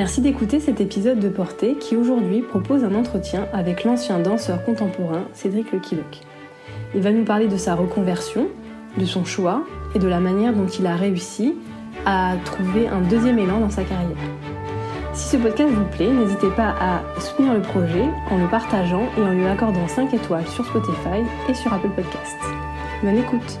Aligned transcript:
Merci 0.00 0.22
d'écouter 0.22 0.60
cet 0.60 0.80
épisode 0.80 1.18
de 1.18 1.28
Portée 1.28 1.74
qui 1.74 1.94
aujourd'hui 1.94 2.40
propose 2.40 2.84
un 2.84 2.94
entretien 2.94 3.46
avec 3.52 3.84
l'ancien 3.84 4.18
danseur 4.18 4.64
contemporain 4.64 5.24
Cédric 5.34 5.72
Lequiloc. 5.72 6.20
Il 6.94 7.02
va 7.02 7.12
nous 7.12 7.24
parler 7.24 7.48
de 7.48 7.58
sa 7.58 7.74
reconversion, 7.74 8.48
de 8.96 9.04
son 9.04 9.26
choix 9.26 9.62
et 9.94 9.98
de 9.98 10.08
la 10.08 10.18
manière 10.18 10.54
dont 10.54 10.68
il 10.68 10.86
a 10.86 10.96
réussi 10.96 11.54
à 12.06 12.36
trouver 12.46 12.88
un 12.88 13.02
deuxième 13.02 13.38
élan 13.38 13.60
dans 13.60 13.68
sa 13.68 13.82
carrière. 13.84 14.16
Si 15.12 15.28
ce 15.28 15.36
podcast 15.36 15.70
vous 15.70 15.84
plaît, 15.94 16.10
n'hésitez 16.10 16.48
pas 16.56 16.74
à 16.80 17.02
soutenir 17.20 17.52
le 17.52 17.60
projet 17.60 18.08
en 18.30 18.38
le 18.38 18.48
partageant 18.48 19.06
et 19.18 19.20
en 19.20 19.32
lui 19.32 19.46
accordant 19.46 19.86
5 19.86 20.14
étoiles 20.14 20.48
sur 20.48 20.64
Spotify 20.64 21.20
et 21.50 21.52
sur 21.52 21.74
Apple 21.74 21.90
Podcasts. 21.90 22.38
Bonne 23.02 23.18
écoute 23.18 23.60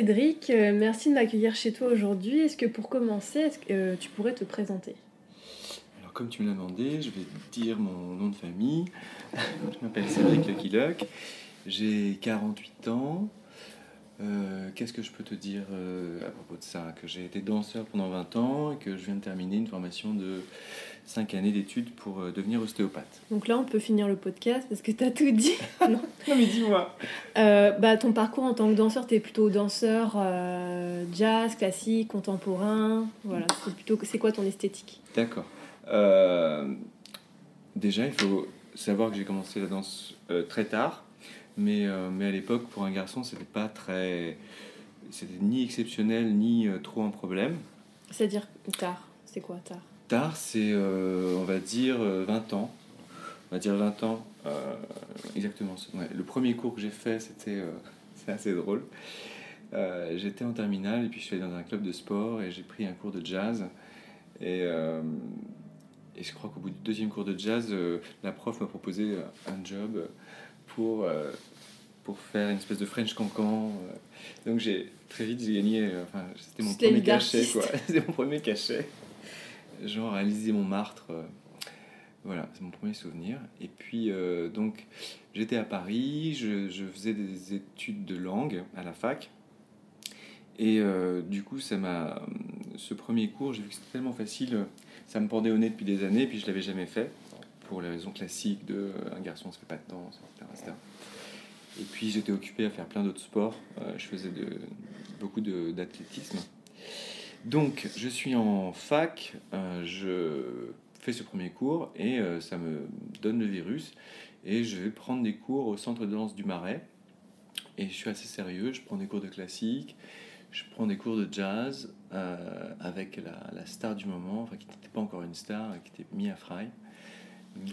Cédric, 0.00 0.48
euh, 0.48 0.72
merci 0.74 1.10
de 1.10 1.14
m'accueillir 1.14 1.54
chez 1.54 1.74
toi 1.74 1.88
aujourd'hui. 1.88 2.38
Est-ce 2.40 2.56
que 2.56 2.64
pour 2.64 2.88
commencer, 2.88 3.50
euh, 3.70 3.96
tu 4.00 4.08
pourrais 4.08 4.32
te 4.32 4.44
présenter? 4.44 4.94
Alors 6.00 6.14
comme 6.14 6.30
tu 6.30 6.42
me 6.42 6.48
l'as 6.48 6.54
demandé, 6.54 7.02
je 7.02 7.10
vais 7.10 7.26
dire 7.52 7.78
mon 7.78 8.14
nom 8.14 8.28
de 8.28 8.34
famille. 8.34 8.86
je 9.34 9.76
m'appelle 9.82 10.08
Cédric 10.08 10.46
Lucky 10.46 10.70
Luck, 10.70 11.04
j'ai 11.66 12.16
48 12.18 12.88
ans. 12.88 13.28
Euh, 14.22 14.68
qu'est-ce 14.74 14.92
que 14.92 15.02
je 15.02 15.10
peux 15.10 15.24
te 15.24 15.34
dire 15.34 15.62
à 16.26 16.30
propos 16.30 16.56
de 16.56 16.62
ça? 16.62 16.94
Que 17.00 17.06
j'ai 17.06 17.24
été 17.24 17.40
danseur 17.40 17.86
pendant 17.86 18.08
20 18.08 18.36
ans 18.36 18.72
et 18.72 18.76
que 18.76 18.96
je 18.96 19.04
viens 19.04 19.14
de 19.14 19.20
terminer 19.20 19.56
une 19.56 19.66
formation 19.66 20.14
de 20.14 20.42
5 21.10 21.34
années 21.34 21.50
d'études 21.50 21.90
pour 21.90 22.20
euh, 22.20 22.30
devenir 22.30 22.62
ostéopathe. 22.62 23.20
Donc 23.32 23.48
là, 23.48 23.58
on 23.58 23.64
peut 23.64 23.80
finir 23.80 24.06
le 24.06 24.14
podcast 24.14 24.66
parce 24.68 24.80
que 24.80 24.92
tu 24.92 25.02
as 25.02 25.10
tout 25.10 25.30
dit. 25.32 25.54
non. 25.80 26.00
mais 26.28 26.46
dis-moi. 26.46 26.94
Euh, 27.36 27.72
bah, 27.72 27.96
ton 27.96 28.12
parcours 28.12 28.44
en 28.44 28.54
tant 28.54 28.68
que 28.68 28.74
danseur, 28.74 29.08
tu 29.08 29.16
es 29.16 29.20
plutôt 29.20 29.50
danseur 29.50 30.14
euh, 30.16 31.04
jazz, 31.12 31.56
classique, 31.56 32.08
contemporain. 32.08 33.08
Voilà, 33.24 33.46
c'est 33.64 33.74
plutôt 33.74 33.98
c'est 34.04 34.18
quoi 34.18 34.30
ton 34.30 34.44
esthétique? 34.44 35.00
D'accord. 35.16 35.46
déjà, 37.74 38.06
il 38.06 38.12
faut 38.12 38.46
savoir 38.76 39.10
que 39.10 39.16
j'ai 39.16 39.24
commencé 39.24 39.60
la 39.60 39.66
danse 39.66 40.14
très 40.48 40.64
tard, 40.64 41.04
mais, 41.56 41.86
mais 42.12 42.26
à 42.26 42.30
l'époque, 42.30 42.68
pour 42.68 42.84
un 42.84 42.90
garçon, 42.90 43.22
c'était 43.22 43.44
pas 43.44 43.68
très. 43.68 44.36
C'était 45.10 45.42
ni 45.42 45.64
exceptionnel, 45.64 46.34
ni 46.36 46.68
trop 46.82 47.02
un 47.02 47.10
problème. 47.10 47.56
C'est-à-dire 48.10 48.46
tard 48.78 49.06
C'est 49.24 49.40
quoi 49.40 49.56
tard? 49.64 49.80
Tard, 50.08 50.36
c'est, 50.36 50.72
euh, 50.72 51.36
on 51.38 51.44
va 51.44 51.58
dire, 51.58 51.98
20 51.98 52.02
euh, 52.02 52.56
ans. 52.56 52.70
On 53.50 53.54
va 53.54 53.58
dire 53.58 53.76
20 53.76 54.02
ans. 54.02 54.24
Euh, 54.46 54.74
exactement. 55.36 55.76
Le 55.94 56.24
premier 56.24 56.54
cours 56.56 56.74
que 56.74 56.80
j'ai 56.80 56.90
fait, 56.90 57.20
c'était 57.20 57.62
c'est 58.16 58.32
assez 58.32 58.54
drôle. 58.54 58.82
J'étais 60.16 60.44
en 60.44 60.52
terminale 60.52 61.04
et 61.04 61.08
puis 61.08 61.20
je 61.20 61.26
suis 61.26 61.36
allé 61.36 61.44
dans 61.44 61.54
un 61.54 61.62
club 61.62 61.82
de 61.82 61.92
sport 61.92 62.42
et 62.42 62.50
j'ai 62.50 62.62
pris 62.62 62.86
un 62.86 62.92
cours 62.92 63.12
de 63.12 63.24
jazz. 63.24 63.64
Et, 64.40 64.62
et 64.62 66.22
je 66.22 66.32
crois 66.34 66.50
qu'au 66.52 66.58
bout 66.58 66.70
du 66.70 66.80
deuxième 66.84 67.08
cours 67.08 67.24
de 67.24 67.38
jazz, 67.38 67.72
la 68.24 68.32
prof 68.32 68.60
m'a 68.60 68.66
proposé 68.66 69.16
un 69.46 69.64
job 69.64 70.08
pour, 70.74 71.06
pour 72.04 72.18
faire 72.18 72.50
une 72.50 72.56
espèce 72.56 72.78
de 72.78 72.86
French 72.86 73.14
cancan. 73.14 73.72
Donc 74.46 74.58
j'ai 74.58 74.90
très 75.08 75.24
vite 75.24 75.40
j'ai 75.40 75.54
gagné. 75.54 75.90
Enfin, 76.02 76.24
c'était 76.36 76.62
mon 76.62 76.74
premier 76.74 77.02
cachet, 77.02 77.46
quoi. 77.46 77.62
C'était 77.86 78.04
mon 78.06 78.12
premier 78.12 78.40
cachet 78.40 78.86
genre 79.84 80.14
à 80.14 80.22
Montmartre. 80.24 81.06
Euh, 81.10 81.22
voilà, 82.24 82.48
c'est 82.52 82.62
mon 82.62 82.70
premier 82.70 82.94
souvenir. 82.94 83.38
Et 83.60 83.68
puis, 83.68 84.10
euh, 84.10 84.48
donc, 84.48 84.86
j'étais 85.34 85.56
à 85.56 85.64
Paris, 85.64 86.34
je, 86.34 86.68
je, 86.68 86.84
faisais 86.84 87.14
des 87.14 87.54
études 87.54 88.04
de 88.04 88.16
langue 88.16 88.64
à 88.76 88.82
la 88.82 88.92
fac. 88.92 89.30
Et 90.58 90.80
euh, 90.80 91.22
du 91.22 91.42
coup, 91.42 91.60
ça 91.60 91.76
m'a. 91.78 92.22
Ce 92.76 92.92
premier 92.94 93.28
cours, 93.28 93.52
j'ai 93.52 93.62
vu 93.62 93.68
que 93.68 93.74
c'était 93.74 93.92
tellement 93.92 94.12
facile, 94.12 94.64
ça 95.06 95.20
me 95.20 95.28
pendait 95.28 95.50
au 95.50 95.58
nez 95.58 95.70
depuis 95.70 95.84
des 95.84 96.04
années, 96.04 96.22
et 96.22 96.26
puis 96.26 96.38
je 96.38 96.46
l'avais 96.46 96.62
jamais 96.62 96.86
fait, 96.86 97.10
pour 97.70 97.80
les 97.80 97.88
raisons 97.88 98.10
classiques 98.10 98.66
de 98.66 98.90
un 99.16 99.20
garçon 99.20 99.50
se 99.50 99.58
fait 99.58 99.66
pas 99.66 99.76
de 99.76 99.88
danse, 99.88 100.20
etc. 100.52 100.72
Et 101.80 101.84
puis 101.84 102.10
j'étais 102.10 102.32
occupé 102.32 102.66
à 102.66 102.70
faire 102.70 102.84
plein 102.84 103.02
d'autres 103.02 103.20
sports. 103.20 103.54
je 103.96 104.04
faisais 104.04 104.28
de, 104.28 104.58
beaucoup 105.20 105.40
d'athlétisme. 105.40 106.38
Donc, 107.44 107.88
je 107.96 108.08
suis 108.08 108.34
en 108.34 108.72
fac, 108.72 109.34
euh, 109.54 109.82
je 109.84 110.72
fais 110.98 111.12
ce 111.12 111.22
premier 111.22 111.50
cours 111.50 111.90
et 111.96 112.18
euh, 112.18 112.40
ça 112.40 112.58
me 112.58 112.86
donne 113.22 113.38
le 113.38 113.46
virus. 113.46 113.92
Et 114.44 114.64
je 114.64 114.76
vais 114.76 114.90
prendre 114.90 115.22
des 115.22 115.36
cours 115.36 115.66
au 115.66 115.76
centre 115.76 116.04
de 116.04 116.12
danse 116.12 116.34
du 116.34 116.44
Marais. 116.44 116.84
Et 117.78 117.88
je 117.88 117.94
suis 117.94 118.10
assez 118.10 118.26
sérieux, 118.26 118.72
je 118.72 118.82
prends 118.82 118.96
des 118.96 119.06
cours 119.06 119.20
de 119.20 119.28
classique, 119.28 119.96
je 120.50 120.64
prends 120.70 120.86
des 120.86 120.98
cours 120.98 121.16
de 121.16 121.28
jazz 121.30 121.94
euh, 122.12 122.74
avec 122.80 123.18
la, 123.22 123.64
star 123.64 123.94
du 123.94 124.06
moment, 124.06 124.42
enfin 124.42 124.56
qui 124.56 124.66
n'était 124.66 124.88
pas 124.88 125.00
encore 125.00 125.22
une 125.22 125.34
star, 125.34 125.82
qui 125.82 126.02
était 126.02 126.06
Mia 126.12 126.36
Fry. 126.36 126.66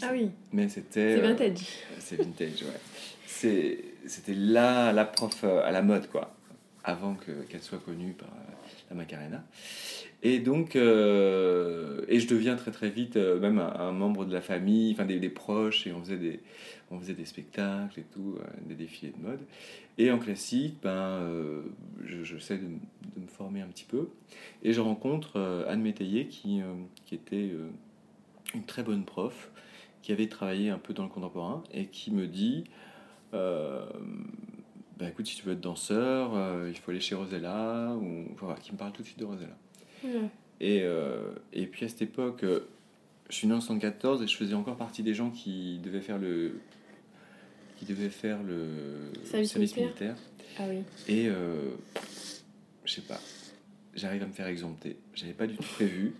Ah 0.02 0.10
oui. 0.12 0.32
Mais 0.52 0.70
c'était. 0.70 1.16
C'est 1.16 1.22
vintage. 1.22 1.68
c'est 2.00 2.16
vintage, 2.18 2.64
ouais. 2.64 3.78
C'était 4.06 4.34
là 4.34 4.92
la 4.94 5.06
prof 5.06 5.44
à 5.44 5.72
la 5.72 5.82
mode, 5.82 6.10
quoi. 6.10 6.34
Avant 6.84 7.16
qu'elle 7.16 7.62
soit 7.62 7.80
connue 7.80 8.14
par 8.14 8.30
la 8.90 8.96
Macarena. 8.96 9.44
Et 10.24 10.40
donc, 10.40 10.76
euh, 10.76 12.02
et 12.08 12.20
je 12.20 12.28
deviens 12.28 12.56
très 12.56 12.72
très 12.72 12.90
vite 12.90 13.18
euh, 13.18 13.40
même 13.40 13.60
un, 13.60 13.92
membre 13.92 14.26
de 14.26 14.34
la 14.34 14.42
famille, 14.42 14.94
enfin 14.94 15.06
des, 15.06 15.30
proches, 15.30 15.86
et 15.86 15.94
on 15.94 16.02
faisait 16.02 16.18
des, 16.18 16.40
on 16.90 17.00
faisait 17.00 17.14
des 17.14 17.26
spectacles 17.26 18.00
et 18.00 18.06
tout, 18.12 18.36
euh, 18.40 18.44
des 18.66 18.74
défilés 18.74 19.14
de 19.16 19.24
mode. 19.24 19.40
Et 20.00 20.12
en 20.12 20.18
classique, 20.18 20.76
ben, 20.82 21.22
je, 22.06 22.24
je, 22.24 22.38
sais 22.38 22.58
de, 22.58 22.66
de, 22.66 23.22
me 23.22 23.28
former 23.28 23.62
un 23.62 23.68
petit 23.68 23.86
peu. 23.86 24.10
Et 24.64 24.74
je 24.74 24.82
rencontre 24.82 25.66
Anne 25.68 25.82
Métayer 25.82 26.28
qui, 26.28 26.62
qui 27.06 27.16
était 27.16 27.50
une 28.54 28.64
très 28.64 28.84
bonne 28.84 29.06
prof, 29.06 29.50
qui 30.02 30.12
avait 30.12 30.28
travaillé 30.28 30.70
un 30.70 30.78
peu 30.78 30.94
dans 30.94 31.04
le 31.04 31.10
contemporain, 31.10 31.64
et 31.74 31.88
qui 31.88 32.12
me 32.12 32.28
dit 32.28 32.66
bah 34.98 35.08
écoute, 35.08 35.28
si 35.28 35.36
tu 35.36 35.46
veux 35.46 35.54
être 35.54 35.62
danseur, 35.62 36.36
euh, 36.36 36.70
il 36.70 36.78
faut 36.78 36.92
aller 36.92 37.00
chez 37.00 37.16
Rosella, 37.16 37.96
ou 38.02 38.26
enfin, 38.34 38.56
qui 38.62 38.72
me 38.72 38.78
parle 38.78 38.92
tout 38.94 39.02
de 39.02 39.08
suite 39.08 39.20
de 39.20 39.26
Rosella. 39.26 39.56
Et, 40.60 40.82
euh, 40.82 41.34
et 41.54 41.68
puis 41.68 41.86
à 41.86 41.90
cette 41.90 42.02
époque, 42.02 42.44
euh, 42.44 42.68
je 43.30 43.36
suis 43.36 43.48
né 43.48 43.54
en 43.54 43.62
74 43.62 44.24
et 44.24 44.28
je 44.28 44.36
faisais 44.36 44.56
encore 44.56 44.76
partie 44.76 45.04
des 45.04 45.14
gens 45.14 45.30
qui 45.30 45.80
devaient 45.84 46.02
faire 46.02 46.18
le, 46.18 46.60
qui 47.78 47.86
devaient 47.86 48.10
faire 48.10 48.42
le 48.42 49.12
service, 49.24 49.56
militaire. 49.56 50.16
Ah 50.58 50.64
oui. 50.68 50.80
Et 51.08 51.30
je 52.86 52.92
sais 52.92 53.02
pas, 53.02 53.20
j'arrive 53.94 54.24
à 54.24 54.28
me 54.28 54.34
faire 54.34 54.48
exempter. 54.48 54.98
J'avais 55.14 55.34
pas 55.34 55.46
du 55.46 55.56
tout 55.56 55.64
prévu. 55.64 56.16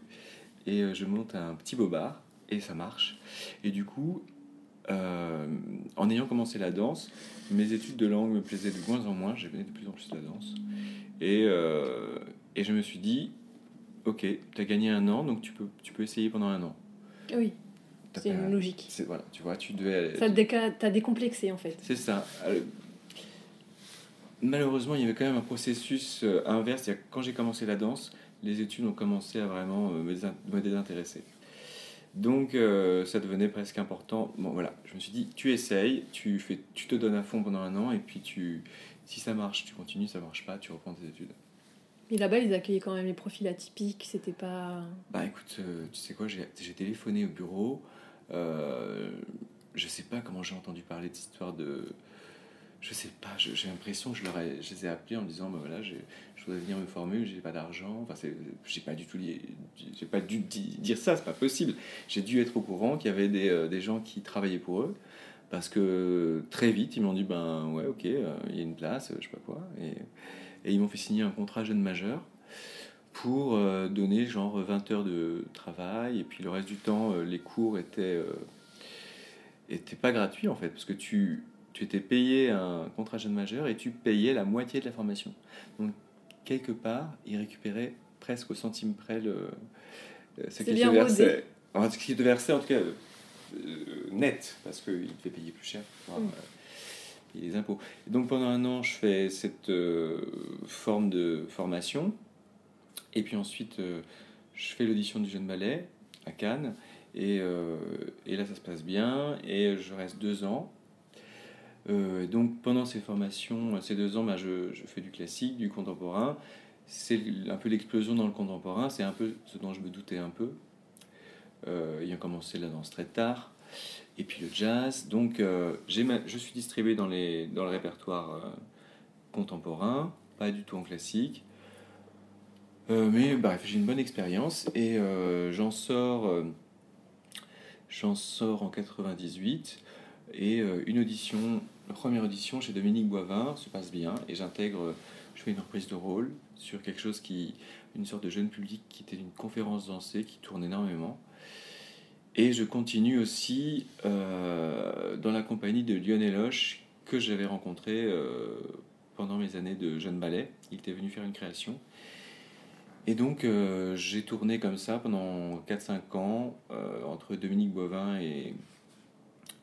Et 0.68 0.94
je 0.94 1.06
monte 1.06 1.34
un 1.34 1.56
petit 1.56 1.78
bobard 1.78 2.22
et 2.50 2.60
ça 2.60 2.74
marche. 2.74 3.20
Et 3.64 3.72
du 3.72 3.86
coup, 3.86 4.24
en 4.90 6.10
ayant 6.10 6.28
commencé 6.28 6.58
la 6.60 6.72
danse, 6.72 7.12
mes 7.52 7.74
études 7.74 7.98
de 7.98 8.08
langue 8.08 8.32
me 8.32 8.42
plaisaient 8.42 8.72
de 8.72 8.80
moins 8.88 9.06
en 9.06 9.14
moins, 9.14 9.36
j'aimais 9.36 9.64
de 9.64 9.72
plus 9.72 9.88
en 9.88 9.92
plus 9.92 10.10
la 10.14 10.22
danse. 10.22 10.56
Et, 11.20 11.44
euh, 11.46 12.20
et 12.56 12.64
je 12.64 12.74
me 12.74 12.82
suis 12.82 13.00
dit, 13.00 13.32
ok, 14.06 14.26
tu 14.56 14.62
as 14.62 14.66
gagné 14.66 14.90
un 14.90 15.08
an, 15.08 15.24
donc 15.24 15.42
tu 15.42 15.52
peux, 15.52 15.68
tu 15.84 15.94
peux 15.94 16.04
essayer 16.04 16.30
pendant 16.30 16.48
un 16.48 16.62
an. 16.64 16.76
Oui, 17.34 17.54
c'est 18.16 18.30
une 18.30 18.52
logique. 18.52 18.90
Voilà, 19.06 19.24
tu 19.32 19.44
vois, 19.44 19.58
tu 19.58 19.74
devais... 19.74 20.16
Ça 20.18 20.30
t'as 20.80 20.90
décomplexé 20.90 21.52
en 21.52 21.58
fait. 21.58 21.78
C'est 21.82 21.96
ça. 21.96 22.26
Euh, 22.46 22.62
malheureusement, 24.42 24.96
il 24.96 25.02
y 25.02 25.04
avait 25.04 25.14
quand 25.14 25.26
même 25.26 25.38
un 25.38 25.42
processus 25.42 26.22
euh, 26.24 26.42
inverse. 26.46 26.90
Quand 27.12 27.22
j'ai 27.22 27.34
commencé 27.34 27.66
la 27.66 27.76
danse, 27.76 28.12
les 28.44 28.62
études 28.62 28.86
ont 28.86 28.94
commencé 28.94 29.40
à 29.40 29.48
vraiment 29.48 29.90
me 29.90 30.62
désintéresser. 30.62 31.24
Donc 32.18 32.56
euh, 32.56 33.06
ça 33.06 33.20
devenait 33.20 33.48
presque 33.48 33.78
important. 33.78 34.34
Bon 34.40 34.50
voilà, 34.50 34.74
je 34.86 34.96
me 34.96 35.00
suis 35.00 35.12
dit, 35.12 35.30
tu 35.36 35.54
essayes, 35.54 36.04
tu, 36.12 36.40
fais, 36.40 36.60
tu 36.74 36.88
te 36.88 36.96
donnes 36.96 37.14
à 37.14 37.22
fond 37.22 37.44
pendant 37.44 37.60
un 37.60 37.76
an 37.76 37.92
et 37.92 38.00
puis 38.00 38.22
tu, 38.22 38.64
Si 39.06 39.20
ça 39.20 39.36
marche, 39.36 39.66
tu 39.66 39.76
continues, 39.76 40.08
ça 40.08 40.20
marche 40.20 40.44
pas, 40.46 40.58
tu 40.58 40.72
reprends 40.72 40.94
tes 40.94 41.06
études. 41.06 41.30
Mais 42.10 42.18
là-bas, 42.18 42.40
ils 42.40 42.54
accueillaient 42.56 42.80
quand 42.80 42.96
même 42.96 43.06
les 43.06 43.14
profils 43.14 43.48
atypiques, 43.48 44.08
c'était 44.10 44.32
pas. 44.32 44.82
Bah 45.12 45.26
écoute, 45.26 45.58
euh, 45.60 45.86
tu 45.92 46.00
sais 46.00 46.16
quoi, 46.16 46.28
j'ai 46.28 46.74
téléphoné 46.74 47.26
au 47.26 47.30
bureau. 47.30 47.84
Euh, 48.32 49.12
je 49.76 49.88
sais 49.88 50.04
pas 50.04 50.20
comment 50.20 50.42
j'ai 50.42 50.56
entendu 50.56 50.82
parler 50.82 51.10
de 51.10 51.16
cette 51.16 51.32
histoire 51.32 51.54
de. 51.54 51.86
Je 52.82 52.94
sais 52.94 53.10
pas, 53.22 53.30
je- 53.38 53.54
j'ai 53.56 53.68
l'impression 53.68 54.12
que 54.12 54.18
je, 54.18 54.24
leur 54.24 54.38
ai, 54.40 54.62
je 54.62 54.70
les 54.74 54.86
ai 54.86 54.90
appelés 54.90 55.18
en 55.18 55.24
me 55.24 55.28
disant 55.28 55.50
bah 55.50 55.58
voilà, 55.60 55.82
j'ai- 55.82 56.06
je 56.36 56.46
voudrais 56.46 56.60
venir 56.60 56.78
me 56.78 56.86
former, 56.86 57.26
j'ai 57.26 57.42
pas 57.42 57.52
d'argent. 57.52 58.06
Enfin, 58.10 58.28
j'ai 58.66 58.82
pas 58.82 58.94
du 58.94 59.06
tout 59.06 59.18
j'ai 59.20 60.06
pas 60.06 60.22
dû 60.22 60.40
di- 60.40 60.78
dire 60.80 60.98
ça, 60.98 61.16
c'est 61.18 61.26
pas 61.26 61.34
possible. 61.34 61.74
J'ai 62.08 62.22
dû 62.22 62.40
être 62.40 62.56
au 62.56 62.62
courant 62.62 62.98
qu'il 62.98 63.10
y 63.10 63.14
avait 63.14 63.28
des, 63.30 63.50
euh, 63.50 63.68
des 63.68 63.82
gens 63.82 64.00
qui 64.00 64.22
travaillaient 64.22 64.60
pour 64.60 64.82
eux. 64.82 64.96
Parce 65.50 65.70
que 65.70 66.44
très 66.52 66.72
vite, 66.72 66.96
ils 66.98 67.02
m'ont 67.02 67.14
dit 67.14 67.24
ben 67.24 67.68
ouais, 67.74 67.86
ok, 67.86 68.06
euh, 68.06 68.36
il 68.50 68.58
y 68.58 68.60
a 68.60 68.64
une 68.64 68.76
place, 68.76 69.12
je 69.20 69.24
sais 69.26 69.32
pas 69.32 69.40
quoi. 69.46 69.62
Et, 69.82 69.92
et 70.70 70.74
ils 70.74 70.80
m'ont 70.80 70.88
fait 70.90 70.98
signer 70.98 71.24
un 71.24 71.32
contrat 71.32 71.64
jeune 71.64 71.82
majeur 71.82 72.22
pour 73.14 73.56
euh, 73.56 73.88
donner 73.88 74.26
genre 74.28 74.60
20 74.60 74.92
heures 74.92 75.04
de 75.04 75.46
travail. 75.54 76.20
Et 76.20 76.24
puis 76.24 76.44
le 76.44 76.50
reste 76.52 76.68
du 76.68 76.76
temps, 76.76 77.16
les 77.22 77.40
cours 77.40 77.80
étaient, 77.80 78.22
étaient 79.70 79.96
pas 79.96 80.12
gratuits 80.12 80.48
en 80.48 80.56
fait. 80.56 80.70
Parce 80.70 80.86
que 80.86 80.94
tu, 80.94 81.44
tu 81.78 81.84
étais 81.84 82.00
payé 82.00 82.50
un 82.50 82.90
contrat 82.96 83.20
jeune 83.20 83.34
majeur 83.34 83.68
et 83.68 83.78
tu 83.78 83.92
payais 83.92 84.34
la 84.34 84.46
moitié 84.46 84.80
de 84.80 84.86
la 84.86 84.92
formation. 84.92 85.32
Donc 85.80 85.92
quelque 86.44 86.72
part, 86.72 87.14
ils 87.28 87.38
récupéraient 87.38 87.94
presque 88.20 88.50
au 88.50 88.56
centime 88.56 88.96
près 88.96 89.20
le, 89.20 89.50
euh, 90.40 90.44
ce 90.50 90.64
bien 90.64 90.92
te. 90.92 91.44
Enfin, 91.76 91.90
ce 91.92 91.98
versaient 92.24 92.54
en 92.54 92.60
tout 92.60 92.68
cas 92.68 92.80
euh, 92.80 94.10
net, 94.12 94.58
parce 94.64 94.82
qu'ils 94.82 95.16
devaient 95.24 95.30
payer 95.30 95.52
plus 95.52 95.66
cher 95.68 95.82
pour 96.06 96.20
Mm. 96.20 96.26
euh, 96.26 97.34
payer 97.34 97.50
les 97.50 97.56
impôts. 97.56 97.78
Et 98.08 98.10
donc 98.10 98.28
pendant 98.28 98.48
un 98.48 98.66
an, 98.66 98.82
je 98.82 98.94
fais 98.94 99.30
cette 99.30 99.70
euh, 99.70 100.20
forme 100.66 101.12
de 101.12 101.46
formation. 101.48 102.12
Et 103.14 103.22
puis 103.22 103.36
ensuite, 103.36 103.78
je 104.54 104.68
fais 104.74 104.84
l'audition 104.86 105.20
du 105.20 105.30
Jeune 105.30 105.48
Ballet 105.48 105.88
à 106.26 106.32
Cannes. 106.32 106.76
Et, 107.16 107.38
et 108.28 108.36
là, 108.36 108.46
ça 108.46 108.54
se 108.54 108.62
passe 108.62 108.84
bien. 108.84 109.40
Et 109.44 109.76
je 109.76 109.94
reste 109.96 110.20
deux 110.20 110.44
ans. 110.44 110.72
Euh, 111.90 112.28
donc 112.28 112.62
pendant 112.62 112.86
ces 112.86 113.00
formations, 113.00 113.80
ces 113.82 113.96
deux 113.96 114.18
ans, 114.18 114.24
bah, 114.24 114.38
je, 114.38 114.74
fais 114.86 115.02
du 115.02 115.12
classique, 115.12 115.58
du 115.58 115.70
contemporain. 115.70 116.38
C'est 116.86 117.22
un 117.50 117.58
peu 117.58 117.70
l'explosion 117.70 118.16
dans 118.16 118.26
le 118.26 118.32
contemporain. 118.32 118.90
C'est 118.90 119.04
un 119.04 119.12
peu 119.12 119.36
ce 119.46 119.58
dont 119.58 119.74
je 119.74 119.82
me 119.82 119.90
doutais 119.90 120.18
un 120.18 120.30
peu. 120.30 120.52
Euh, 121.68 122.02
ayant 122.02 122.18
commencé 122.18 122.58
la 122.58 122.68
danse 122.68 122.90
très 122.90 123.06
tard. 123.06 123.52
Et 124.18 124.24
puis 124.24 124.42
le 124.42 124.50
jazz. 124.54 125.08
Donc 125.08 125.40
euh, 125.40 125.76
je 125.88 126.38
suis 126.38 126.54
distribué 126.54 126.96
dans, 126.96 127.08
les, 127.08 127.48
dans 127.48 127.64
le 127.64 127.72
répertoire 127.72 128.34
euh, 128.34 128.50
contemporain, 129.32 130.14
pas 130.38 130.52
du 130.52 130.64
tout 130.64 130.78
en 130.78 130.84
classique. 130.84 131.44
Euh, 132.90 133.10
mais 133.12 133.36
bref, 133.36 133.64
j'ai 133.66 133.78
une 133.78 133.86
bonne 133.86 134.00
expérience 134.00 134.70
et 134.74 134.98
euh, 134.98 135.52
j'en 135.52 135.72
sors, 135.72 136.28
euh, 136.28 136.44
j'en 137.90 138.16
sors 138.16 138.64
en 138.64 138.70
98 138.70 139.84
et 140.34 140.62
euh, 140.62 140.84
une 140.88 141.00
audition, 141.00 141.62
la 141.88 141.94
première 141.94 142.24
audition 142.24 142.60
chez 142.62 142.74
Dominique 142.74 143.08
Boivin 143.08 143.56
se 143.56 143.70
passe 143.70 143.92
bien 143.92 144.16
et 144.28 144.36
j'intègre, 144.36 144.94
je 145.36 145.44
fais 145.44 145.52
une 145.52 145.60
reprise 145.60 145.88
de 145.88 145.96
rôle 145.96 146.32
sur 146.56 146.82
quelque 146.82 147.00
chose 147.00 147.22
qui, 147.22 147.54
une 147.96 148.06
sorte 148.06 148.24
de 148.24 148.30
jeune 148.30 148.50
public 148.50 148.82
qui 148.90 149.04
était 149.04 149.16
une 149.16 149.32
conférence 149.32 149.88
dansée 149.88 150.24
qui 150.24 150.38
tourne 150.40 150.64
énormément. 150.64 151.20
Et 152.36 152.54
je 152.54 152.64
continue 152.64 153.18
aussi 153.18 153.88
euh, 154.06 155.18
dans 155.18 155.32
la 155.32 155.42
compagnie 155.42 155.84
de 155.84 155.96
Lionel 155.96 156.36
Hoche 156.36 156.84
que 157.06 157.20
j'avais 157.20 157.46
rencontré 157.46 158.06
euh, 158.06 158.60
pendant 159.16 159.38
mes 159.38 159.56
années 159.56 159.74
de 159.74 159.98
jeune 159.98 160.20
ballet. 160.20 160.52
Il 160.72 160.78
était 160.78 160.92
venu 160.92 161.10
faire 161.10 161.24
une 161.24 161.34
création. 161.34 161.80
Et 163.08 163.16
donc, 163.16 163.44
euh, 163.44 163.96
j'ai 163.96 164.22
tourné 164.22 164.60
comme 164.60 164.78
ça 164.78 165.00
pendant 165.00 165.58
4-5 165.68 166.16
ans 166.18 166.56
entre 167.06 167.36
Dominique 167.36 167.72
Boivin 167.72 168.20
et, 168.20 168.54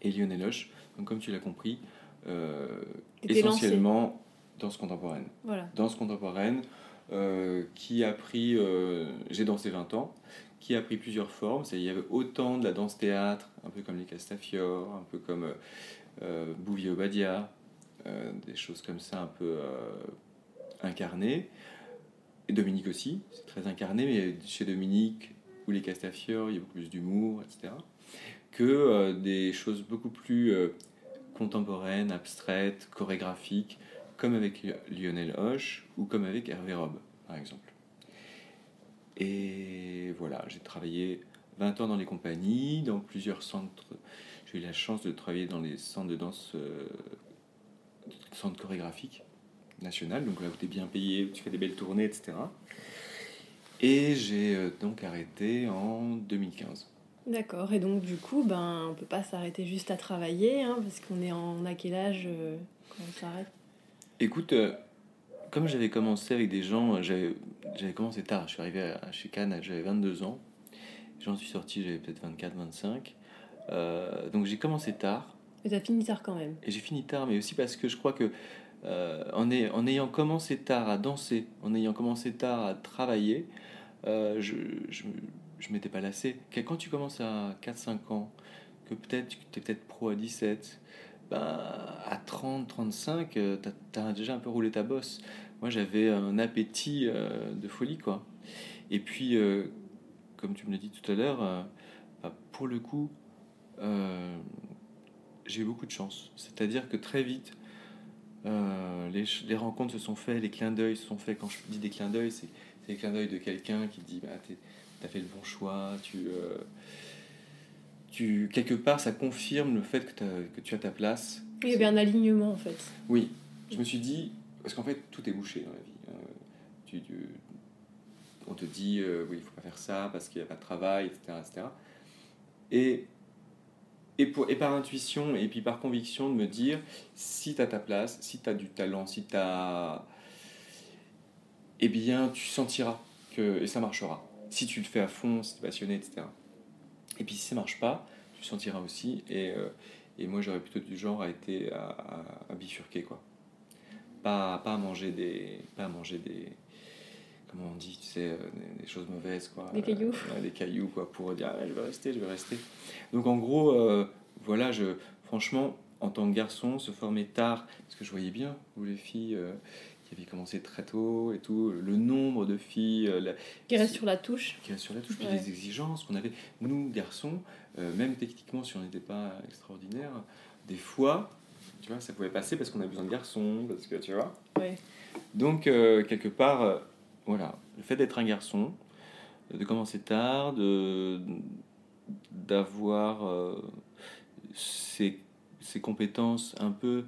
et 0.02 0.10
Lionel 0.10 0.42
Hoche. 0.42 0.70
Donc, 0.96 1.06
comme 1.06 1.18
tu 1.20 1.30
l'as 1.30 1.38
compris, 1.38 1.78
euh, 2.26 2.82
T'étais 3.20 3.42
lancé. 3.42 3.58
essentiellement 3.58 4.24
danse 4.58 4.76
contemporaine. 4.76 5.26
Voilà. 5.44 5.68
Danse 5.74 5.94
contemporaine 5.94 6.62
euh, 7.12 7.64
qui 7.74 8.04
a 8.04 8.12
pris, 8.12 8.56
euh, 8.56 9.06
j'ai 9.30 9.44
dansé 9.44 9.70
20 9.70 9.94
ans, 9.94 10.14
qui 10.60 10.74
a 10.74 10.80
pris 10.80 10.96
plusieurs 10.96 11.30
formes. 11.30 11.64
Il 11.72 11.80
y 11.80 11.90
avait 11.90 12.04
autant 12.08 12.56
de 12.56 12.64
la 12.64 12.72
danse 12.72 12.96
théâtre, 12.96 13.50
un 13.66 13.70
peu 13.70 13.82
comme 13.82 13.98
les 13.98 14.04
Castafiore, 14.04 14.94
un 14.94 15.04
peu 15.10 15.18
comme 15.18 15.52
euh, 16.22 16.54
Bouvier 16.56 16.90
Obadia, 16.90 17.52
euh, 18.06 18.32
des 18.46 18.56
choses 18.56 18.80
comme 18.80 19.00
ça 19.00 19.20
un 19.20 19.26
peu 19.26 19.58
euh, 19.58 19.92
incarnées. 20.82 21.50
Et 22.48 22.52
Dominique 22.52 22.86
aussi, 22.86 23.20
c'est 23.30 23.46
très 23.46 23.66
incarné, 23.66 24.06
mais 24.06 24.46
chez 24.46 24.64
Dominique 24.64 25.34
ou 25.66 25.70
les 25.70 25.82
Castafiore, 25.82 26.50
il 26.50 26.54
y 26.54 26.56
a 26.56 26.60
beaucoup 26.60 26.74
plus 26.74 26.88
d'humour, 26.88 27.42
etc. 27.42 27.72
Que 28.50 29.12
des 29.12 29.52
choses 29.52 29.82
beaucoup 29.82 30.10
plus 30.10 30.54
contemporaines, 31.34 32.12
abstraites, 32.12 32.88
chorégraphiques, 32.90 33.78
comme 34.16 34.34
avec 34.34 34.62
Lionel 34.90 35.34
Hoche 35.36 35.86
ou 35.98 36.04
comme 36.04 36.24
avec 36.24 36.48
Hervé 36.48 36.74
Robe, 36.74 36.98
par 37.26 37.36
exemple. 37.36 37.72
Et 39.16 40.12
voilà, 40.18 40.44
j'ai 40.48 40.60
travaillé 40.60 41.20
20 41.58 41.80
ans 41.80 41.88
dans 41.88 41.96
les 41.96 42.04
compagnies, 42.04 42.82
dans 42.82 43.00
plusieurs 43.00 43.42
centres. 43.42 43.86
J'ai 44.46 44.58
eu 44.58 44.60
la 44.60 44.72
chance 44.72 45.02
de 45.02 45.12
travailler 45.12 45.46
dans 45.46 45.60
les 45.60 45.76
centres 45.76 46.08
de 46.08 46.16
danse, 46.16 46.52
euh, 46.54 46.88
centres 48.32 48.60
chorégraphiques 48.60 49.22
nationales, 49.82 50.24
donc 50.24 50.40
là 50.40 50.48
où 50.48 50.56
tu 50.58 50.64
es 50.64 50.68
bien 50.68 50.86
payé, 50.86 51.24
où 51.24 51.28
tu 51.28 51.42
fais 51.42 51.50
des 51.50 51.58
belles 51.58 51.74
tournées, 51.74 52.04
etc. 52.04 52.32
Et 53.80 54.14
j'ai 54.14 54.56
euh, 54.56 54.70
donc 54.80 55.04
arrêté 55.04 55.68
en 55.68 56.16
2015. 56.16 56.88
D'accord. 57.26 57.72
Et 57.72 57.78
donc, 57.78 58.02
du 58.02 58.16
coup, 58.16 58.44
ben, 58.44 58.88
on 58.90 58.94
peut 58.94 59.06
pas 59.06 59.22
s'arrêter 59.22 59.64
juste 59.64 59.90
à 59.90 59.96
travailler, 59.96 60.62
hein, 60.62 60.76
parce 60.82 61.00
qu'on 61.00 61.22
est 61.22 61.32
en 61.32 61.56
on 61.62 61.64
a 61.64 61.74
quel 61.74 61.94
âge 61.94 62.24
euh, 62.26 62.56
quand 62.90 63.02
on 63.08 63.12
s'arrête? 63.20 63.46
Écoute, 64.20 64.52
euh, 64.52 64.72
comme 65.50 65.66
j'avais 65.66 65.88
commencé 65.88 66.34
avec 66.34 66.50
des 66.50 66.62
gens, 66.62 66.96
euh, 66.96 67.02
j'avais 67.02 67.92
commencé 67.94 68.22
tard. 68.22 68.46
Je 68.46 68.54
suis 68.54 68.60
arrivé 68.62 68.82
à, 68.82 69.10
chez 69.12 69.28
Cannes, 69.30 69.58
j'avais 69.62 69.82
22 69.82 70.22
ans. 70.22 70.38
J'en 71.20 71.34
suis 71.34 71.48
sorti, 71.48 71.82
j'avais 71.82 71.96
peut-être 71.98 72.20
24, 72.22 72.54
25. 72.56 73.14
Euh, 73.70 74.28
donc 74.28 74.44
j'ai 74.44 74.58
commencé 74.58 74.92
tard 74.92 75.34
Mais 75.64 75.70
t'as 75.70 75.80
fini 75.80 76.04
tard 76.04 76.22
quand 76.22 76.34
même? 76.34 76.54
et 76.62 76.70
j'ai 76.70 76.80
fini 76.80 77.02
tard, 77.04 77.26
mais 77.26 77.38
aussi 77.38 77.54
parce 77.54 77.76
que 77.76 77.88
je 77.88 77.96
crois 77.96 78.12
que 78.12 78.30
en, 79.32 79.50
ay- 79.50 79.70
en 79.70 79.86
ayant 79.86 80.08
commencé 80.08 80.58
tard 80.58 80.90
à 80.90 80.98
danser, 80.98 81.46
en 81.62 81.74
ayant 81.74 81.94
commencé 81.94 82.32
tard 82.34 82.66
à 82.66 82.74
travailler, 82.74 83.46
je, 84.04 84.54
je, 84.90 85.04
je 85.58 85.72
m'étais 85.72 85.88
pas 85.88 86.00
lassé. 86.00 86.36
Quand 86.54 86.76
tu 86.76 86.90
commences 86.90 87.20
à 87.20 87.56
4-5 87.62 88.12
ans, 88.12 88.32
que 88.86 88.94
peut-être 88.94 89.28
tu 89.28 89.58
es 89.58 89.62
peut-être 89.62 89.86
pro 89.86 90.10
à 90.10 90.14
17, 90.14 90.80
ben, 91.30 91.38
à 91.38 92.16
30, 92.24 92.68
35, 92.68 93.30
tu 93.30 93.40
as, 93.98 94.12
déjà 94.12 94.34
un 94.34 94.38
peu 94.38 94.50
roulé 94.50 94.70
ta 94.70 94.82
bosse. 94.82 95.20
Moi, 95.60 95.70
j'avais 95.70 96.10
un 96.10 96.38
appétit 96.38 97.06
euh, 97.06 97.52
de 97.54 97.68
folie, 97.68 97.98
quoi. 97.98 98.24
Et 98.90 99.00
puis, 99.00 99.36
euh, 99.36 99.64
comme 100.36 100.54
tu 100.54 100.66
me 100.66 100.72
l'as 100.72 100.78
dit 100.78 100.90
tout 100.90 101.10
à 101.10 101.14
l'heure, 101.14 101.42
euh, 101.42 101.62
bah, 102.22 102.34
pour 102.52 102.66
le 102.66 102.78
coup, 102.78 103.10
j'ai 105.46 105.62
eu 105.62 105.64
beaucoup 105.64 105.86
de 105.86 105.90
chance. 105.90 106.30
C'est-à-dire 106.36 106.88
que 106.88 106.96
très 106.96 107.22
vite, 107.22 107.52
les, 108.44 109.24
les 109.46 109.56
rencontres 109.56 109.92
se 109.92 109.98
sont 109.98 110.14
faites, 110.14 110.40
les 110.40 110.50
clins 110.50 110.70
d'œil 110.70 110.96
se 110.96 111.06
sont 111.06 111.18
faits. 111.18 111.38
Quand 111.38 111.48
je 111.48 111.58
dis 111.68 111.78
des 111.78 111.90
clins 111.90 112.08
d'œil, 112.08 112.30
c'est 112.30 112.48
les 112.88 112.96
clins 112.96 113.12
d'œil 113.12 113.28
de 113.28 113.38
quelqu'un 113.38 113.86
qui 113.88 114.00
dit 114.00 114.20
bah, 114.22 114.28
tu 115.04 115.10
as 115.10 115.12
fait 115.12 115.18
le 115.20 115.26
bon 115.26 115.42
choix, 115.42 115.92
tu, 116.02 116.28
euh, 116.28 116.56
tu, 118.10 118.48
quelque 118.52 118.74
part, 118.74 119.00
ça 119.00 119.12
confirme 119.12 119.74
le 119.74 119.82
fait 119.82 120.14
que, 120.14 120.24
que 120.54 120.60
tu 120.62 120.74
as 120.74 120.78
ta 120.78 120.90
place. 120.90 121.42
Il 121.62 121.70
y 121.70 121.74
avait 121.74 121.84
un 121.84 121.96
alignement 121.96 122.52
en 122.52 122.56
fait. 122.56 122.76
Oui, 123.08 123.30
je 123.70 123.76
me 123.76 123.84
suis 123.84 123.98
dit, 123.98 124.32
parce 124.62 124.74
qu'en 124.74 124.82
fait, 124.82 124.98
tout 125.10 125.28
est 125.28 125.32
bouché 125.32 125.60
dans 125.60 125.70
la 125.72 125.76
vie. 125.78 125.92
hein. 126.08 126.30
Tu- 126.86 127.00
tu- 127.00 127.28
on 128.46 128.54
te 128.54 128.64
dit, 128.64 129.00
euh, 129.00 129.24
oui, 129.30 129.38
il 129.38 129.42
faut 129.42 129.50
pas 129.52 129.62
faire 129.62 129.78
ça 129.78 130.08
parce 130.12 130.28
qu'il 130.28 130.40
n'y 130.40 130.44
a 130.44 130.48
pas 130.48 130.54
de 130.56 130.60
travail, 130.60 131.06
etc. 131.06 131.38
etc. 131.40 131.66
Et, 132.70 133.04
et, 134.18 134.26
pour, 134.26 134.50
et 134.50 134.56
par 134.56 134.72
intuition 134.74 135.34
et 135.34 135.48
puis 135.48 135.60
par 135.62 135.80
conviction 135.80 136.28
de 136.28 136.34
me 136.34 136.46
dire, 136.46 136.78
si 137.14 137.54
tu 137.54 137.62
as 137.62 137.66
ta 137.66 137.78
place, 137.78 138.18
si 138.20 138.38
tu 138.38 138.48
as 138.48 138.54
du 138.54 138.66
talent, 138.68 139.06
si 139.06 139.24
tu 139.24 139.36
as... 139.36 140.04
Eh 141.80 141.88
bien, 141.88 142.28
tu 142.28 142.46
sentiras 142.46 143.00
que... 143.34 143.62
Et 143.62 143.66
ça 143.66 143.80
marchera. 143.80 144.22
Si 144.54 144.66
tu 144.66 144.78
le 144.78 144.86
fais 144.86 145.00
à 145.00 145.08
fond, 145.08 145.42
si 145.42 145.54
tu 145.54 145.58
es 145.58 145.62
passionné, 145.66 145.96
etc. 145.96 146.22
Et 147.18 147.24
puis 147.24 147.34
si 147.34 147.42
ça 147.48 147.56
marche 147.56 147.80
pas, 147.80 148.06
tu 148.34 148.44
sentiras 148.44 148.78
aussi. 148.78 149.24
Et, 149.28 149.50
euh, 149.50 149.68
et 150.16 150.28
moi, 150.28 150.42
j'aurais 150.42 150.60
plutôt 150.60 150.78
du 150.78 150.96
genre 150.96 151.22
à, 151.22 151.28
été, 151.28 151.72
à, 151.72 151.86
à- 151.88 152.24
à 152.52 152.54
bifurquer, 152.54 153.02
quoi. 153.02 153.20
Pas, 154.22 154.58
pas 154.58 154.74
à 154.74 154.76
manger 154.78 155.10
des... 155.10 155.58
Pas 155.76 155.86
à 155.86 155.88
manger 155.88 156.18
des 156.18 156.50
comment 157.50 157.70
on 157.72 157.76
dit, 157.76 157.98
tu 158.00 158.06
sais, 158.06 158.30
euh, 158.30 158.36
des, 158.76 158.82
des 158.82 158.88
choses 158.88 159.08
mauvaises, 159.08 159.48
quoi. 159.48 159.70
Des 159.74 159.82
cailloux. 159.82 160.12
Euh, 160.30 160.34
ouais, 160.36 160.40
des 160.40 160.50
cailloux, 160.50 160.86
quoi, 160.88 161.10
pour 161.10 161.34
dire, 161.34 161.52
ah, 161.52 161.66
je 161.66 161.72
vais 161.72 161.82
rester, 161.82 162.12
je 162.12 162.20
vais 162.20 162.26
rester. 162.28 162.56
Donc, 163.12 163.26
en 163.26 163.36
gros, 163.36 163.72
euh, 163.72 164.08
voilà, 164.44 164.70
je, 164.70 164.94
franchement, 165.24 165.76
en 166.00 166.10
tant 166.10 166.28
que 166.30 166.34
garçon, 166.34 166.78
se 166.78 166.92
former 166.92 167.26
tard, 167.26 167.66
parce 167.86 167.96
que 167.96 168.04
je 168.04 168.10
voyais 168.12 168.30
bien 168.30 168.56
où 168.76 168.84
les 168.84 168.96
filles 168.96 169.36
qui 170.14 170.20
avaient 170.22 170.30
commencé 170.30 170.60
très 170.60 170.84
tôt 170.84 171.32
et 171.32 171.38
tout, 171.38 171.70
le 171.70 171.96
nombre 171.96 172.46
de 172.46 172.56
filles 172.56 173.08
euh, 173.08 173.20
la- 173.20 173.34
Qui 173.68 173.76
reste 173.76 173.94
sur 173.94 174.06
la 174.06 174.16
touche. 174.16 174.58
qui 174.62 174.72
restent 174.72 174.84
sur 174.84 174.94
la 174.94 175.00
touche, 175.00 175.16
puis 175.16 175.26
Ouais. 175.26 175.32
les 175.32 175.48
exigences 175.48 176.04
qu'on 176.04 176.14
avait. 176.14 176.32
Nous, 176.60 176.90
garçons, 176.90 177.40
euh, 177.78 177.94
même 177.94 178.14
techniquement, 178.16 178.62
si 178.64 178.76
on 178.76 178.80
n'était 178.80 179.00
pas 179.00 179.32
extraordinaire, 179.48 180.10
des 180.68 180.76
fois, 180.76 181.30
tu 181.80 181.90
vois, 181.90 182.00
ça 182.00 182.12
pouvait 182.12 182.30
passer 182.30 182.56
parce 182.56 182.70
qu'on 182.70 182.80
a 182.80 182.86
besoin 182.86 183.04
de 183.04 183.10
garçons, 183.10 183.64
parce 183.68 183.86
que 183.86 183.96
tu 183.96 184.12
vois. 184.14 184.34
Ouais. 184.58 184.76
Donc, 185.34 185.66
euh, 185.66 186.02
quelque 186.04 186.28
part, 186.28 186.62
euh, 186.62 186.78
voilà, 187.26 187.56
le 187.76 187.82
fait 187.82 187.96
d'être 187.96 188.18
un 188.18 188.24
garçon, 188.24 188.72
de 189.52 189.64
commencer 189.64 189.98
tard, 190.00 190.52
de 190.54 191.20
d'avoir 192.30 193.56
ses, 194.54 195.20
ses 195.60 195.80
compétences 195.80 196.54
un 196.60 196.70
peu 196.70 197.04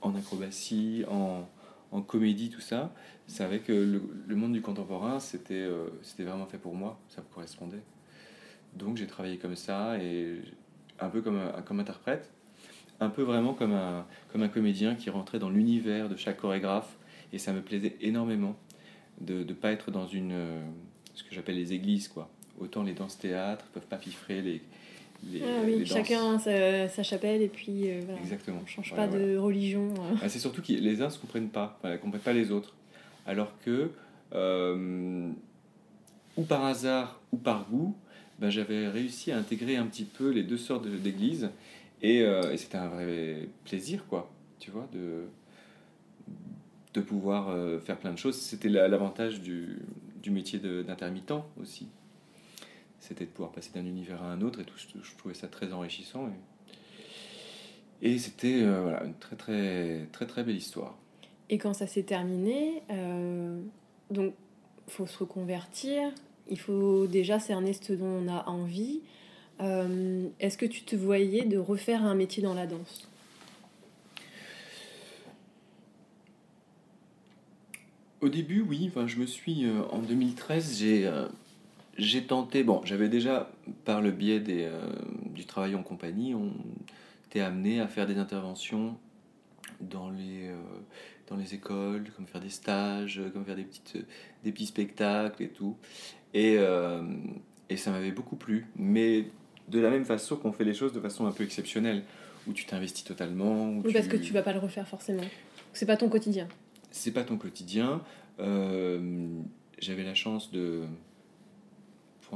en 0.00 0.14
acrobatie, 0.14 1.04
en, 1.08 1.48
en 1.96 2.02
comédie, 2.02 2.50
tout 2.50 2.60
ça, 2.60 2.92
c'est 3.26 3.42
avec 3.42 3.64
que 3.64 3.72
le, 3.72 4.36
monde 4.36 4.52
du 4.52 4.60
contemporain, 4.60 5.18
c'était 5.18 5.54
euh, 5.54 5.88
c'était 6.02 6.24
vraiment 6.24 6.44
fait 6.44 6.58
pour 6.58 6.74
moi, 6.74 7.00
ça 7.08 7.22
me 7.22 7.26
correspondait. 7.34 7.82
Donc 8.74 8.98
j'ai 8.98 9.06
travaillé 9.06 9.38
comme 9.38 9.56
ça, 9.56 9.98
et 9.98 10.42
un 11.00 11.08
peu 11.08 11.22
comme, 11.22 11.38
un, 11.38 11.62
comme 11.62 11.80
interprète, 11.80 12.30
un 13.00 13.08
peu 13.08 13.22
vraiment 13.22 13.54
comme 13.54 13.72
un, 13.72 14.06
comme 14.30 14.42
un 14.42 14.48
comédien 14.48 14.94
qui 14.94 15.08
rentrait 15.08 15.38
dans 15.38 15.48
l'univers 15.48 16.10
de 16.10 16.16
chaque 16.16 16.36
chorégraphe, 16.36 16.98
et 17.32 17.38
ça 17.38 17.54
me 17.54 17.62
plaisait 17.62 17.96
énormément 18.02 18.56
de 19.22 19.42
ne 19.42 19.52
pas 19.54 19.72
être 19.72 19.90
dans 19.90 20.06
une, 20.06 20.32
euh, 20.32 20.60
ce 21.14 21.24
que 21.24 21.34
j'appelle 21.34 21.56
les 21.56 21.72
églises, 21.72 22.08
quoi. 22.08 22.28
Autant 22.58 22.82
les 22.82 22.92
danses 22.92 23.18
théâtre 23.18 23.64
peuvent 23.72 23.86
pas 23.86 23.96
piffrer 23.96 24.42
les, 24.42 24.62
les, 25.24 25.42
Ah 25.42 25.62
oui, 25.64 25.86
chacun 25.86 26.38
sa, 26.38 26.88
sa 26.88 27.02
chapelle 27.02 27.42
et 27.42 27.48
puis 27.48 27.90
euh, 27.90 28.00
voilà. 28.04 28.20
Exactement. 28.20 28.60
On 28.62 28.66
change 28.66 28.88
Voilà, 28.94 29.08
pas 29.08 29.18
de 29.18 29.36
religion. 29.36 29.88
euh. 29.88 30.14
Ah, 30.22 30.28
c'est 30.28 30.38
surtout 30.38 30.62
que 30.62 30.72
les 30.72 31.00
uns 31.02 31.06
ne 31.06 31.10
se 31.10 31.18
comprennent 31.18 31.48
pas, 31.50 31.76
enfin, 31.78 31.92
ne 31.92 31.96
comprennent 31.98 32.20
pas 32.22 32.32
les 32.32 32.50
autres. 32.50 32.74
Alors 33.26 33.52
que, 33.64 33.90
euh, 34.34 35.30
ou 36.36 36.42
par 36.42 36.64
hasard, 36.64 37.20
ou 37.32 37.36
par 37.36 37.68
goût, 37.68 37.96
ben, 38.38 38.50
j'avais 38.50 38.88
réussi 38.88 39.32
à 39.32 39.38
intégrer 39.38 39.76
un 39.76 39.86
petit 39.86 40.04
peu 40.04 40.30
les 40.30 40.42
deux 40.42 40.58
sortes 40.58 40.86
d'églises. 40.86 41.50
Et, 42.02 42.22
euh, 42.22 42.52
et 42.52 42.56
c'était 42.58 42.76
un 42.76 42.88
vrai 42.88 43.48
plaisir, 43.64 44.04
quoi, 44.06 44.30
tu 44.58 44.70
vois, 44.70 44.86
de, 44.92 45.22
de 46.94 47.00
pouvoir 47.00 47.54
faire 47.80 47.96
plein 47.98 48.12
de 48.12 48.18
choses. 48.18 48.36
C'était 48.36 48.68
la- 48.68 48.88
l'avantage 48.88 49.40
du, 49.40 49.78
du 50.22 50.30
métier 50.30 50.58
d'intermittent 50.58 51.32
aussi. 51.60 51.88
C'était 53.06 53.24
de 53.24 53.30
pouvoir 53.30 53.52
passer 53.52 53.70
d'un 53.72 53.86
univers 53.86 54.22
à 54.22 54.26
un 54.26 54.40
autre 54.40 54.60
et 54.60 54.64
tout. 54.64 54.74
Je, 54.76 55.16
trouvais 55.16 55.34
ça 55.34 55.46
très 55.46 55.72
enrichissant. 55.72 56.28
Et, 58.02 58.10
et 58.10 58.18
c'était 58.18 58.62
euh, 58.62 58.82
voilà, 58.82 59.04
une 59.04 59.14
très, 59.14 59.36
très, 59.36 60.06
très, 60.10 60.26
très 60.26 60.42
belle 60.42 60.56
histoire. 60.56 60.96
Et 61.48 61.58
quand 61.58 61.72
ça 61.72 61.86
s'est 61.86 62.02
terminé, 62.02 62.82
euh, 62.90 63.60
donc 64.10 64.34
faut 64.88 65.06
se 65.06 65.18
reconvertir. 65.18 66.12
Il 66.50 66.58
faut 66.58 67.06
déjà 67.06 67.38
cerner 67.38 67.72
ce 67.72 67.92
dont 67.92 68.06
on 68.06 68.28
a 68.28 68.48
envie. 68.48 69.02
Euh, 69.60 70.28
Est-ce 70.40 70.58
que 70.58 70.66
tu 70.66 70.82
te 70.82 70.96
voyais 70.96 71.44
de 71.44 71.58
refaire 71.58 72.04
un 72.04 72.14
métier 72.14 72.42
dans 72.42 72.54
la 72.54 72.66
danse? 72.66 73.08
Au 78.20 78.28
début, 78.28 78.62
oui. 78.62 78.86
Enfin, 78.88 79.06
je 79.06 79.16
me 79.18 79.26
suis 79.26 79.64
euh, 79.64 79.82
en 79.90 79.98
2013, 79.98 80.78
j'ai 80.78 81.06
euh, 81.06 81.26
j'ai 81.98 82.24
tenté. 82.24 82.62
Bon, 82.64 82.80
j'avais 82.84 83.08
déjà 83.08 83.50
par 83.84 84.00
le 84.00 84.10
biais 84.10 84.40
des, 84.40 84.64
euh, 84.64 84.80
du 85.30 85.44
travail 85.44 85.74
en 85.74 85.82
compagnie, 85.82 86.34
on 86.34 86.52
était 87.26 87.40
amené 87.40 87.80
à 87.80 87.88
faire 87.88 88.06
des 88.06 88.18
interventions 88.18 88.96
dans 89.80 90.10
les 90.10 90.48
euh, 90.48 90.56
dans 91.28 91.36
les 91.36 91.54
écoles, 91.54 92.04
comme 92.14 92.26
faire 92.26 92.40
des 92.40 92.50
stages, 92.50 93.20
comme 93.32 93.44
faire 93.44 93.56
des 93.56 93.64
petites 93.64 93.98
des 94.44 94.52
petits 94.52 94.66
spectacles 94.66 95.42
et 95.42 95.48
tout. 95.48 95.76
Et 96.34 96.56
euh, 96.58 97.02
et 97.68 97.76
ça 97.76 97.90
m'avait 97.90 98.12
beaucoup 98.12 98.36
plu. 98.36 98.66
Mais 98.76 99.26
de 99.68 99.80
la 99.80 99.90
même 99.90 100.04
façon 100.04 100.36
qu'on 100.36 100.52
fait 100.52 100.64
les 100.64 100.74
choses 100.74 100.92
de 100.92 101.00
façon 101.00 101.26
un 101.26 101.32
peu 101.32 101.44
exceptionnelle, 101.44 102.04
où 102.46 102.52
tu 102.52 102.64
t'investis 102.64 103.04
totalement. 103.04 103.70
où 103.70 103.82
Oui, 103.84 103.92
parce 103.92 104.06
que 104.06 104.16
tu 104.16 104.32
vas 104.32 104.42
pas 104.42 104.52
le 104.52 104.60
refaire 104.60 104.86
forcément. 104.86 105.24
C'est 105.72 105.86
pas 105.86 105.96
ton 105.96 106.08
quotidien. 106.08 106.48
c'est 106.90 107.12
pas 107.12 107.24
ton 107.24 107.36
quotidien. 107.36 108.02
J'avais 109.78 110.04
la 110.04 110.14
chance 110.14 110.52
de, 110.52 110.84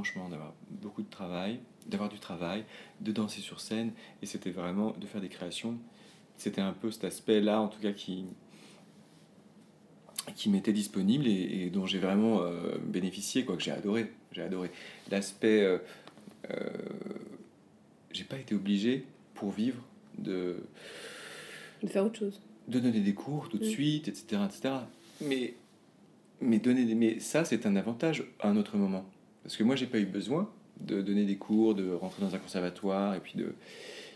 franchement, 0.03 0.31
d'avoir 0.31 0.55
beaucoup 0.71 1.03
de 1.03 1.11
travail, 1.11 1.61
d'avoir 1.87 2.09
du 2.09 2.19
travail, 2.19 2.65
de 3.03 3.13
danser 3.13 3.43
sur 3.43 3.61
scène, 3.61 3.93
et 4.23 4.27
c'était 4.27 4.51
vraiment 4.51 4.93
de 4.99 5.07
faire 5.07 5.21
des 5.21 5.29
créations. 5.29 5.77
C'était 6.39 6.63
un 6.63 6.73
peu 6.73 6.91
cet 6.91 7.05
aspect-là, 7.05 7.61
en 7.61 7.69
tout 7.69 7.81
cas, 7.81 7.93
qui 7.93 8.25
qui 10.37 10.49
m'était 10.49 10.73
disponible 10.73 11.27
et, 11.27 11.65
et 11.67 11.71
dont 11.71 11.87
j'ai 11.87 11.99
vraiment 11.99 12.41
euh, 12.43 12.77
bénéficié, 12.87 13.45
quoi, 13.45 13.57
que 13.57 13.63
j'ai 13.63 13.73
adoré. 13.73 14.13
J'ai 14.33 14.43
adoré. 14.43 14.71
L'aspect, 15.11 15.63
euh, 15.63 15.79
euh, 16.51 16.69
j'ai 18.13 18.25
pas 18.25 18.37
été 18.39 18.55
obligé 18.55 19.05
pour 19.35 19.51
vivre 19.51 19.83
de 20.19 20.59
De 21.83 21.89
faire 21.89 22.05
autre 22.05 22.19
chose. 22.19 22.41
de 22.69 22.79
donner 22.79 23.01
des 23.01 23.15
cours 23.15 23.49
tout 23.49 23.59
de 23.59 23.65
Mm. 23.67 23.69
suite, 23.71 24.09
etc., 24.09 24.43
etc. 24.47 24.75
Mais, 25.23 25.55
mais, 26.41 26.59
donner 26.59 26.85
des, 26.85 26.95
mais 26.95 27.19
ça, 27.19 27.45
c'est 27.45 27.67
un 27.67 27.75
avantage 27.77 28.25
à 28.41 28.49
un 28.49 28.57
autre 28.57 28.77
moment. 28.77 29.05
Parce 29.43 29.57
que 29.57 29.63
moi, 29.63 29.77
j'ai 29.77 29.87
pas 29.87 29.99
eu 29.99 30.07
besoin 30.07 30.51
de 30.81 31.03
donner 31.03 31.25
des 31.25 31.37
cours, 31.37 31.75
de 31.75 31.91
rentrer 31.93 32.23
dans 32.23 32.35
un 32.35 32.39
conservatoire, 32.39 33.15
et 33.15 33.21
puis 33.21 33.35
de... 33.37 33.55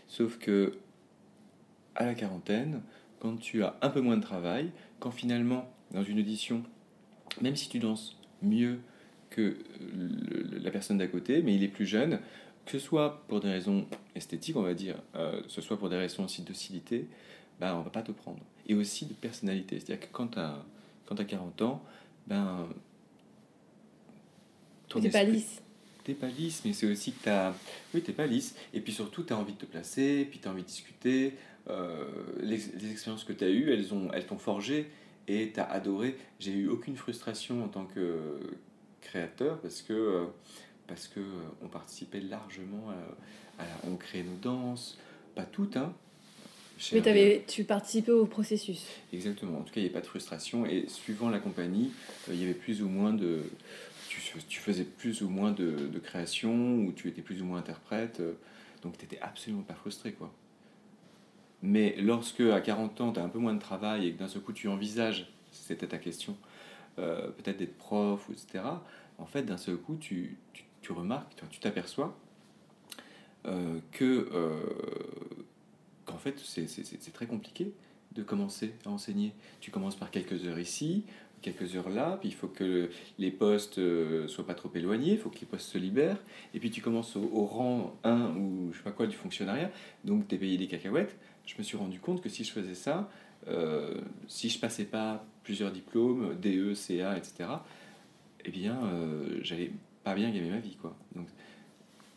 Sauf 0.07 0.37
que, 0.37 0.77
à 1.95 2.05
la 2.05 2.13
quarantaine, 2.13 2.81
quand 3.19 3.37
tu 3.37 3.63
as 3.63 3.75
un 3.81 3.89
peu 3.89 4.01
moins 4.01 4.17
de 4.17 4.21
travail, 4.21 4.71
quand 4.99 5.11
finalement, 5.11 5.71
dans 5.91 6.03
une 6.03 6.19
audition, 6.19 6.63
même 7.41 7.55
si 7.55 7.69
tu 7.69 7.79
danses 7.79 8.19
mieux 8.41 8.79
que 9.29 9.57
la 10.61 10.71
personne 10.71 10.97
d'à 10.97 11.07
côté, 11.07 11.41
mais 11.41 11.55
il 11.55 11.63
est 11.63 11.69
plus 11.69 11.85
jeune, 11.85 12.19
que 12.65 12.71
ce 12.71 12.79
soit 12.79 13.23
pour 13.27 13.39
des 13.39 13.49
raisons 13.49 13.85
esthétiques, 14.15 14.55
on 14.55 14.63
va 14.63 14.73
dire, 14.73 14.95
euh, 15.15 15.41
que 15.41 15.51
ce 15.51 15.61
soit 15.61 15.77
pour 15.77 15.89
des 15.89 15.97
raisons 15.97 16.25
aussi 16.25 16.41
de 16.41 16.47
docilité, 16.47 17.07
ben, 17.59 17.75
on 17.75 17.81
va 17.81 17.89
pas 17.89 18.01
te 18.01 18.11
prendre. 18.11 18.39
Et 18.67 18.73
aussi 18.73 19.05
de 19.05 19.13
personnalité. 19.13 19.79
C'est-à-dire 19.79 20.07
que 20.07 20.11
quand 20.11 20.27
tu 20.27 20.39
as, 20.39 20.63
as 21.09 21.25
40 21.25 21.61
ans, 21.61 21.83
ben. 22.27 22.67
T'es 25.01 25.09
pas 25.09 25.23
lisse. 25.23 25.61
T'es 26.03 26.13
pas 26.13 26.27
lisse, 26.27 26.61
mais 26.65 26.73
c'est 26.73 26.85
aussi 26.91 27.11
que 27.13 27.23
tu 27.23 27.29
as. 27.29 27.53
Oui, 27.93 28.01
t'es 28.01 28.11
pas 28.13 28.27
lisse. 28.27 28.55
Et 28.73 28.79
puis 28.81 28.93
surtout, 28.93 29.23
tu 29.23 29.33
as 29.33 29.37
envie 29.37 29.53
de 29.53 29.57
te 29.57 29.65
placer, 29.65 30.27
puis 30.29 30.39
tu 30.39 30.47
as 30.47 30.51
envie 30.51 30.61
de 30.61 30.67
discuter. 30.67 31.33
Euh, 31.69 32.05
les, 32.41 32.57
les 32.79 32.91
expériences 32.91 33.23
que 33.23 33.33
tu 33.33 33.43
as 33.43 33.49
eues, 33.49 33.71
elles 33.71 33.91
ont- 33.93 34.11
elles 34.13 34.27
t'ont 34.27 34.37
forgé 34.37 34.87
et 35.27 35.51
tu 35.51 35.59
as 35.59 35.63
adoré. 35.65 36.15
J'ai 36.39 36.51
eu 36.51 36.67
aucune 36.67 36.95
frustration 36.95 37.63
en 37.63 37.67
tant 37.67 37.85
que 37.85 38.39
créateur 39.01 39.59
parce 39.59 39.81
que. 39.81 39.93
euh, 39.93 40.25
parce 40.87 41.07
que 41.07 41.19
euh, 41.19 41.23
on 41.63 41.67
participait 41.67 42.19
largement 42.19 42.91
à, 43.57 43.63
à 43.63 43.65
la- 43.65 43.89
on 43.91 43.95
créait 43.95 44.21
nos 44.21 44.35
danses, 44.39 44.99
pas 45.33 45.43
toutes, 45.45 45.77
hein. 45.77 45.91
Mais 46.91 47.01
t'avais, 47.01 47.43
tu 47.47 47.63
participais 47.63 48.11
au 48.11 48.25
processus. 48.27 48.83
Exactement. 49.13 49.57
En 49.59 49.61
tout 49.61 49.73
cas, 49.73 49.79
il 49.79 49.83
n'y 49.83 49.85
avait 49.85 49.93
pas 49.93 50.01
de 50.01 50.05
frustration. 50.05 50.65
Et 50.67 50.85
suivant 50.89 51.29
la 51.29 51.39
compagnie, 51.39 51.91
il 52.29 52.35
y 52.39 52.43
avait 52.43 52.53
plus 52.53 52.83
ou 52.83 52.87
moins 52.89 53.13
de. 53.13 53.39
Tu, 54.47 54.59
faisais 54.59 54.83
plus 54.83 55.21
ou 55.21 55.29
moins 55.29 55.51
de, 55.51 55.99
création, 55.99 56.79
ou 56.79 56.91
tu 56.91 57.07
étais 57.07 57.21
plus 57.21 57.41
ou 57.41 57.45
moins 57.45 57.59
interprète. 57.59 58.19
euh, 58.19 58.33
donc, 58.81 58.97
tu 58.97 59.05
n'étais 59.05 59.19
absolument 59.19 59.63
pas 59.63 59.73
frustré, 59.73 60.13
quoi. 60.13 60.31
Mais 61.61 61.95
lorsque, 61.99 62.41
à 62.41 62.61
40 62.61 63.01
ans, 63.01 63.11
tu 63.13 63.19
as 63.19 63.23
un 63.23 63.29
peu 63.29 63.39
moins 63.39 63.53
de 63.53 63.59
travail 63.59 64.07
et 64.07 64.13
que 64.13 64.19
d'un 64.19 64.27
seul 64.27 64.41
coup, 64.41 64.53
tu 64.53 64.67
envisages, 64.67 65.31
c'était 65.51 65.87
ta 65.87 65.97
question, 65.97 66.37
euh, 66.99 67.29
peut-être 67.31 67.57
d'être 67.57 67.77
prof, 67.77 68.29
etc., 68.29 68.63
en 69.17 69.25
fait, 69.25 69.43
d'un 69.43 69.57
seul 69.57 69.77
coup, 69.77 69.95
tu, 69.95 70.37
tu, 70.81 70.91
remarques, 70.91 71.33
tu- 71.49 71.59
t'aperçois 71.59 72.17
euh, 73.45 73.79
que. 73.91 74.29
qu'en 76.05 76.17
fait, 76.17 76.37
c'est 76.39 77.13
très 77.13 77.25
compliqué 77.25 77.73
de 78.15 78.23
commencer 78.23 78.73
à 78.85 78.89
enseigner. 78.89 79.33
Tu 79.59 79.71
commences 79.71 79.95
par 79.95 80.09
quelques 80.09 80.45
heures 80.45 80.59
ici, 80.59 81.03
quelques 81.45 81.75
heures 81.75 81.89
là, 81.89 82.17
puis 82.19 82.29
il 82.29 82.35
faut 82.35 82.47
que 82.47 82.89
les 83.19 83.31
postes 83.31 83.77
euh, 83.77 84.27
soient 84.27 84.47
pas 84.47 84.55
trop 84.55 84.71
éloignés, 84.73 85.11
il 85.11 85.17
faut 85.17 85.29
que 85.29 85.39
les 85.39 85.45
postes 85.45 85.69
se 85.69 85.77
libèrent, 85.77 86.17
et 86.53 86.59
puis 86.59 86.71
tu 86.71 86.81
commences 86.81 87.15
au, 87.15 87.45
rang 87.45 87.95
1 88.03 88.35
ou 88.35 88.69
je 88.71 88.77
sais 88.77 88.83
pas 88.83 88.91
quoi 88.91 89.05
du 89.05 89.15
fonctionnariat, 89.15 89.69
donc 90.03 90.27
tu 90.27 90.35
es 90.35 90.37
payé 90.37 90.57
des 90.57 90.67
cacahuètes. 90.67 91.15
Je 91.45 91.53
me 91.57 91.63
suis 91.63 91.77
rendu 91.77 91.99
compte 91.99 92.21
que 92.21 92.29
si 92.29 92.43
je 92.43 92.51
faisais 92.51 92.73
ça, 92.73 93.09
euh, 93.47 94.01
si 94.27 94.49
je 94.49 94.59
passais 94.59 94.85
pas 94.85 95.23
plusieurs 95.43 95.71
diplômes, 95.71 96.35
DE, 96.41 96.73
CA, 96.73 97.15
etc., 97.15 97.49
eh 98.43 98.51
bien, 98.51 98.79
euh, 98.83 99.39
j'allais 99.43 99.71
pas 100.03 100.15
bien 100.15 100.31
gagner 100.31 100.49
ma 100.49 100.59
vie, 100.59 100.75
quoi. 100.75 100.95
Donc, 101.15 101.27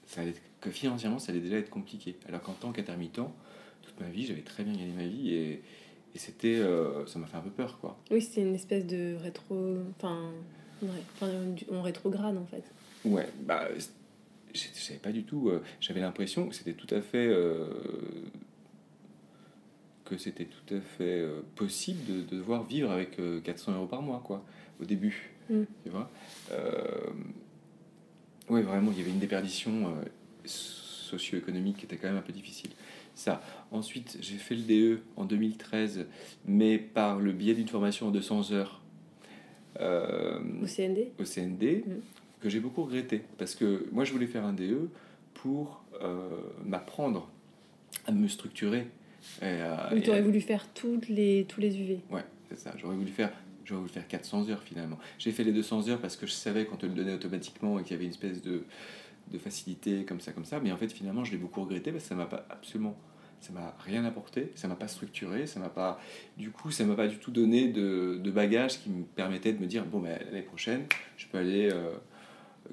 ça 0.07 0.23
allait 0.23 0.35
que 0.61 0.71
financièrement, 0.71 1.19
ça 1.19 1.33
allait 1.33 1.41
déjà 1.41 1.57
être 1.57 1.71
compliqué. 1.71 2.17
Alors 2.27 2.41
qu'en 2.41 2.55
tant 2.55 2.73
qu'intermittent, 2.73 3.21
toute 3.83 4.01
ma 4.01 4.09
vie, 4.09 4.27
j'avais 4.27 4.41
très 4.41 4.65
bien 4.65 4.73
gagné 4.73 4.93
ma 4.93 5.07
vie 5.07 5.35
et, 5.35 5.63
et 6.15 6.19
c'était, 6.19 6.57
euh, 6.57 7.07
ça 7.07 7.19
m'a 7.19 7.27
fait 7.27 7.37
un 7.37 7.41
peu 7.43 7.51
peur, 7.51 7.79
quoi. 7.81 7.97
Oui, 8.11 8.21
c'était 8.23 8.43
une 8.43 8.55
espèce 8.55 8.87
de 8.87 9.17
rétro. 9.17 9.77
Enfin, 9.97 10.31
ouais, 10.83 10.89
on 11.71 11.83
rétrograde 11.83 12.37
en 12.37 12.47
fait. 12.47 12.65
Ouais, 13.05 13.29
bah, 13.43 13.69
je 14.55 14.61
savais 14.75 14.99
pas 14.99 15.13
du 15.13 15.25
tout. 15.25 15.51
euh, 15.51 15.63
J'avais 15.81 16.01
l'impression 16.01 16.49
que 16.49 16.55
c'était 16.55 16.73
tout 16.73 16.93
à 16.95 17.01
fait. 17.01 17.27
euh, 17.29 17.67
que 20.05 20.17
c'était 20.17 20.47
tout 20.47 20.75
à 20.75 20.81
fait 20.81 21.23
possible 21.55 22.03
de, 22.07 22.23
de 22.23 22.37
devoir 22.37 22.65
vivre 22.65 22.91
avec 22.91 23.19
euh, 23.19 23.41
400 23.43 23.73
euros 23.75 23.87
par 23.87 24.01
mois, 24.01 24.23
quoi, 24.25 24.43
au 24.81 24.87
début. 24.87 25.31
Mm. 25.51 25.65
Tu 25.85 25.91
vois 25.91 26.11
Oui, 28.49 28.63
vraiment, 28.63 28.91
il 28.93 28.99
y 28.99 29.03
avait 29.03 29.11
une 29.11 29.19
déperdition 29.19 29.95
socio-économique 30.47 31.77
qui 31.77 31.85
était 31.85 31.97
quand 31.99 32.09
même 32.09 32.17
un 32.17 32.23
peu 32.23 32.33
difficile. 32.33 32.71
Ça. 33.19 33.43
Ensuite, 33.73 34.17
j'ai 34.21 34.37
fait 34.37 34.55
le 34.55 34.63
DE 34.63 35.01
en 35.17 35.25
2013, 35.25 36.07
mais 36.47 36.79
par 36.79 37.19
le 37.19 37.33
biais 37.33 37.55
d'une 37.55 37.67
formation 37.67 38.07
en 38.07 38.11
200 38.13 38.53
heures. 38.53 38.81
euh, 39.81 40.39
Au 40.63 40.67
CND 40.67 41.11
au 41.19 41.25
CND 41.25 41.83
Mm. 41.85 41.93
que 42.41 42.49
j'ai 42.49 42.61
beaucoup 42.61 42.85
regretté 42.85 43.23
parce 43.37 43.55
que 43.57 43.87
moi 43.91 44.05
je 44.05 44.13
voulais 44.13 44.27
faire 44.29 44.45
un 44.45 44.53
DE 44.53 44.89
pour 45.35 45.83
euh, 46.01 46.29
m'apprendre 46.65 47.29
à 48.07 48.13
me 48.13 48.29
structurer. 48.29 48.87
Et 49.43 50.01
tu 50.01 50.11
aurais 50.11 50.23
voulu 50.23 50.41
faire 50.41 50.67
toutes 50.73 51.09
les, 51.09 51.45
tous 51.49 51.61
les 51.61 51.77
UV. 51.77 51.99
Ouais, 52.11 52.25
c'est 52.49 52.59
ça. 52.59 52.73
J'aurais 52.79 52.95
voulu 52.95 53.11
faire. 53.11 53.33
J'aurais 53.65 53.81
voulu 53.81 53.93
faire 53.93 54.07
400 54.07 54.49
heures 54.49 54.63
finalement. 54.63 54.99
J'ai 55.19 55.33
fait 55.33 55.43
les 55.45 55.53
200 55.53 55.89
heures 55.89 56.01
parce 56.01 56.17
que 56.17 56.25
je 56.27 56.33
savais 56.33 56.65
qu'on 56.67 56.77
te 56.77 56.87
le 56.87 56.93
donnait 56.93 57.15
automatiquement 57.15 57.81
et 57.81 57.83
qu'il 57.83 57.93
y 57.93 57.95
avait 57.97 58.05
une 58.05 58.11
espèce 58.13 58.41
de, 58.43 58.63
de 59.33 59.39
facilité 59.39 60.05
comme 60.05 60.21
ça, 60.21 60.31
comme 60.33 60.45
ça. 60.47 60.59
Mais 60.61 60.73
en 60.73 60.77
fait, 60.79 60.89
finalement, 60.91 61.25
je 61.25 61.33
l'ai 61.33 61.37
beaucoup 61.37 61.61
regretté 61.63 61.91
parce 61.93 62.05
que 62.05 62.09
ça 62.09 62.15
m'a 62.15 62.25
pas 62.27 62.47
absolument. 62.49 62.97
Ça 63.41 63.53
m'a 63.53 63.75
rien 63.85 64.05
apporté, 64.05 64.51
ça 64.57 64.67
m'a 64.69 64.75
pas 64.75 64.89
structuré, 64.89 65.47
ça 65.47 65.61
m'a 65.61 65.69
pas. 65.69 66.01
Du 66.37 66.51
coup, 66.51 66.71
ça 66.71 66.85
m'a 66.85 66.95
pas 66.97 67.07
du 67.07 67.19
tout 67.19 67.31
donné 67.31 67.69
de, 67.69 68.19
de 68.23 68.31
bagage 68.31 68.81
qui 68.81 68.91
me 68.91 69.05
permettait 69.05 69.53
de 69.53 69.61
me 69.61 69.67
dire 69.67 69.85
bon, 69.85 70.01
ben, 70.01 70.19
l'année 70.27 70.43
prochaine, 70.43 70.87
je 71.17 71.27
peux 71.29 71.39
aller 71.39 71.71
euh, 71.73 71.93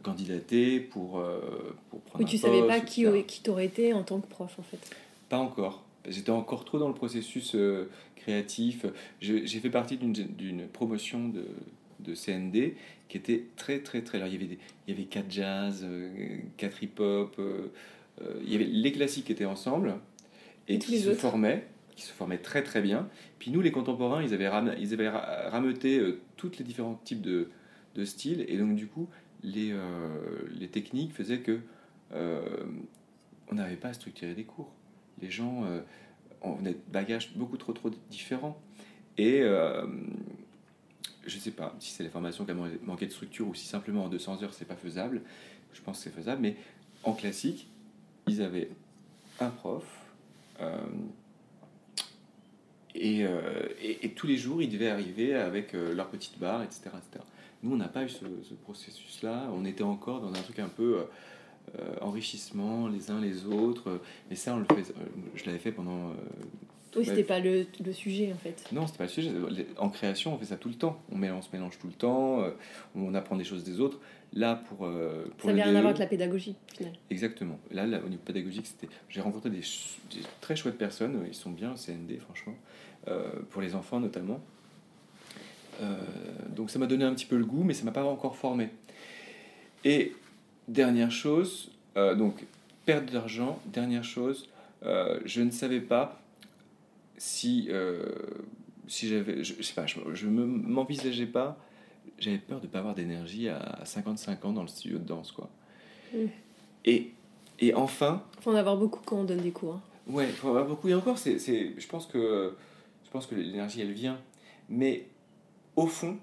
candidater 0.03 0.79
pour, 0.79 1.19
euh, 1.19 1.39
pour 1.89 2.01
prendre 2.01 2.19
Oui, 2.19 2.25
un 2.25 2.29
tu 2.29 2.37
savais 2.37 2.59
poste, 2.61 2.67
pas 2.67 2.79
qui, 2.81 3.05
qui 3.27 3.41
t'aurait 3.43 3.65
été 3.65 3.93
en 3.93 4.03
tant 4.03 4.19
que 4.19 4.27
prof, 4.27 4.53
en 4.59 4.63
fait. 4.63 4.95
Pas 5.29 5.37
encore. 5.37 5.83
J'étais 6.07 6.31
encore 6.31 6.65
trop 6.65 6.77
dans 6.77 6.87
le 6.87 6.93
processus 6.93 7.55
euh, 7.55 7.89
créatif. 8.15 8.85
J'ai 9.21 9.45
fait 9.59 9.69
partie 9.71 9.97
d'une- 9.97 10.67
promotion 10.67 11.29
de, 11.29 11.45
de 11.99 12.13
CND 12.15 12.75
qui 13.07 13.17
était 13.17 13.45
très 13.55 13.79
très 13.79 14.01
très 14.01 14.19
large. 14.19 14.31
Il 14.31 14.41
y 14.41 14.45
avait, 14.45 14.55
des, 14.55 14.59
il 14.87 14.93
y 14.93 14.97
avait 14.97 15.07
quatre 15.07 15.29
jazz, 15.31 15.81
euh, 15.83 16.37
quatre 16.57 16.83
hip-hop, 16.83 17.35
euh, 17.39 17.67
euh, 18.21 18.39
il 18.43 18.51
y 18.51 18.55
avait 18.55 18.65
les 18.65 18.91
classiques 18.91 19.25
qui 19.25 19.31
étaient 19.31 19.45
ensemble 19.45 19.95
et, 20.67 20.79
qui 20.79 20.99
se 20.99 21.09
autres. 21.09 21.19
formaient, 21.19 21.67
qui 21.95 22.03
se 22.03 22.11
formaient 22.13 22.37
très 22.37 22.63
très 22.63 22.81
bien. 22.81 23.07
Puis 23.39 23.51
nous 23.51 23.61
les 23.61 23.71
contemporains, 23.71 24.23
ils 24.23 24.33
avaient, 24.33 24.47
ram- 24.49 24.73
ils 24.79 24.93
avaient 24.93 25.09
ra- 25.09 25.49
rameuté 25.49 25.99
euh, 25.99 26.19
tous 26.37 26.57
les 26.57 26.63
différents 26.65 26.99
types 27.03 27.21
de, 27.21 27.49
de 27.95 28.05
styles 28.05 28.45
et 28.47 28.57
donc 28.57 28.75
du 28.75 28.87
coup 28.87 29.07
les, 29.43 29.71
euh, 29.71 30.17
les 30.57 30.67
techniques 30.67 31.13
faisaient 31.13 31.39
que 31.39 31.59
euh, 32.13 32.39
on 33.49 33.55
n'avait 33.55 33.75
pas 33.75 33.89
à 33.89 33.93
structurer 33.93 34.33
des 34.33 34.43
cours. 34.43 34.71
Les 35.21 35.29
gens 35.29 35.63
euh, 35.65 35.81
on 36.41 36.53
venait 36.53 36.73
de 36.73 36.79
bagages 36.91 37.33
beaucoup 37.35 37.57
trop 37.57 37.73
trop 37.73 37.89
différents 38.09 38.59
et 39.17 39.41
je 41.25 41.39
sais 41.39 41.51
pas 41.51 41.75
si 41.79 41.91
c'est 41.91 42.03
les 42.03 42.09
formations 42.09 42.45
qui 42.45 42.53
man- 42.53 42.77
manquaient 42.83 43.07
de 43.07 43.11
structure 43.11 43.47
ou 43.47 43.55
si 43.55 43.65
simplement 43.65 44.03
en 44.05 44.09
200 44.09 44.43
heures 44.43 44.53
c'est 44.53 44.65
pas 44.65 44.75
faisable. 44.75 45.21
Je 45.73 45.81
pense 45.81 45.97
que 45.97 46.03
c'est 46.05 46.15
faisable, 46.15 46.41
mais 46.41 46.55
en 47.03 47.13
classique, 47.13 47.67
ils 48.27 48.41
avaient 48.41 48.69
un 49.39 49.49
prof 49.49 49.83
et, 52.95 53.23
euh, 53.25 53.67
et, 53.81 54.05
et 54.05 54.09
tous 54.11 54.27
les 54.27 54.37
jours 54.37 54.61
ils 54.61 54.69
devaient 54.69 54.89
arriver 54.89 55.35
avec 55.35 55.73
euh, 55.75 55.93
leur 55.93 56.07
petite 56.09 56.39
barre, 56.39 56.63
etc. 56.63 56.81
etc. 56.85 57.23
Nous, 57.63 57.73
on 57.73 57.77
n'a 57.77 57.87
pas 57.87 58.03
eu 58.03 58.09
ce, 58.09 58.25
ce 58.43 58.53
processus-là. 58.53 59.49
On 59.53 59.65
était 59.65 59.83
encore 59.83 60.21
dans 60.21 60.29
un 60.29 60.41
truc 60.43 60.59
un 60.59 60.67
peu 60.69 60.99
euh, 60.99 61.03
euh, 61.79 61.95
enrichissement 62.01 62.87
les 62.87 63.09
uns 63.09 63.19
les 63.19 63.45
autres. 63.47 63.99
Mais 64.29 64.35
ça, 64.35 64.53
on 64.55 64.59
le 64.59 64.65
fait, 64.65 64.91
euh, 64.91 65.03
je 65.35 65.45
l'avais 65.45 65.57
fait 65.57 65.71
pendant. 65.71 66.09
euh, 66.09 66.13
Oui, 66.95 67.05
c'était 67.05 67.23
pas 67.23 67.39
le, 67.39 67.65
le 67.83 67.91
sujet, 67.91 68.31
en 68.33 68.37
fait. 68.37 68.63
non, 68.71 68.85
c'était 68.85 68.99
pas 68.99 69.05
le 69.05 69.09
sujet. 69.09 69.31
En 69.77 69.89
création, 69.89 70.35
on 70.35 70.37
fait 70.37 70.45
ça 70.45 70.57
tout 70.57 70.69
le 70.69 70.75
temps. 70.75 71.01
On, 71.11 71.17
mélange, 71.17 71.39
on 71.39 71.41
se 71.49 71.55
mélange 71.55 71.79
tout 71.79 71.87
le 71.87 71.93
temps. 71.93 72.41
euh, 72.43 72.51
on 72.95 73.15
apprend 73.15 73.35
des 73.35 73.43
choses 73.45 73.63
des 73.63 73.79
autres. 73.79 73.99
Là, 74.35 74.61
pour, 74.67 74.85
euh, 74.85 75.25
pour 75.37 75.49
Ça 75.49 75.55
n'avait 75.55 75.63
rien 75.63 75.71
DE, 75.71 75.77
à 75.77 75.81
voir 75.81 75.89
avec 75.91 75.99
la 75.99 76.07
pédagogie, 76.07 76.55
au 76.73 76.75
final. 76.75 76.93
Exactement. 77.09 77.57
Là, 77.71 77.87
là, 77.87 78.01
au 78.05 78.09
niveau 78.09 78.21
pédagogique, 78.23 78.67
c'était. 78.67 78.89
J'ai 79.07 79.21
rencontré 79.21 79.49
des, 79.49 79.61
très 80.41 80.57
chouettes 80.57 80.77
personnes. 80.77 81.23
Ils 81.25 81.33
sont 81.33 81.51
bien 81.51 81.71
au 81.71 81.75
CND, 81.75 82.19
franchement, 82.19 82.55
euh, 83.07 83.29
pour 83.49 83.61
les 83.61 83.75
enfants 83.75 84.01
notamment. 84.01 84.41
Euh, 85.81 85.97
donc, 86.49 86.69
ça 86.69 86.79
m'a 86.79 86.85
donné 86.85 87.05
un 87.05 87.13
petit 87.13 87.25
peu 87.25 87.37
le 87.37 87.45
goût, 87.45 87.63
mais 87.63 87.73
ça 87.73 87.85
m'a 87.85 87.91
pas 87.91 88.03
encore 88.03 88.35
formé. 88.35 88.69
Et 89.85 90.13
dernière 90.67 91.11
chose, 91.11 91.71
euh, 91.95 92.13
donc 92.13 92.43
perte 92.85 93.09
d'argent. 93.13 93.61
Dernière 93.67 94.03
chose, 94.03 94.49
je 94.83 95.41
ne 95.41 95.51
savais 95.51 95.81
pas 95.81 96.19
si 97.17 97.69
si 98.87 99.07
j'avais, 99.07 99.43
je, 99.43 99.55
je 99.57 99.63
sais 99.63 99.73
pas, 99.73 99.87
je, 99.87 99.97
je 100.13 100.27
me 100.27 100.45
m'envisageais 100.45 101.25
pas. 101.25 101.57
J'avais 102.19 102.37
peur 102.37 102.61
de 102.61 102.67
pas 102.67 102.79
avoir 102.79 102.95
d'énergie 102.95 103.49
à 103.49 103.81
55 103.83 104.45
ans 104.45 104.53
dans 104.53 104.61
le 104.61 104.67
studio 104.67 104.97
de 104.97 105.03
danse, 105.03 105.31
quoi. 105.31 105.49
Et, 106.85 107.11
et 107.59 107.73
enfin, 107.73 108.23
faut 108.41 108.51
en 108.51 108.55
avoir 108.55 108.77
beaucoup 108.77 109.01
quand 109.05 109.17
on 109.17 109.23
donne 109.23 109.41
des 109.41 109.51
cours. 109.51 109.75
hein. 109.75 109.81
ouais, 110.07 110.27
faut 110.27 110.49
avoir 110.49 110.65
beaucoup. 110.65 110.87
Et 110.87 110.93
encore, 110.93 111.17
c'est, 111.17 111.39
c'est, 111.39 111.73
je 111.77 111.87
pense 111.87 112.05
que 112.05 112.55
je 113.05 113.09
pense 113.11 113.25
que 113.27 113.35
l'énergie, 113.35 113.81
elle 113.81 113.91
vient. 113.93 114.19
Mais 114.69 115.07
au 115.75 115.87
fond, 115.87 116.17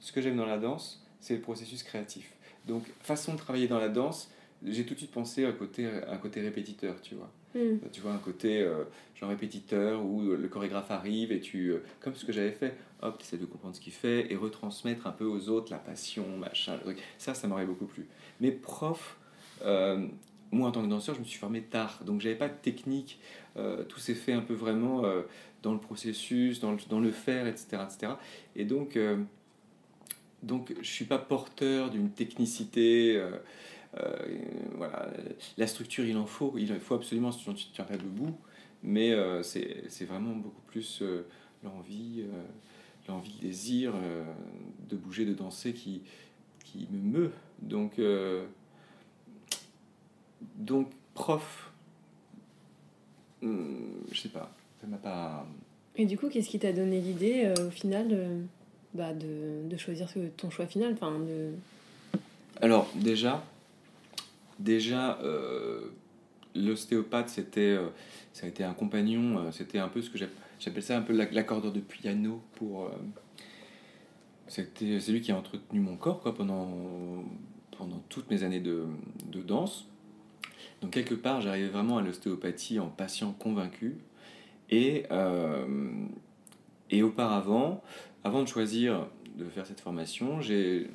ce 0.00 0.12
que 0.12 0.20
j'aime 0.20 0.36
dans 0.36 0.46
la 0.46 0.58
danse, 0.58 1.06
c'est 1.20 1.34
le 1.34 1.40
processus 1.40 1.82
créatif. 1.82 2.32
Donc, 2.66 2.84
façon 3.00 3.32
de 3.34 3.38
travailler 3.38 3.68
dans 3.68 3.78
la 3.78 3.88
danse, 3.88 4.30
j'ai 4.64 4.84
tout 4.84 4.94
de 4.94 4.98
suite 4.98 5.10
pensé 5.12 5.44
à 5.44 5.48
un 5.48 5.52
côté, 5.52 5.86
à 5.86 6.12
un 6.12 6.18
côté 6.18 6.40
répétiteur, 6.40 7.00
tu 7.00 7.14
vois. 7.14 7.30
Hmm. 7.58 7.78
Tu 7.90 8.00
vois, 8.00 8.12
un 8.12 8.18
côté 8.18 8.60
euh, 8.60 8.84
genre 9.16 9.30
répétiteur 9.30 10.04
où 10.04 10.22
euh, 10.22 10.36
le 10.36 10.48
chorégraphe 10.48 10.92
arrive 10.92 11.32
et 11.32 11.40
tu, 11.40 11.70
euh, 11.70 11.82
comme 11.98 12.14
ce 12.14 12.24
que 12.24 12.32
j'avais 12.32 12.52
fait, 12.52 12.76
hop, 13.02 13.18
tu 13.18 13.24
essaies 13.24 13.36
de 13.36 13.46
comprendre 13.46 13.74
ce 13.74 13.80
qu'il 13.80 13.92
fait 13.92 14.32
et 14.32 14.36
retransmettre 14.36 15.08
un 15.08 15.12
peu 15.12 15.24
aux 15.24 15.48
autres 15.48 15.72
la 15.72 15.78
passion, 15.78 16.24
machin. 16.38 16.78
Ça, 17.18 17.34
ça 17.34 17.48
m'aurait 17.48 17.66
beaucoup 17.66 17.86
plu. 17.86 18.06
Mais 18.40 18.52
prof, 18.52 19.16
euh, 19.64 20.06
moi 20.52 20.68
en 20.68 20.72
tant 20.72 20.82
que 20.82 20.88
danseur, 20.88 21.16
je 21.16 21.20
me 21.20 21.24
suis 21.24 21.38
formé 21.38 21.62
tard, 21.62 22.00
donc 22.04 22.20
j'avais 22.20 22.36
pas 22.36 22.48
de 22.48 22.54
technique. 22.54 23.18
Euh, 23.56 23.82
tout 23.84 23.98
s'est 23.98 24.14
fait 24.14 24.32
un 24.32 24.40
peu 24.40 24.54
vraiment 24.54 25.04
euh, 25.04 25.22
dans 25.62 25.72
le 25.72 25.80
processus, 25.80 26.60
dans 26.60 26.72
le, 26.72 26.78
dans 26.88 27.00
le 27.00 27.10
faire, 27.10 27.48
etc., 27.48 27.78
etc. 27.84 28.12
Et 28.54 28.64
donc, 28.64 28.96
euh, 28.96 29.16
donc 30.44 30.74
je 30.80 30.88
suis 30.88 31.06
pas 31.06 31.18
porteur 31.18 31.90
d'une 31.90 32.10
technicité. 32.10 33.20
Euh, 33.96 34.16
voilà, 34.74 35.08
la 35.56 35.66
structure, 35.66 36.04
il 36.04 36.16
en 36.16 36.26
faut, 36.26 36.54
il 36.58 36.68
faut 36.78 36.94
absolument 36.94 37.32
si 37.32 37.42
tu 37.44 37.50
ne 37.50 37.56
tiens 37.74 37.84
pas 37.84 37.96
debout, 37.96 38.36
mais 38.82 39.12
euh, 39.12 39.42
c'est 39.42 39.84
c'est 39.88 40.04
vraiment 40.04 40.34
beaucoup 40.34 40.62
plus 40.66 41.00
euh, 41.02 41.22
l'envie, 41.64 42.24
l'envie, 43.08 43.34
le 43.40 43.48
désir 43.48 43.94
de 44.88 44.96
bouger, 44.96 45.24
de 45.24 45.34
danser 45.34 45.72
qui, 45.72 46.02
qui 46.64 46.86
me 46.90 47.18
meut. 47.18 47.32
Donc, 47.62 47.98
donc 50.56 50.88
prof, 51.14 51.70
hum, 53.42 53.88
je 54.12 54.20
sais 54.20 54.28
pas, 54.28 54.50
ça 54.80 54.86
m'a 54.86 54.96
pas. 54.98 55.46
Et 55.96 56.06
du 56.06 56.16
coup, 56.16 56.28
qu'est-ce 56.28 56.48
qui 56.48 56.58
t'a 56.58 56.72
donné 56.72 57.00
l'idée, 57.00 57.44
euh, 57.46 57.66
au 57.66 57.70
final, 57.70 58.06
euh, 58.12 58.40
bah, 58.94 59.12
de, 59.14 59.68
de 59.68 59.76
choisir 59.76 60.08
ce- 60.08 60.28
ton 60.36 60.50
choix 60.50 60.66
final 60.66 60.92
enfin, 60.92 61.18
de... 61.18 61.50
Alors 62.60 62.88
déjà, 62.94 63.44
déjà 64.58 65.18
euh, 65.22 65.88
l'ostéopathe 66.54 67.28
c'était, 67.28 67.60
euh, 67.76 67.88
ça 68.32 68.46
a 68.46 68.48
été 68.48 68.64
un 68.64 68.74
compagnon, 68.74 69.38
euh, 69.38 69.50
c'était 69.52 69.78
un 69.78 69.88
peu 69.88 70.02
ce 70.02 70.10
que 70.10 70.18
j'app- 70.18 70.30
j'appelle 70.58 70.82
ça 70.82 70.96
un 70.98 71.02
peu 71.02 71.12
l'ac- 71.12 71.32
l'accordeur 71.32 71.72
de 71.72 71.80
piano 71.80 72.42
pour. 72.54 72.90
c'était, 74.46 74.98
c'est 75.00 75.12
lui 75.12 75.20
qui 75.20 75.30
a 75.32 75.36
entretenu 75.36 75.80
mon 75.80 75.96
corps 75.96 76.20
quoi 76.20 76.34
pendant 76.34 76.68
pendant 77.76 78.02
toutes 78.08 78.30
mes 78.30 78.42
années 78.42 78.60
de, 78.60 78.86
de 79.30 79.40
danse. 79.40 79.86
Donc 80.82 80.90
quelque 80.92 81.14
part, 81.14 81.40
j'arrivais 81.40 81.68
vraiment 81.68 81.98
à 81.98 82.02
l'ostéopathie 82.02 82.80
en 82.80 82.88
patient 82.88 83.32
convaincu. 83.32 83.98
Et, 84.70 85.04
et 86.90 87.02
auparavant, 87.02 87.82
avant 88.24 88.42
de 88.42 88.48
choisir 88.48 89.06
de 89.36 89.44
faire 89.44 89.64
cette 89.66 89.80
formation, 89.80 90.40
j'ai 90.40 90.90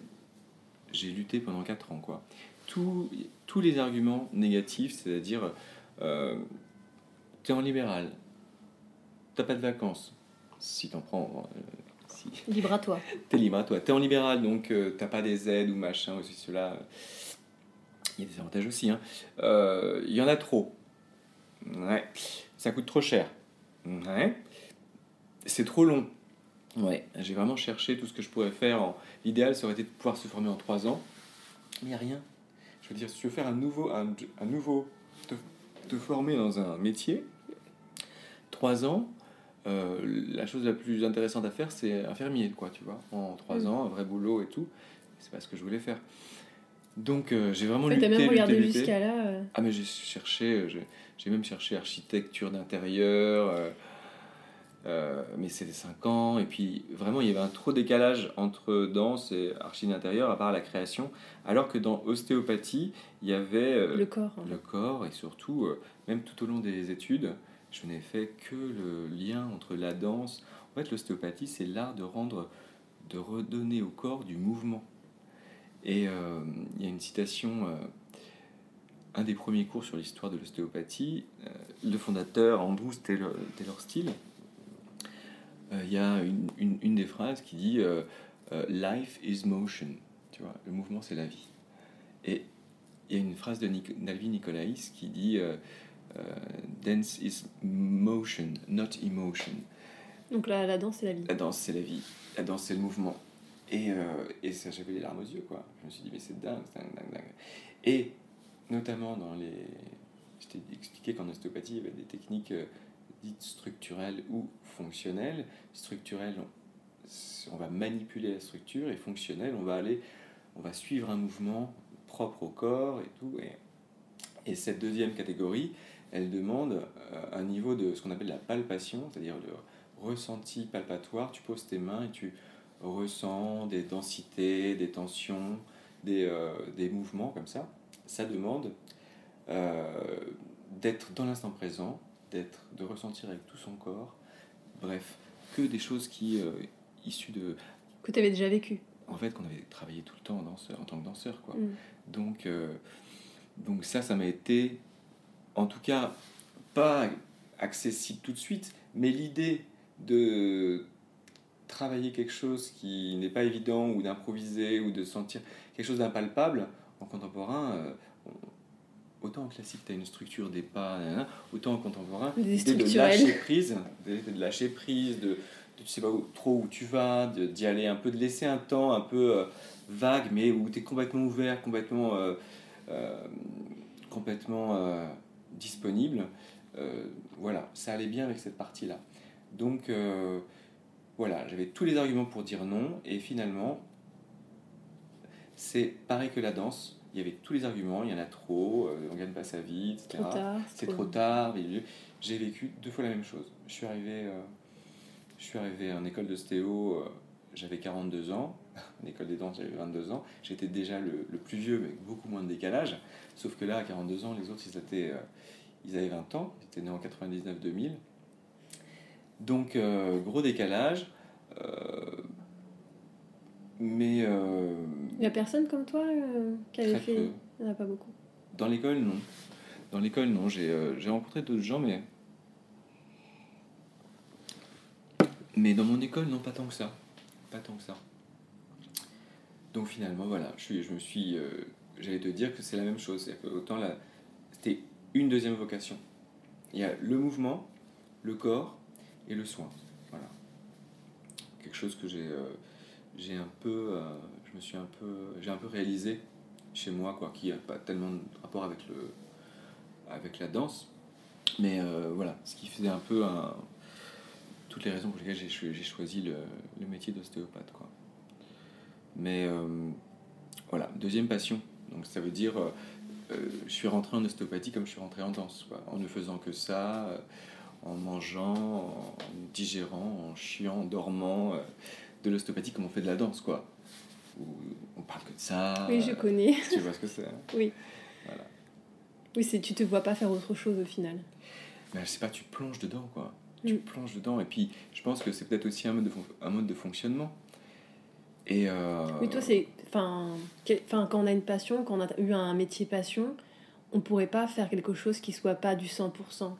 j'ai 0.92 1.10
lutté 1.12 1.40
pendant 1.40 1.64
4 1.64 1.92
ans. 1.92 2.00
Quoi. 2.00 2.22
Tous, 2.68 3.10
tous 3.46 3.62
les 3.62 3.78
arguments 3.78 4.30
négatifs, 4.34 4.94
c'est-à-dire, 4.94 5.52
euh, 6.02 6.36
tu 7.44 7.52
es 7.52 7.56
en 7.56 7.62
libéral, 7.62 8.10
t'as 9.36 9.44
pas 9.44 9.54
de 9.56 9.62
vacances, 9.62 10.14
si 10.60 10.90
t'en 10.90 11.02
prends, 11.02 11.50
euh, 11.56 11.60
si 12.08 12.30
Libre 12.48 12.74
à 12.74 12.80
toi. 12.80 13.00
t'es 13.30 13.38
libre 13.38 13.58
à 13.58 13.64
toi, 13.64 13.80
t'es 13.80 13.92
en 13.92 14.00
libéral, 14.00 14.42
donc 14.42 14.72
euh, 14.72 14.96
t'as 14.98 15.08
pas 15.08 15.22
des 15.22 15.50
aides 15.50 15.70
ou 15.70 15.76
machin, 15.76 16.16
ou 16.16 16.24
ceci, 16.24 16.34
cela. 16.36 16.80
Il 18.18 18.24
y 18.26 18.28
a 18.28 18.32
des 18.32 18.40
avantages 18.40 18.66
aussi. 18.68 18.90
hein. 18.92 19.00
Euh, 19.40 20.04
Il 20.08 20.14
y 20.14 20.22
en 20.22 20.28
a 20.28 20.36
trop. 20.36 20.74
Ouais. 21.76 22.04
Ça 22.58 22.72
coûte 22.72 22.86
trop 22.86 23.02
cher. 23.02 23.28
Ouais. 23.86 24.36
C'est 25.48 25.66
trop 25.66 25.84
long. 25.84 26.08
Ouais. 26.78 27.08
J'ai 27.18 27.34
vraiment 27.34 27.56
cherché 27.56 27.98
tout 27.98 28.06
ce 28.06 28.14
que 28.14 28.22
je 28.22 28.30
pourrais 28.30 28.52
faire. 28.52 28.82
En... 28.84 28.96
L'idéal, 29.26 29.56
ça 29.56 29.66
aurait 29.66 29.74
été 29.74 29.82
de 29.84 29.88
pouvoir 29.88 30.16
se 30.16 30.28
former 30.28 30.50
en 30.50 30.56
trois 30.56 30.86
ans. 30.86 31.02
Mais 31.82 31.88
il 31.88 31.88
n'y 31.90 31.94
a 31.96 31.98
rien. 31.98 32.22
Je 32.84 32.90
veux 32.90 32.96
dire, 32.96 33.10
si 33.10 33.18
tu 33.18 33.28
veux 33.28 33.34
faire 33.34 33.48
un 33.48 33.54
nouveau, 33.54 33.90
un, 33.92 34.14
un 34.42 34.46
nouveau 34.46 34.88
te, 35.28 35.36
te 35.88 35.96
former 35.96 36.36
dans 36.36 36.60
un 36.60 36.78
métier, 36.78 37.24
trois 38.52 38.86
ans, 38.86 39.10
euh, 39.68 39.98
la 40.34 40.46
chose 40.46 40.66
la 40.66 40.74
plus 40.74 41.04
intéressante 41.06 41.46
à 41.46 41.52
faire, 41.52 41.72
c'est 41.72 42.06
infirmier, 42.06 42.50
quoi, 42.52 42.70
tu 42.70 42.84
vois, 42.84 43.00
en 43.12 43.36
trois 43.36 43.60
Mm. 43.60 43.68
ans, 43.68 43.86
un 43.86 43.90
vrai 43.90 44.04
boulot 44.04 44.42
et 44.42 44.48
tout. 44.48 44.68
C'est 45.20 45.32
pas 45.32 45.40
ce 45.40 45.48
que 45.48 45.56
je 45.56 45.64
voulais 45.64 45.80
faire. 45.80 45.98
Donc 46.98 47.32
euh, 47.32 47.54
j'ai 47.54 47.66
vraiment 47.66 47.86
En 47.86 47.90
fait, 47.90 47.96
lutté, 47.96 48.10
t'as 48.10 48.20
même 48.20 48.30
regardé 48.30 48.62
jusqu'à 48.62 49.00
là. 49.00 49.26
euh, 49.28 49.44
Ah 49.56 49.62
mais 49.62 49.72
j'ai 49.72 49.84
cherché, 49.84 50.66
j'ai- 50.70 50.86
j'ai 51.18 51.30
même 51.32 51.44
cherché 51.44 51.76
architecture 51.76 52.52
d'intérieur, 52.52 53.50
euh, 54.86 55.24
mais 55.38 55.50
c'était 55.50 55.72
5 55.72 56.06
ans, 56.06 56.40
et 56.40 56.46
puis 56.46 56.84
vraiment 56.92 57.22
il 57.22 57.28
y 57.28 57.30
avait 57.30 57.40
un 57.40 57.48
trop 57.48 57.72
décalage 57.72 58.34
entre 58.36 58.86
danse 58.86 59.32
et 59.32 59.54
archi 59.60 59.88
d'intérieur, 59.88 60.30
à 60.30 60.38
part 60.38 60.52
la 60.52 60.62
création, 60.62 61.10
alors 61.46 61.68
que 61.68 61.78
dans 61.78 62.04
ostéopathie, 62.06 62.92
il 63.22 63.30
y 63.30 63.34
avait 63.34 63.74
euh, 63.74 63.96
le 63.96 64.06
corps. 64.06 64.32
hein. 64.38 64.44
le 64.50 64.58
corps, 64.58 65.06
et 65.06 65.12
surtout, 65.12 65.66
euh, 65.66 65.80
même 66.08 66.22
tout 66.24 66.44
au 66.44 66.48
long 66.48 66.60
des 66.60 66.92
études, 66.92 67.34
je 67.72 67.88
n'ai 67.88 68.02
fait 68.02 68.34
que 68.50 68.56
le 68.56 69.08
lien 69.08 69.48
entre 69.56 69.76
la 69.76 69.94
danse. 69.94 70.44
En 70.72 70.80
fait, 70.80 70.92
l'ostéopathie, 70.92 71.48
c'est 71.48 71.66
l'art 71.66 71.96
de 71.96 72.04
rendre, 72.04 72.50
de 73.10 73.18
redonner 73.18 73.82
au 73.82 73.90
corps 73.90 74.24
du 74.24 74.38
mouvement. 74.38 74.84
Et 75.84 76.04
il 76.04 76.82
y 76.82 76.86
a 76.86 76.90
une 76.90 77.00
citation, 77.00 77.68
un 79.16 79.24
des 79.24 79.34
premiers 79.34 79.66
cours 79.66 79.84
sur 79.84 79.98
l'histoire 79.98 80.32
de 80.32 80.38
l'ostéopathie, 80.38 81.26
euh, 81.46 81.50
le 81.84 81.98
fondateur 81.98 82.62
Andrew 82.62 82.92
Taylor, 83.04 83.32
Taylor 83.58 83.80
Steele, 83.80 84.12
il 85.84 85.92
y 85.94 85.98
a 85.98 86.22
une, 86.24 86.48
une- 86.58 86.78
une 86.82 86.96
des 86.96 87.06
phrases 87.06 87.42
qui 87.42 87.56
dit 87.56 87.80
euh, 87.80 88.04
euh, 88.52 88.66
Life 88.70 89.20
is 89.24 89.48
motion. 89.48 89.88
Tu 90.32 90.42
vois, 90.42 90.54
le 90.66 90.72
mouvement, 90.72 91.02
c'est 91.02 91.16
la 91.16 91.26
vie. 91.26 91.48
Et 92.26 92.44
il 93.10 93.18
y 93.18 93.20
a 93.20 93.24
une 93.24 93.36
phrase 93.36 93.60
de 93.60 93.70
Nalvi 94.00 94.30
Nicolaïs 94.30 94.90
qui 94.96 95.08
dit 95.08 95.38
euh, 95.38 95.56
euh, 96.18 96.22
Dance 96.84 97.20
is 97.20 97.44
motion, 97.64 98.54
not 98.68 98.90
emotion. 99.04 99.54
Donc 100.32 100.48
là, 100.48 100.66
la 100.66 100.78
danse, 100.78 100.98
c'est 101.00 101.06
la 101.08 101.14
vie. 101.14 101.24
La 101.28 101.36
danse, 101.36 101.58
c'est 101.58 101.74
la 101.74 101.82
vie. 101.82 102.02
La 102.38 102.44
danse, 102.44 102.64
c'est 102.64 102.74
le 102.74 102.80
mouvement. 102.80 103.16
Et, 103.72 103.92
euh, 103.92 104.04
et 104.42 104.52
ça, 104.52 104.72
j'avais 104.72 104.94
les 104.94 105.00
larmes 105.00 105.20
aux 105.20 105.22
yeux, 105.34 105.44
quoi. 105.48 105.66
Je 105.82 105.86
me 105.86 105.92
suis 105.92 106.04
dit, 106.04 106.10
mais 106.12 106.20
c'est 106.20 106.40
dingue, 106.42 106.62
dingue, 106.76 106.94
dingue, 106.96 107.14
dingue. 107.14 107.34
Et 107.84 108.12
notamment 108.70 109.16
dans 109.18 109.36
les. 109.36 109.52
Je 110.40 110.48
t'ai 110.48 110.60
expliqué 110.74 111.14
qu'en 111.14 111.28
ostéopathie, 111.30 111.74
il 111.74 111.78
y 111.78 111.80
avait 111.82 111.92
des 111.92 112.04
techniques 112.04 112.52
euh, 112.52 112.66
dites 113.24 113.42
structurelles 113.42 114.24
ou 114.30 114.48
fonctionnelles. 114.64 115.46
Structurelles, 115.74 116.36
on, 117.52 117.56
va 117.58 117.70
manipuler 117.70 118.34
la 118.34 118.40
structure, 118.40 118.90
et 118.90 118.96
fonctionnelles, 118.96 119.56
on 119.58 119.64
va 119.64 119.76
aller. 119.76 120.02
On 120.56 120.62
va 120.62 120.74
suivre 120.74 121.10
un 121.10 121.16
mouvement 121.16 121.74
propre 122.08 122.44
au 122.44 122.50
corps 122.50 123.02
et 123.02 123.10
tout. 123.20 123.38
Et, 123.40 124.52
et 124.52 124.56
cette 124.56 124.80
deuxième 124.80 125.14
catégorie, 125.14 125.72
elle 126.12 126.30
demande 126.30 126.74
euh, 127.12 127.26
un 127.32 127.44
niveau 127.44 127.76
de 127.76 127.96
ce 127.96 128.02
qu'on 128.02 128.12
appelle 128.12 128.28
la 128.28 128.38
palpation, 128.38 129.10
c'est-à-dire 129.12 129.36
le 129.36 129.54
ressenti 130.08 130.66
palpatoire. 130.66 131.32
Tu 131.32 131.42
poses 131.42 131.66
tes 131.66 131.80
mains 131.80 132.06
et 132.06 132.10
tu 132.12 132.34
ressens 132.82 133.68
des 133.68 133.84
densités, 133.84 134.76
des 134.76 134.92
tensions, 134.92 135.58
des, 136.04 136.26
euh, 136.26 136.54
des 136.78 136.90
mouvements 136.90 137.30
comme 137.30 137.48
ça. 137.48 137.68
Ça 138.06 138.26
demande 138.26 138.72
euh, 139.50 140.20
d'être 140.82 141.14
dans 141.14 141.26
l'instant 141.26 141.50
présent, 141.50 142.00
d'être, 142.34 142.60
de 142.78 142.84
ressentir 142.84 143.30
avec 143.30 143.46
tout 143.46 143.58
son 143.58 143.72
corps. 143.74 144.16
Bref, 144.82 145.18
que 145.56 145.62
des 145.62 145.80
choses 145.80 146.08
qui 146.08 146.42
euh, 146.42 146.52
issues 147.06 147.32
de, 147.32 147.56
Que 148.02 148.12
tu 148.12 148.20
avais 148.20 148.32
déjà 148.32 148.50
vécu. 148.50 148.82
en 149.08 149.18
fait, 149.18 149.32
qu'on 149.32 149.46
avait 149.46 149.64
travaillé 149.70 150.02
tout 150.02 150.16
le 150.20 150.24
temps 150.24 150.40
en, 150.40 150.44
danseur, 150.44 150.80
en 150.82 150.84
tant 150.84 151.00
que 151.00 151.06
danseur, 151.06 151.42
quoi. 151.42 151.56
Mm. 151.56 151.76
Donc, 152.12 152.46
euh, 152.46 152.74
donc 153.58 153.86
ça, 153.86 154.02
ça 154.02 154.16
m'a 154.16 154.26
été, 154.26 154.80
en 155.56 155.68
tout 155.68 155.80
cas, 155.80 156.14
pas 156.74 157.10
accessible 157.60 158.20
tout 158.24 158.34
de 158.34 158.38
suite, 158.38 158.74
mais 158.96 159.10
l'idée 159.10 159.64
de 160.00 160.86
travailler 161.68 162.12
quelque 162.12 162.32
chose 162.32 162.72
qui 162.72 163.16
n'est 163.18 163.30
pas 163.30 163.44
évident, 163.44 163.90
ou 163.90 164.02
d'improviser, 164.02 164.80
ou 164.80 164.92
de 164.92 165.04
sentir 165.04 165.42
quelque 165.76 165.86
chose 165.86 166.00
d'impalpable, 166.00 166.68
en 167.00 167.06
contemporain, 167.06 167.76
euh, 167.76 167.94
autant 169.24 169.44
en 169.44 169.48
classique, 169.48 169.82
tu 169.86 169.92
as 169.92 169.96
une 169.96 170.06
structure, 170.06 170.50
des 170.50 170.62
pas, 170.62 171.00
autant 171.54 171.74
en 171.74 171.78
contemporain, 171.78 172.34
Des 172.36 172.44
l'idée 172.44 172.76
de 172.76 172.86
lâcher 172.98 173.34
prise, 173.34 173.76
de, 174.06 174.32
de 174.32 174.40
lâcher 174.40 174.70
prise, 174.70 175.20
de, 175.20 175.30
de 175.30 175.38
tu 175.78 175.88
sais 175.88 176.02
pas 176.02 176.10
où- 176.10 176.28
trop 176.34 176.62
où 176.64 176.68
tu 176.70 176.86
vas, 176.86 177.28
d'y 177.28 177.66
aller 177.66 177.88
un 177.88 177.96
peu, 177.96 178.12
de 178.12 178.18
laisser 178.18 178.46
un 178.46 178.58
temps 178.58 178.92
un 178.94 179.02
peu 179.02 179.38
euh, 179.38 179.46
vague, 179.90 180.26
mais 180.32 180.52
où 180.52 180.70
tu 180.70 180.80
es 180.80 180.82
complètement 180.84 181.24
ouvert, 181.24 181.62
complètement, 181.62 182.16
euh, 182.16 182.34
euh, 182.90 183.24
complètement 184.10 184.78
disponible. 185.54 186.26
Voilà, 187.40 187.70
ça 187.74 187.94
allait 187.94 188.08
bien 188.08 188.26
avec 188.26 188.40
cette 188.40 188.58
partie-là. 188.58 189.00
Donc 189.54 189.90
voilà, 191.18 191.48
j'avais 191.48 191.68
tous 191.68 191.86
les 191.86 191.98
arguments 191.98 192.26
pour 192.26 192.44
dire 192.44 192.64
non, 192.66 193.00
et 193.06 193.20
finalement, 193.20 193.80
c'est 195.56 195.86
pareil 196.08 196.30
que 196.30 196.40
la 196.40 196.52
danse. 196.52 197.00
Il 197.14 197.20
y 197.20 197.22
avait 197.22 197.38
tous 197.44 197.54
les 197.54 197.66
arguments, 197.66 198.04
il 198.04 198.10
y 198.10 198.14
en 198.14 198.18
a 198.18 198.26
trop, 198.26 198.88
euh, 198.88 199.10
on 199.12 199.16
gagne 199.16 199.34
pas 199.34 199.44
sa 199.44 199.62
vie, 199.62 199.92
etc. 199.94 200.24
C'est 200.74 200.88
trop 200.88 201.06
tard. 201.06 201.56
J'ai 202.22 202.38
vécu 202.38 202.72
deux 202.82 202.90
fois 202.90 203.04
la 203.04 203.12
même 203.12 203.24
chose. 203.24 203.52
Je 203.68 203.74
suis 203.74 203.86
arrivé, 203.86 204.26
euh, 204.26 204.42
je 205.38 205.44
suis 205.44 205.60
arrivé 205.60 205.94
en 205.94 206.06
école 206.06 206.26
d'ostéo, 206.26 206.96
euh, 206.96 207.10
j'avais 207.54 207.78
42 207.78 208.32
ans. 208.32 208.58
En 209.04 209.08
école 209.08 209.28
des 209.28 209.36
danses, 209.36 209.58
j'avais 209.58 209.76
22 209.76 210.12
ans. 210.12 210.24
J'étais 210.42 210.68
déjà 210.68 211.00
le, 211.00 211.28
le 211.30 211.38
plus 211.38 211.58
vieux, 211.58 211.78
mais 211.78 211.88
avec 211.88 212.04
beaucoup 212.06 212.28
moins 212.28 212.42
de 212.42 212.48
décalage. 212.48 212.98
Sauf 213.36 213.56
que 213.58 213.66
là, 213.66 213.78
à 213.78 213.84
42 213.84 214.26
ans, 214.26 214.34
les 214.34 214.50
autres, 214.50 214.64
ils, 214.66 214.78
étaient, 214.78 215.12
euh, 215.12 215.18
ils 215.86 215.98
avaient 215.98 216.08
20 216.08 216.34
ans. 216.36 216.54
Ils 216.62 216.66
étaient 216.66 216.82
nés 216.82 216.90
en 216.90 216.98
99-2000. 216.98 217.92
Donc, 219.42 219.76
euh, 219.76 220.20
gros 220.20 220.42
décalage. 220.42 221.08
Mais 223.86 224.24
euh, 224.26 224.74
Il 225.12 225.20
n'y 225.20 225.26
a 225.26 225.30
personne 225.30 225.68
comme 225.68 225.84
toi 225.84 226.06
euh, 226.06 226.56
qui 226.72 226.80
avait 226.80 226.98
fait. 227.00 227.16
peu. 227.16 227.30
Il 227.60 227.66
n'y 227.66 227.70
en 227.70 227.74
a 227.74 227.76
pas 227.76 227.84
beaucoup. 227.84 228.12
Dans 228.58 228.68
l'école, 228.68 229.00
non. 229.00 229.16
Dans 229.92 230.00
l'école, 230.00 230.30
non. 230.30 230.48
J'ai 230.48 230.70
euh, 230.70 230.98
j'ai 231.02 231.10
rencontré 231.10 231.42
d'autres 231.42 231.60
gens, 231.62 231.80
mais. 231.80 232.02
Mais 235.58 235.74
dans 235.74 235.84
mon 235.84 236.00
école, 236.00 236.28
non, 236.28 236.40
pas 236.40 236.52
tant 236.52 236.66
que 236.66 236.74
ça. 236.74 236.96
Pas 237.52 237.58
tant 237.60 237.74
que 237.74 237.84
ça. 237.84 237.98
Donc 239.74 239.88
finalement, 239.88 240.28
voilà, 240.28 240.54
je, 240.56 240.64
suis, 240.64 240.84
je 240.84 240.94
me 240.94 241.00
suis. 241.00 241.38
J'allais 242.00 242.22
te 242.22 242.30
dire 242.30 242.56
que 242.56 242.62
c'est 242.62 242.78
la 242.78 242.84
même 242.84 243.00
chose. 243.00 243.30
Que 243.44 243.48
autant 243.48 243.76
la. 243.76 243.98
C'était 244.54 244.80
une 245.14 245.28
deuxième 245.28 245.56
vocation. 245.56 245.98
Il 246.72 246.80
y 246.80 246.86
a 246.86 246.96
le 247.02 247.18
mouvement, 247.18 247.68
le 248.22 248.36
corps 248.36 248.78
et 249.28 249.36
le 249.36 249.44
soin. 249.44 249.70
Voilà. 250.10 250.30
Quelque 251.62 251.76
chose 251.76 251.98
que 252.02 252.08
j'ai. 252.08 252.30
J'ai 253.18 253.36
un 253.36 253.48
peu. 253.62 253.94
euh, 253.94 254.02
je 254.46 254.56
me 254.56 254.62
suis 254.62 254.78
un 254.78 254.88
peu. 255.00 255.34
J'ai 255.42 255.50
un 255.50 255.58
peu 255.58 255.68
réalisé 255.68 256.22
chez 256.74 256.92
moi, 256.92 257.16
quoi, 257.18 257.32
qui 257.34 257.50
n'a 257.50 257.58
pas 257.58 257.78
tellement 257.78 258.12
de 258.12 258.20
rapport 258.42 258.64
avec, 258.64 258.80
le, 258.88 259.12
avec 260.10 260.40
la 260.40 260.48
danse. 260.48 260.90
Mais 261.60 261.80
euh, 261.80 262.12
voilà, 262.16 262.38
ce 262.46 262.56
qui 262.56 262.68
faisait 262.68 262.88
un 262.90 263.00
peu 263.00 263.24
toutes 264.70 264.86
les 264.86 264.92
raisons 264.92 265.10
pour 265.10 265.20
lesquelles 265.20 265.36
j'ai 265.36 265.50
j'ai 265.50 265.84
choisi 265.84 266.22
le, 266.22 266.36
le 266.80 266.88
métier 266.88 267.14
d'ostéopathe. 267.14 267.72
Quoi. 267.74 267.88
Mais 269.16 269.46
euh, 269.46 269.90
voilà, 270.70 270.90
deuxième 270.96 271.28
passion. 271.28 271.62
Donc 271.92 272.08
ça 272.08 272.22
veut 272.22 272.32
dire, 272.32 272.54
je 273.30 273.72
suis 273.72 273.88
rentré 273.88 274.18
en 274.18 274.26
ostéopathie 274.26 274.72
comme 274.72 274.86
je 274.86 274.92
suis 274.92 275.00
rentré 275.00 275.22
en 275.22 275.30
danse, 275.30 275.68
en 275.86 276.00
ne 276.00 276.08
faisant 276.08 276.40
que 276.40 276.52
ça, 276.52 277.22
en 277.84 277.94
mangeant, 277.94 278.56
en 278.56 279.16
digérant, 279.54 280.32
en 280.32 280.36
chiant, 280.36 280.78
en 280.80 280.86
dormant, 280.86 281.54
de 282.24 282.30
l'ostéopathie 282.30 282.72
comme 282.72 282.86
on 282.86 282.90
fait 282.90 283.02
de 283.02 283.08
la 283.08 283.16
danse, 283.16 283.42
quoi. 283.42 283.66
Où 284.40 284.46
on 284.98 285.02
parle 285.02 285.22
que 285.24 285.30
de 285.34 285.40
ça. 285.40 285.86
Oui, 285.90 286.02
je 286.02 286.14
connais. 286.14 286.56
tu 286.72 286.80
vois 286.80 286.94
ce 286.94 287.00
que 287.00 287.08
c'est 287.08 287.26
hein 287.26 287.34
Oui. 287.56 287.72
Voilà. 288.26 288.44
Oui, 289.36 289.44
c'est 289.44 289.60
tu 289.60 289.74
te 289.74 289.84
vois 289.84 290.02
pas 290.02 290.16
faire 290.16 290.32
autre 290.32 290.54
chose 290.54 290.80
au 290.80 290.86
final. 290.86 291.18
Mais 291.94 292.02
je 292.02 292.06
sais 292.08 292.20
pas, 292.20 292.30
tu 292.30 292.44
plonges 292.44 292.80
dedans, 292.80 293.10
quoi. 293.14 293.34
Tu 293.66 293.74
Mm. 293.76 293.78
plonges 293.80 294.14
dedans. 294.16 294.40
Et 294.42 294.46
puis, 294.46 294.72
je 294.94 295.02
pense 295.04 295.22
que 295.24 295.32
c'est 295.32 295.46
peut-être 295.46 295.66
aussi 295.66 295.88
un 295.88 295.94
mode 295.94 296.06
de, 296.06 296.12
un 296.42 296.50
mode 296.50 296.68
de 296.68 296.74
fonctionnement. 296.74 297.32
Et. 298.48 298.70
euh, 298.70 299.06
Oui, 299.22 299.30
toi, 299.30 299.42
c'est. 299.42 299.68
Enfin, 299.88 300.36
quand 300.90 301.14
on 301.16 301.28
a 301.28 301.32
une 301.32 301.42
passion, 301.44 301.84
quand 301.84 301.98
on 301.98 302.02
a 302.02 302.20
eu 302.20 302.34
un 302.34 302.54
métier 302.56 302.86
passion, 302.86 303.36
on 303.92 304.00
pourrait 304.02 304.28
pas 304.28 304.48
faire 304.48 304.70
quelque 304.70 304.94
chose 304.94 305.20
qui 305.20 305.32
soit 305.32 305.56
pas 305.56 305.76
du 305.76 305.86
100%. 305.88 306.52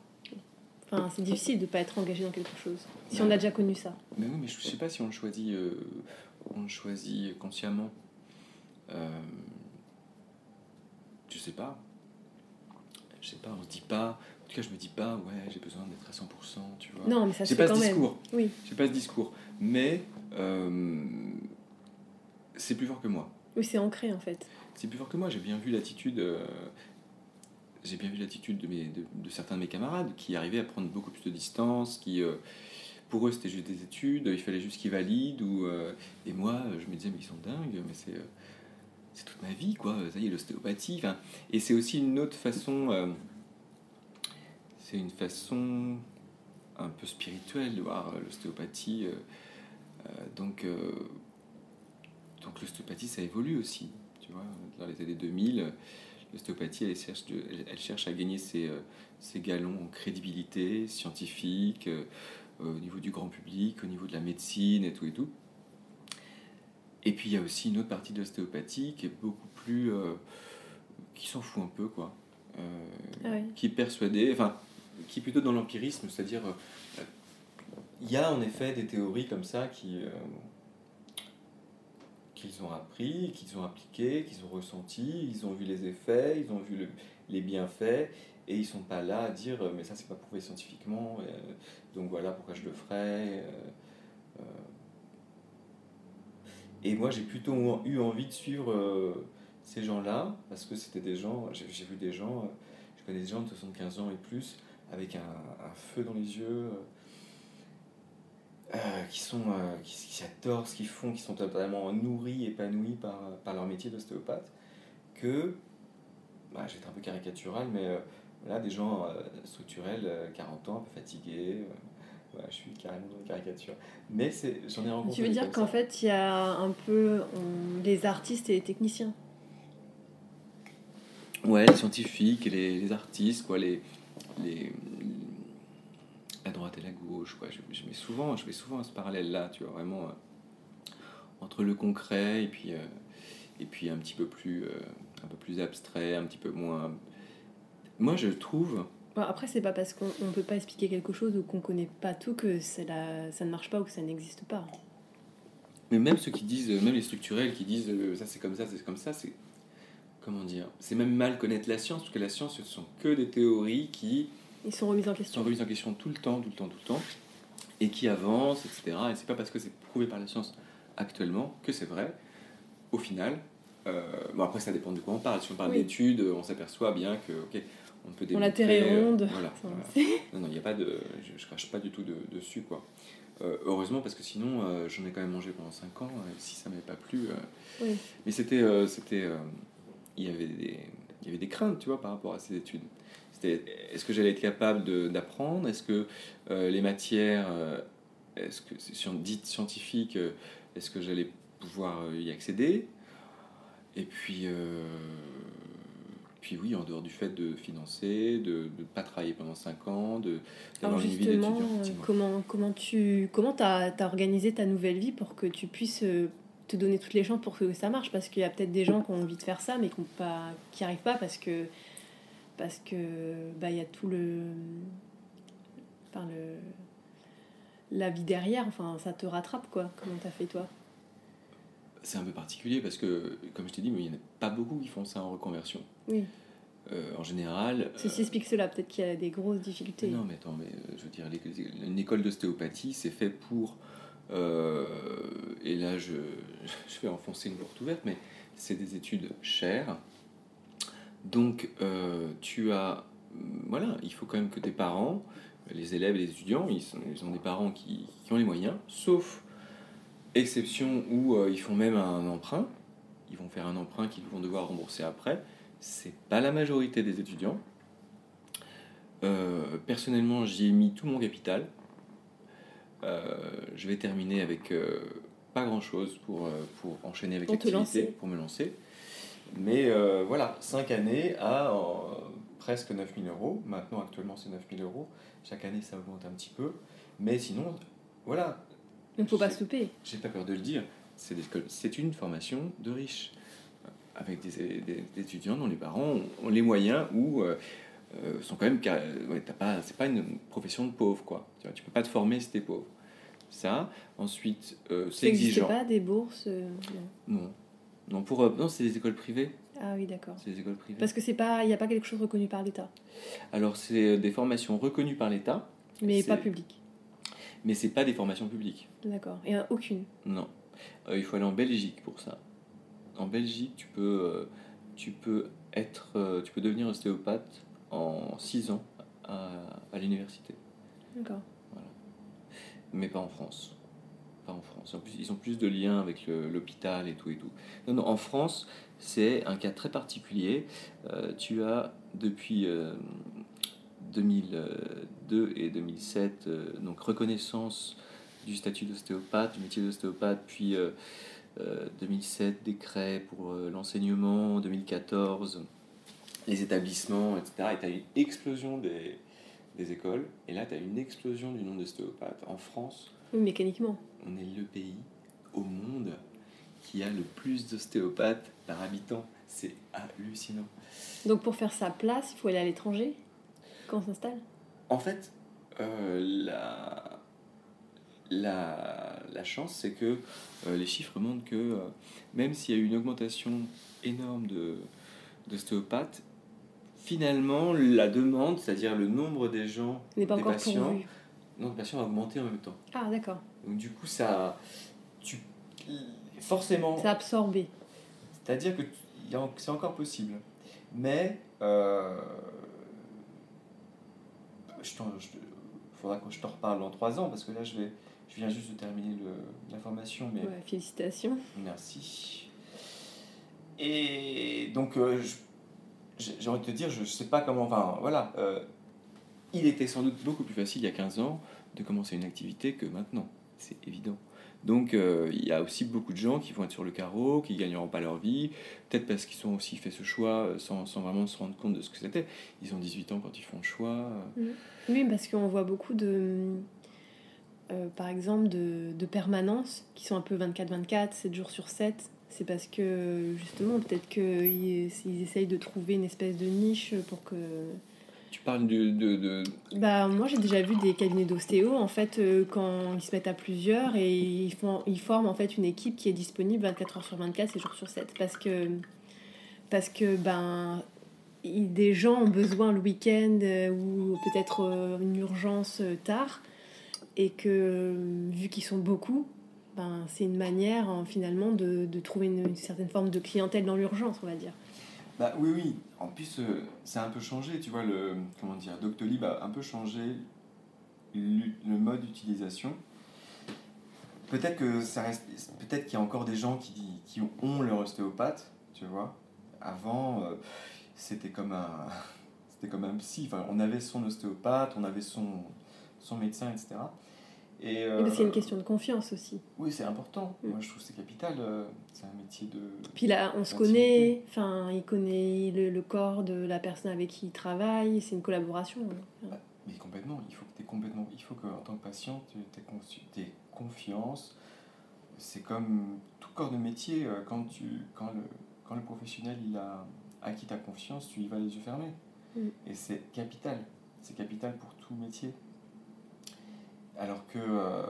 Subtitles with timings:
[0.94, 2.78] Enfin, c'est difficile de pas être engagé dans quelque chose.
[3.10, 3.94] Si on a déjà connu ça.
[4.16, 5.72] Mais oui, mais je sais pas si on le choisit, euh,
[6.54, 7.90] on le choisit consciemment.
[8.90, 9.08] Euh,
[11.30, 11.78] je sais pas.
[13.20, 14.20] Je sais pas, on se dit pas.
[14.44, 17.08] En tout cas, je me dis pas, ouais, j'ai besoin d'être à 100%, tu vois.
[17.08, 17.88] Non, mais ça se fait pas quand ce même.
[17.90, 18.18] discours.
[18.32, 18.50] Oui.
[18.66, 19.32] J'ai pas ce discours.
[19.60, 20.04] Mais
[20.34, 21.04] euh,
[22.56, 23.30] c'est plus fort que moi.
[23.56, 24.46] Oui, c'est ancré en fait.
[24.74, 25.30] C'est plus fort que moi.
[25.30, 26.22] J'ai bien vu l'attitude.
[27.84, 30.88] Euh, j'ai bien vu l'attitude de, de, certains de mes camarades qui arrivaient à prendre
[30.88, 32.34] beaucoup plus de distance, qui, euh,
[33.08, 35.42] pour eux, c'était juste des études, il fallait juste qu'ils valident.
[35.42, 35.66] Ou,
[36.26, 38.20] et moi, je me disais, mais ils sont dingues, mais c'est
[39.16, 39.96] c'est toute ma vie, quoi.
[40.12, 41.00] Ça y est, l'ostéopathie.
[41.52, 43.14] Et c'est aussi une autre façon.
[44.80, 45.98] c'est une façon
[46.76, 49.06] un peu spirituelle de voir l'ostéopathie.
[50.34, 50.66] donc,
[52.42, 53.90] donc l'ostéopathie, ça évolue aussi.
[54.20, 54.44] Tu vois,
[54.80, 55.72] dans les années 2000,
[56.34, 57.24] l'ostéopathie, elle cherche,
[57.70, 58.70] elle cherche à gagner ses,
[59.24, 62.04] ses galons en crédibilité scientifique, euh,
[62.60, 65.28] au niveau du grand public, au niveau de la médecine et tout et tout.
[67.04, 69.92] Et puis il y a aussi une autre partie de l'ostéopathie qui est beaucoup plus.
[69.92, 70.14] Euh,
[71.14, 72.14] qui s'en fout un peu, quoi.
[72.58, 72.86] Euh,
[73.24, 74.56] ah qui est persuadée, enfin,
[75.08, 76.42] qui est plutôt dans l'empirisme, c'est-à-dire.
[78.02, 80.00] Il y a en effet des théories comme ça qui
[82.48, 86.52] qu'ils ont appris, qu'ils ont appliqué, qu'ils ont ressenti, ils ont vu les effets, ils
[86.52, 86.88] ont vu
[87.28, 88.10] les bienfaits,
[88.48, 91.32] et ils sont pas là à dire euh, mais ça c'est pas prouvé scientifiquement euh,
[91.94, 93.44] donc voilà pourquoi je le ferais
[94.38, 94.42] euh,
[96.82, 99.24] et moi j'ai plutôt eu envie de suivre
[99.62, 102.50] ces gens là parce que c'était des gens j'ai vu des gens
[102.98, 104.58] je connais des gens de 75 ans et plus
[104.92, 105.22] avec un,
[105.74, 106.70] feu dans les yeux
[109.10, 109.42] qui sont
[109.82, 114.50] qui, adorent ce qu'ils font qui sont totalement nourris épanouis par, par leur métier d'ostéopathe
[115.14, 115.54] que
[116.52, 117.98] bah, j'étais un peu caricatural mais
[118.48, 121.56] Là, des gens euh, structurels, 40 euh, ans, un peu fatigués.
[122.36, 123.74] Euh, je suis carrément dans une caricature.
[124.10, 124.30] Mais
[124.68, 125.14] j'en ai rencontré.
[125.14, 127.22] Tu veux dire qu'en fait, il y a un peu
[127.84, 129.12] les artistes et les techniciens?
[131.44, 133.80] Ouais, les scientifiques et les, artistes, quoi, les,
[134.42, 134.93] les, la
[136.54, 137.48] droite et la gauche, quoi.
[137.50, 140.08] Je, je mets souvent, je fais souvent ce parallèle-là, tu vois, vraiment
[141.40, 142.72] entre le concret et puis,
[143.60, 144.64] et puis un petit peu plus,
[145.22, 146.90] un peu plus abstrait, un petit peu moins
[147.98, 148.84] moi, je trouve.
[149.16, 152.14] après, c'est pas parce qu'on ne peut pas expliquer quelque chose ou qu'on connaît pas
[152.14, 154.66] tout que la, ça ne marche pas ou que ça n'existe pas.
[155.90, 158.66] Mais même ceux qui disent, même les structurels qui disent euh, ça c'est comme ça,
[158.66, 159.32] c'est comme ça, c'est.
[160.22, 163.14] Comment dire C'est même mal connaître la science, parce que la science, ce sont que
[163.14, 164.30] des théories qui.
[164.64, 165.40] Ils sont remises en question.
[165.40, 167.02] Sont remises en question tout le temps, tout le temps, tout le temps,
[167.80, 168.96] et qui avancent, etc.
[169.10, 170.54] Et c'est pas parce que c'est prouvé par la science
[170.96, 172.14] actuellement que c'est vrai.
[172.92, 173.38] Au final,
[173.86, 174.02] euh,
[174.34, 175.40] bon après ça dépend de quoi on parle.
[175.42, 177.62] Si on parle d'études, on s'aperçoit bien que ok,
[178.06, 179.28] on peut On la terre est euh, ronde.
[179.30, 179.52] Voilà,
[180.32, 181.00] Non, non, il n'y a pas de.
[181.22, 182.84] Je, je, crache pas du tout de, dessus, quoi.
[183.42, 186.54] Euh, heureusement, parce que sinon, euh, j'en ai quand même mangé pendant 5 ans, si
[186.54, 187.28] ça m'avait pas plu.
[187.80, 187.96] Oui.
[188.26, 188.62] Mais c'était.
[188.86, 189.28] c'était
[190.16, 190.78] il, y avait des,
[191.22, 192.82] il y avait des craintes, tu vois, par rapport à ces études.
[193.44, 195.68] C'était est-ce que j'allais être capable d'apprendre?
[195.68, 196.06] Est-ce que
[196.50, 197.46] les matières,
[198.36, 198.74] est-ce que
[199.16, 200.18] dites scientifiques,
[200.76, 201.28] est-ce que j'allais
[201.60, 202.86] pouvoir y accéder?
[203.96, 204.48] Et puis
[206.44, 210.20] puis oui, en dehors du fait de financer, de ne pas travailler pendant 5 ans,
[210.82, 211.56] d'avoir une vie d'étudiant.
[211.58, 216.02] Euh, comment, comment tu comment as, as, organisé ta nouvelle vie pour que tu puisses
[216.02, 216.26] euh,
[216.68, 218.12] te donner toutes les chances pour que ça marche?
[218.12, 220.02] Parce qu'il y a peut-être des gens qui ont envie de faire ça, mais qui
[220.20, 221.64] n'arrivent pas, qui pas parce que
[222.56, 224.42] parce que bah il y a tout le
[226.08, 226.56] enfin le
[227.96, 230.68] la vie derrière enfin ça te rattrape quoi comment t'as fait toi?
[232.02, 234.50] C'est un peu particulier parce que, comme je t'ai dit, il n'y en a pas
[234.50, 235.80] beaucoup qui font ça en reconversion.
[236.06, 236.24] Oui.
[236.92, 237.90] Euh, en général.
[237.96, 240.08] Ceci explique cela, peut-être qu'il y a des grosses difficultés.
[240.08, 241.24] Non, mais attends, mais euh, je veux dire,
[241.82, 243.78] une école d'ostéopathie, c'est fait pour.
[244.30, 244.84] Euh,
[245.64, 246.12] et là, je,
[246.88, 248.18] je vais enfoncer une porte ouverte, mais
[248.54, 249.96] c'est des études chères.
[251.24, 251.68] Donc,
[252.40, 253.04] tu as.
[253.68, 255.24] Voilà, il faut quand même que tes parents,
[255.72, 258.44] les élèves et les étudiants, ils, sont, ils ont des parents qui, qui ont les
[258.44, 259.42] moyens, sauf
[260.34, 262.66] exception où euh, ils font même un emprunt,
[263.30, 265.42] ils vont faire un emprunt qu'ils vont devoir rembourser après.
[265.80, 267.58] C'est pas la majorité des étudiants.
[269.22, 271.66] Euh, personnellement, j'y ai mis tout mon capital.
[273.02, 273.36] Euh,
[273.76, 274.72] je vais terminer avec
[275.52, 276.48] pas grand chose pour,
[276.80, 278.74] pour enchaîner avec l'activité, pour me lancer.
[279.58, 279.90] Mais
[280.26, 281.72] voilà, 5 années à
[282.58, 283.62] presque 9000 euros.
[283.66, 285.08] Maintenant, actuellement, c'est 9000 euros.
[285.44, 286.72] Chaque année, ça augmente un petit peu.
[287.20, 287.74] Mais sinon,
[288.26, 288.64] voilà,
[289.18, 289.64] il ne faut pas se
[290.04, 290.82] J'ai pas peur de le dire.
[291.16, 293.32] C'est une formation de riches,
[294.16, 297.56] avec des, des, étudiants dont les parents ont, les moyens ou euh,
[298.16, 298.80] euh, sont quand même.
[299.30, 301.46] Ouais, pas, c'est pas une profession de pauvre, quoi.
[301.60, 302.86] Tu, vois, tu peux pas te former si tu es pauvre.
[303.50, 303.88] Ça.
[304.18, 305.68] Ensuite, euh, c'est exigeant.
[305.68, 306.48] pas des bourses
[307.28, 307.52] Non.
[308.10, 309.50] Non, pour, non c'est des écoles privées.
[309.80, 310.34] Ah oui, d'accord.
[310.38, 310.98] C'est des écoles privées.
[310.98, 312.88] Parce que c'est pas, il n'y a pas quelque chose reconnu par l'État.
[313.52, 315.68] Alors, c'est des formations reconnues par l'État.
[316.02, 316.80] Mais pas publiques
[317.64, 318.88] mais c'est pas des formations publiques.
[319.04, 319.38] D'accord.
[319.46, 320.48] Et aucune Non.
[321.08, 322.38] Euh, il faut aller en Belgique pour ça.
[323.16, 324.48] En Belgique, tu peux, euh,
[324.96, 328.82] tu peux être, euh, tu peux devenir ostéopathe en 6 ans
[329.24, 329.50] à,
[329.92, 330.54] à l'université.
[331.16, 331.40] D'accord.
[332.92, 333.76] mais pas en France.
[334.46, 334.94] Pas en France.
[334.94, 337.50] En plus, ils ont plus de liens avec l'hôpital et tout et tout.
[337.88, 340.66] Non, non, en France, c'est un cas très particulier.
[341.10, 342.92] Euh, tu as depuis euh,
[344.12, 347.96] 2002 et 2007 euh, donc reconnaissance
[348.46, 350.90] du statut d'ostéopathe, du métier d'ostéopathe, puis euh,
[351.60, 355.64] euh, 2007 décret pour euh, l'enseignement, 2014
[356.46, 357.70] les établissements, etc.
[357.72, 359.16] Et tu as une explosion des,
[359.78, 362.42] des écoles, et là tu as une explosion du nombre d'ostéopathes.
[362.46, 363.98] En France, Oui, mécaniquement.
[364.26, 364.96] on est le pays
[365.52, 366.12] au monde
[366.80, 369.26] qui a le plus d'ostéopathes par habitant.
[369.48, 370.66] C'est hallucinant.
[371.26, 373.14] Donc pour faire sa place, il faut aller à l'étranger
[373.86, 374.38] quand on s'installe?
[374.88, 375.32] En fait,
[375.80, 377.20] euh, la,
[378.30, 380.18] la, la chance, c'est que
[380.66, 381.78] euh, les chiffres montrent que euh,
[382.34, 383.60] même s'il y a eu une augmentation
[384.02, 384.76] énorme de,
[385.48, 386.22] d'ostéopathes,
[386.96, 391.06] finalement, la demande, c'est-à-dire le nombre des gens, des patients, pourvu.
[391.58, 392.74] Non, des patients a augmenté en même temps.
[392.94, 393.38] Ah, d'accord.
[393.66, 394.56] Donc du coup, ça,
[395.20, 395.38] tu,
[396.40, 397.68] forcément, C'est absorbé.
[398.44, 398.82] c'est-à-dire que
[399.56, 400.34] c'est encore possible,
[400.94, 402.18] mais euh,
[404.82, 405.28] je t'en- je-
[406.00, 407.92] faudra que je te reparle dans trois ans parce que là, je vais,
[408.28, 411.38] je viens juste de terminer le- la formation, mais Ouais, félicitations.
[411.58, 412.50] Merci.
[413.78, 415.20] Et donc, euh,
[416.18, 417.62] j'ai envie de te dire, je ne sais pas comment.
[417.64, 418.32] Enfin, voilà.
[418.38, 418.62] euh,
[419.54, 421.40] il était sans doute beaucoup plus facile il y a 15 ans
[421.76, 423.28] de commencer une activité que maintenant.
[423.58, 424.16] C'est évident.
[424.64, 427.42] Donc, euh, il y a aussi beaucoup de gens qui vont être sur le carreau,
[427.42, 428.50] qui gagneront pas leur vie,
[428.88, 431.74] peut-être parce qu'ils ont aussi fait ce choix euh, sans, sans vraiment se rendre compte
[431.74, 432.26] de ce que c'était.
[432.62, 434.10] Ils ont 18 ans quand ils font le choix.
[434.38, 434.52] euh,
[434.88, 436.54] Oui, parce qu'on voit beaucoup de.
[437.96, 441.94] par exemple, de, de permanences qui sont un peu 24-24, 7 jours sur 7.
[442.30, 447.22] C'est parce que, justement, peut-être qu'ils ils essayent de trouver une espèce de niche pour
[447.24, 447.36] que.
[448.34, 449.44] Tu parles de,
[449.76, 453.28] Bah, moi, j'ai déjà vu des cabinets d'ostéo, en fait, euh, quand ils se mettent
[453.28, 456.96] à plusieurs et ils, font, ils forment en fait une équipe qui est disponible 24
[456.96, 458.12] heures sur 24, 7 jours sur 7.
[458.18, 458.70] Parce que,
[459.70, 460.82] parce que ben,
[461.44, 466.42] des gens ont besoin le week-end euh, ou peut-être euh, une urgence tard.
[467.16, 467.94] Et que,
[468.32, 469.28] vu qu'ils sont beaucoup,
[469.76, 473.76] ben, c'est une manière hein, finalement de, de trouver une certaine forme de clientèle dans
[473.76, 474.54] l'urgence, on va dire.
[475.18, 475.76] Bah oui, oui.
[476.00, 479.44] En plus, euh, ça a un peu changé, tu vois, le, comment dire, Doctolib a
[479.44, 480.16] un peu changé
[481.14, 482.74] le mode d'utilisation.
[484.26, 485.24] Peut-être que ça reste,
[485.60, 489.14] peut-être qu'il y a encore des gens qui, qui ont leur ostéopathe, tu vois.
[489.60, 490.34] Avant, euh,
[490.96, 491.86] c'était comme un,
[492.48, 493.30] c'était comme un psy.
[493.48, 495.44] On avait son ostéopathe, on avait son,
[496.00, 496.74] son médecin, etc.
[497.64, 499.40] Et, Oui, parce qu'il y a une euh, question de confiance aussi.
[499.58, 500.36] Oui, c'est important.
[500.42, 500.48] Mm.
[500.48, 501.34] Moi, je trouve que c'est capital.
[501.38, 502.60] euh, C'est un métier de.
[502.94, 507.08] Puis là, on se connaît, enfin, il connaît le, le corps de la personne avec
[507.08, 508.80] qui il travaille, c'est une collaboration.
[509.66, 512.38] Mais complètement, il faut que tu complètement, il faut qu'en tant que patient, tu
[513.20, 514.36] aies, confiance.
[515.16, 518.22] C'est comme tout corps de métier, euh, quand, tu, quand, le,
[518.64, 519.86] quand le professionnel il a
[520.20, 521.92] acquis ta confiance, tu y vas les yeux fermés.
[522.36, 522.48] Mm.
[522.66, 523.58] Et c'est capital,
[524.02, 525.32] c'est capital pour tout métier.
[526.98, 527.38] Alors que.
[527.38, 527.82] euh,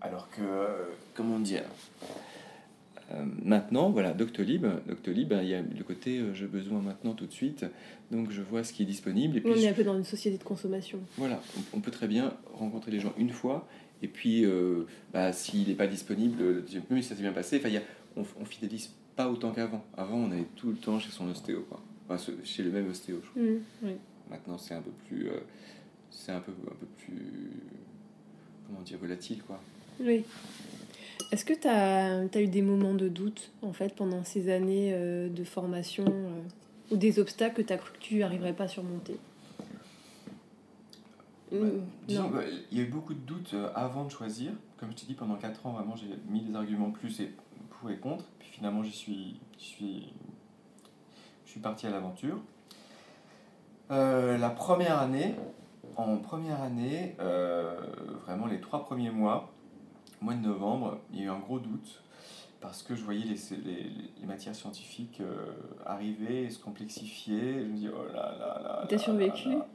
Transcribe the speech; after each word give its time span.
alors 0.00 0.28
que. 0.30 0.40
euh, 0.42 0.66
comment 1.14 1.38
dire 1.38 1.62
euh, 3.12 3.24
maintenant, 3.44 3.90
voilà, 3.90 4.14
Doctolib, 4.14 4.64
Doctolib, 4.86 5.28
ben, 5.28 5.42
il 5.42 5.48
y 5.48 5.54
a 5.54 5.60
le 5.60 5.84
côté 5.84 6.22
j'ai 6.34 6.46
besoin 6.46 6.80
maintenant 6.80 7.12
tout 7.12 7.26
de 7.26 7.32
suite, 7.32 7.66
donc 8.10 8.30
je 8.30 8.40
vois 8.40 8.64
ce 8.64 8.72
qui 8.72 8.82
est 8.84 8.86
disponible. 8.86 9.36
Et 9.36 9.40
puis 9.40 9.50
On 9.52 9.54
est 9.54 9.60
je- 9.60 9.68
un 9.68 9.72
peu 9.74 9.84
dans 9.84 9.96
une 9.96 10.04
société 10.04 10.38
de 10.38 10.44
consommation. 10.44 10.98
voilà, 11.18 11.40
on, 11.74 11.78
on 11.78 11.80
peut 11.80 11.90
très 11.90 12.08
bien 12.08 12.32
rencontrer 12.54 12.90
les 12.90 13.00
gens 13.00 13.12
une 13.18 13.30
fois, 13.30 13.66
et 14.00 14.08
puis 14.08 14.46
bah, 15.12 15.32
s'il 15.32 15.68
n'est 15.68 15.74
pas 15.74 15.88
disponible, 15.88 16.64
dis, 16.64 16.80
oui, 16.90 17.02
ça 17.02 17.14
s'est 17.14 17.20
bien 17.22 17.32
passé. 17.32 17.58
Y 17.62 17.76
a, 17.76 17.82
on, 18.16 18.22
on 18.40 18.44
fidélise 18.46 18.94
pas 19.14 19.28
autant 19.28 19.50
qu'avant. 19.52 19.84
Avant, 19.96 20.16
on 20.16 20.30
allait 20.30 20.48
tout 20.56 20.70
le 20.70 20.76
temps 20.76 20.98
chez 20.98 21.10
son 21.10 21.28
ostéo, 21.28 21.66
quoi. 21.68 21.82
Enfin, 22.08 22.32
chez 22.44 22.62
le 22.62 22.70
même 22.70 22.88
ostéo. 22.88 23.20
je 23.22 23.28
crois. 23.30 23.42
Mmh, 23.42 23.58
oui. 23.82 23.92
Maintenant, 24.30 24.56
c'est 24.56 24.72
un 24.74 24.80
peu 24.80 24.90
plus, 25.06 25.28
euh, 25.28 25.40
c'est 26.12 26.32
un 26.32 26.40
peu, 26.40 26.52
un 26.52 26.74
peu 26.74 26.86
plus, 26.98 27.50
comment 28.66 28.80
dire, 28.82 28.98
volatile, 28.98 29.42
quoi. 29.42 29.60
Oui. 30.00 30.24
Est-ce 31.30 31.44
que 31.44 31.54
tu 31.54 31.66
as, 31.66 32.40
eu 32.40 32.46
des 32.46 32.62
moments 32.62 32.94
de 32.94 33.08
doute, 33.08 33.50
en 33.62 33.72
fait, 33.72 33.94
pendant 33.94 34.22
ces 34.22 34.52
années 34.52 34.92
euh, 34.92 35.28
de 35.28 35.44
formation, 35.44 36.04
euh, 36.06 36.94
ou 36.94 36.96
des 36.96 37.18
obstacles 37.18 37.62
que 37.62 37.66
tu 37.66 37.72
as 37.72 37.78
cru 37.78 37.92
que 37.92 37.98
tu 37.98 38.18
n'arriverais 38.18 38.52
pas 38.52 38.64
à 38.64 38.68
surmonter? 38.68 39.16
Bah, 41.50 41.66
disons, 42.06 42.24
Non. 42.24 42.30
bah, 42.30 42.42
il 42.70 42.78
y 42.78 42.80
a 42.80 42.84
eu 42.84 42.88
beaucoup 42.88 43.14
de 43.14 43.20
doutes 43.20 43.54
euh, 43.54 43.70
avant 43.74 44.04
de 44.04 44.10
choisir. 44.10 44.52
Comme 44.78 44.90
je 44.90 44.96
t'ai 44.96 45.06
dit, 45.06 45.14
pendant 45.14 45.36
4 45.36 45.66
ans, 45.66 45.72
vraiment, 45.72 45.96
j'ai 45.96 46.08
mis 46.28 46.42
des 46.42 46.54
arguments 46.54 46.90
plus 46.90 47.20
et 47.20 47.30
pour 47.70 47.90
et 47.90 47.96
contre. 47.96 48.24
Puis 48.38 48.48
finalement, 48.50 48.82
j'y 48.82 48.92
suis, 48.92 49.40
j'y 49.58 49.64
suis, 49.64 50.12
je 51.46 51.50
suis 51.50 51.60
parti 51.60 51.86
à 51.86 51.90
l'aventure. 51.90 52.42
Euh, 53.90 54.38
la 54.38 54.50
première 54.50 54.98
année, 54.98 55.34
en 55.96 56.16
première 56.18 56.62
année, 56.62 57.16
euh, 57.20 57.78
vraiment 58.24 58.46
les 58.46 58.60
trois 58.60 58.84
premiers 58.84 59.10
mois, 59.10 59.52
mois 60.20 60.34
de 60.34 60.40
novembre, 60.40 60.98
il 61.12 61.18
y 61.20 61.22
a 61.22 61.24
eu 61.26 61.28
un 61.30 61.38
gros 61.38 61.58
doute 61.58 62.02
parce 62.60 62.82
que 62.82 62.94
je 62.94 63.02
voyais 63.02 63.24
les, 63.24 63.56
les, 63.64 63.90
les 64.20 64.26
matières 64.26 64.54
scientifiques 64.54 65.20
euh, 65.20 65.52
arriver 65.84 66.44
et 66.44 66.50
se 66.50 66.58
complexifier. 66.60 67.54
Je 67.60 67.66
me 67.66 67.76
dis, 67.76 67.88
oh 67.88 68.04
là 68.12 68.34
là 68.38 68.60
là. 68.62 68.86
T'as 68.88 68.98
survécu? 68.98 69.48
là 69.48 69.54
là. 69.56 69.66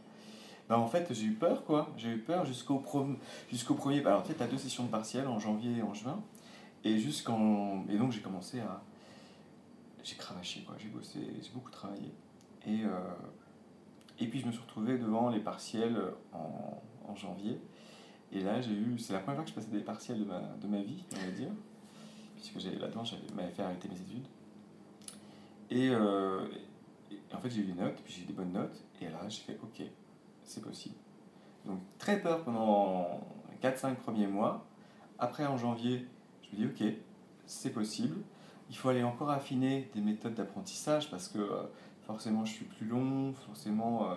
Ben, 0.70 0.76
en 0.78 0.88
fait, 0.88 1.14
j'ai 1.14 1.26
eu 1.28 1.34
peur, 1.34 1.64
quoi. 1.66 1.90
J'ai 1.98 2.10
eu 2.10 2.18
peur 2.20 2.46
jusqu'au 2.46 2.80
pro- 2.80 3.08
jusqu'au 3.50 3.74
premier. 3.74 4.06
Alors, 4.06 4.24
tu 4.24 4.34
sais, 4.34 4.42
as 4.42 4.48
deux 4.48 4.58
sessions 4.58 4.84
de 4.84 4.90
partiel 4.90 5.28
en 5.28 5.40
janvier 5.40 5.78
et 5.78 5.82
en 5.82 5.94
juin. 5.94 6.22
Et 6.84 6.98
jusqu'en. 6.98 7.86
Et 7.90 7.98
donc, 7.98 8.12
j'ai 8.12 8.20
commencé 8.22 8.60
à. 8.60 8.82
J'ai 10.04 10.16
cravaché, 10.16 10.62
quoi. 10.62 10.76
J'ai 10.78 10.90
bossé, 10.90 11.20
j'ai 11.42 11.52
beaucoup 11.54 11.72
travaillé. 11.72 12.12
Et, 12.66 12.84
euh, 12.84 12.90
et 14.20 14.28
puis, 14.28 14.40
je 14.40 14.48
me 14.48 14.52
suis 14.52 14.62
retrouvé 14.62 14.98
devant 14.98 15.30
les 15.30 15.40
partiels 15.40 16.02
en, 16.34 16.82
en 17.08 17.16
janvier. 17.16 17.60
Et 18.32 18.42
là, 18.42 18.62
j'ai 18.62 18.74
eu. 18.74 18.98
C'est 19.00 19.14
la 19.14 19.20
première 19.20 19.38
fois 19.38 19.44
que 19.46 19.50
je 19.50 19.56
passais 19.56 19.72
des 19.72 19.84
partiels 19.84 20.20
de 20.20 20.26
ma, 20.26 20.40
de 20.40 20.68
ma 20.68 20.82
vie, 20.82 21.04
on 21.14 21.26
va 21.26 21.32
dire. 21.32 21.50
Puisque 22.36 22.56
là-dedans, 22.80 23.04
j'avais 23.04 23.22
m'avait 23.36 23.52
fait 23.52 23.64
arrêter 23.64 23.88
mes 23.90 23.96
études. 23.96 24.28
Et, 25.70 25.90
euh, 25.90 26.46
et 27.12 27.36
en 27.36 27.40
fait, 27.40 27.50
j'ai 27.50 27.62
eu 27.62 27.66
des 27.66 27.74
notes, 27.82 28.02
puis 28.04 28.14
j'ai 28.14 28.24
eu 28.24 28.26
des 28.26 28.34
bonnes 28.34 28.52
notes. 28.52 28.84
Et 29.02 29.06
là, 29.06 29.20
j'ai 29.28 29.42
fait 29.42 29.60
OK, 29.64 29.82
c'est 30.44 30.62
possible. 30.62 30.96
Donc 31.66 31.80
très 31.98 32.22
peur 32.22 32.44
pendant 32.44 33.22
4-5 33.62 33.96
premiers 33.96 34.28
mois. 34.28 34.66
Après, 35.20 35.46
en 35.46 35.58
janvier, 35.58 36.08
je 36.44 36.56
me 36.56 36.68
dis, 36.68 36.86
ok, 36.86 36.94
c'est 37.46 37.72
possible. 37.72 38.18
Il 38.70 38.78
faut 38.78 38.90
aller 38.90 39.04
encore 39.04 39.30
affiner 39.30 39.90
des 39.94 40.02
méthodes 40.02 40.36
d'apprentissage 40.36 41.10
parce 41.10 41.28
que 41.28 41.40
euh, 41.40 41.64
forcément, 42.08 42.46
je 42.46 42.54
suis 42.54 42.66
plus 42.66 42.88
long, 42.88 43.34
forcément, 43.34 44.12
euh, 44.12 44.16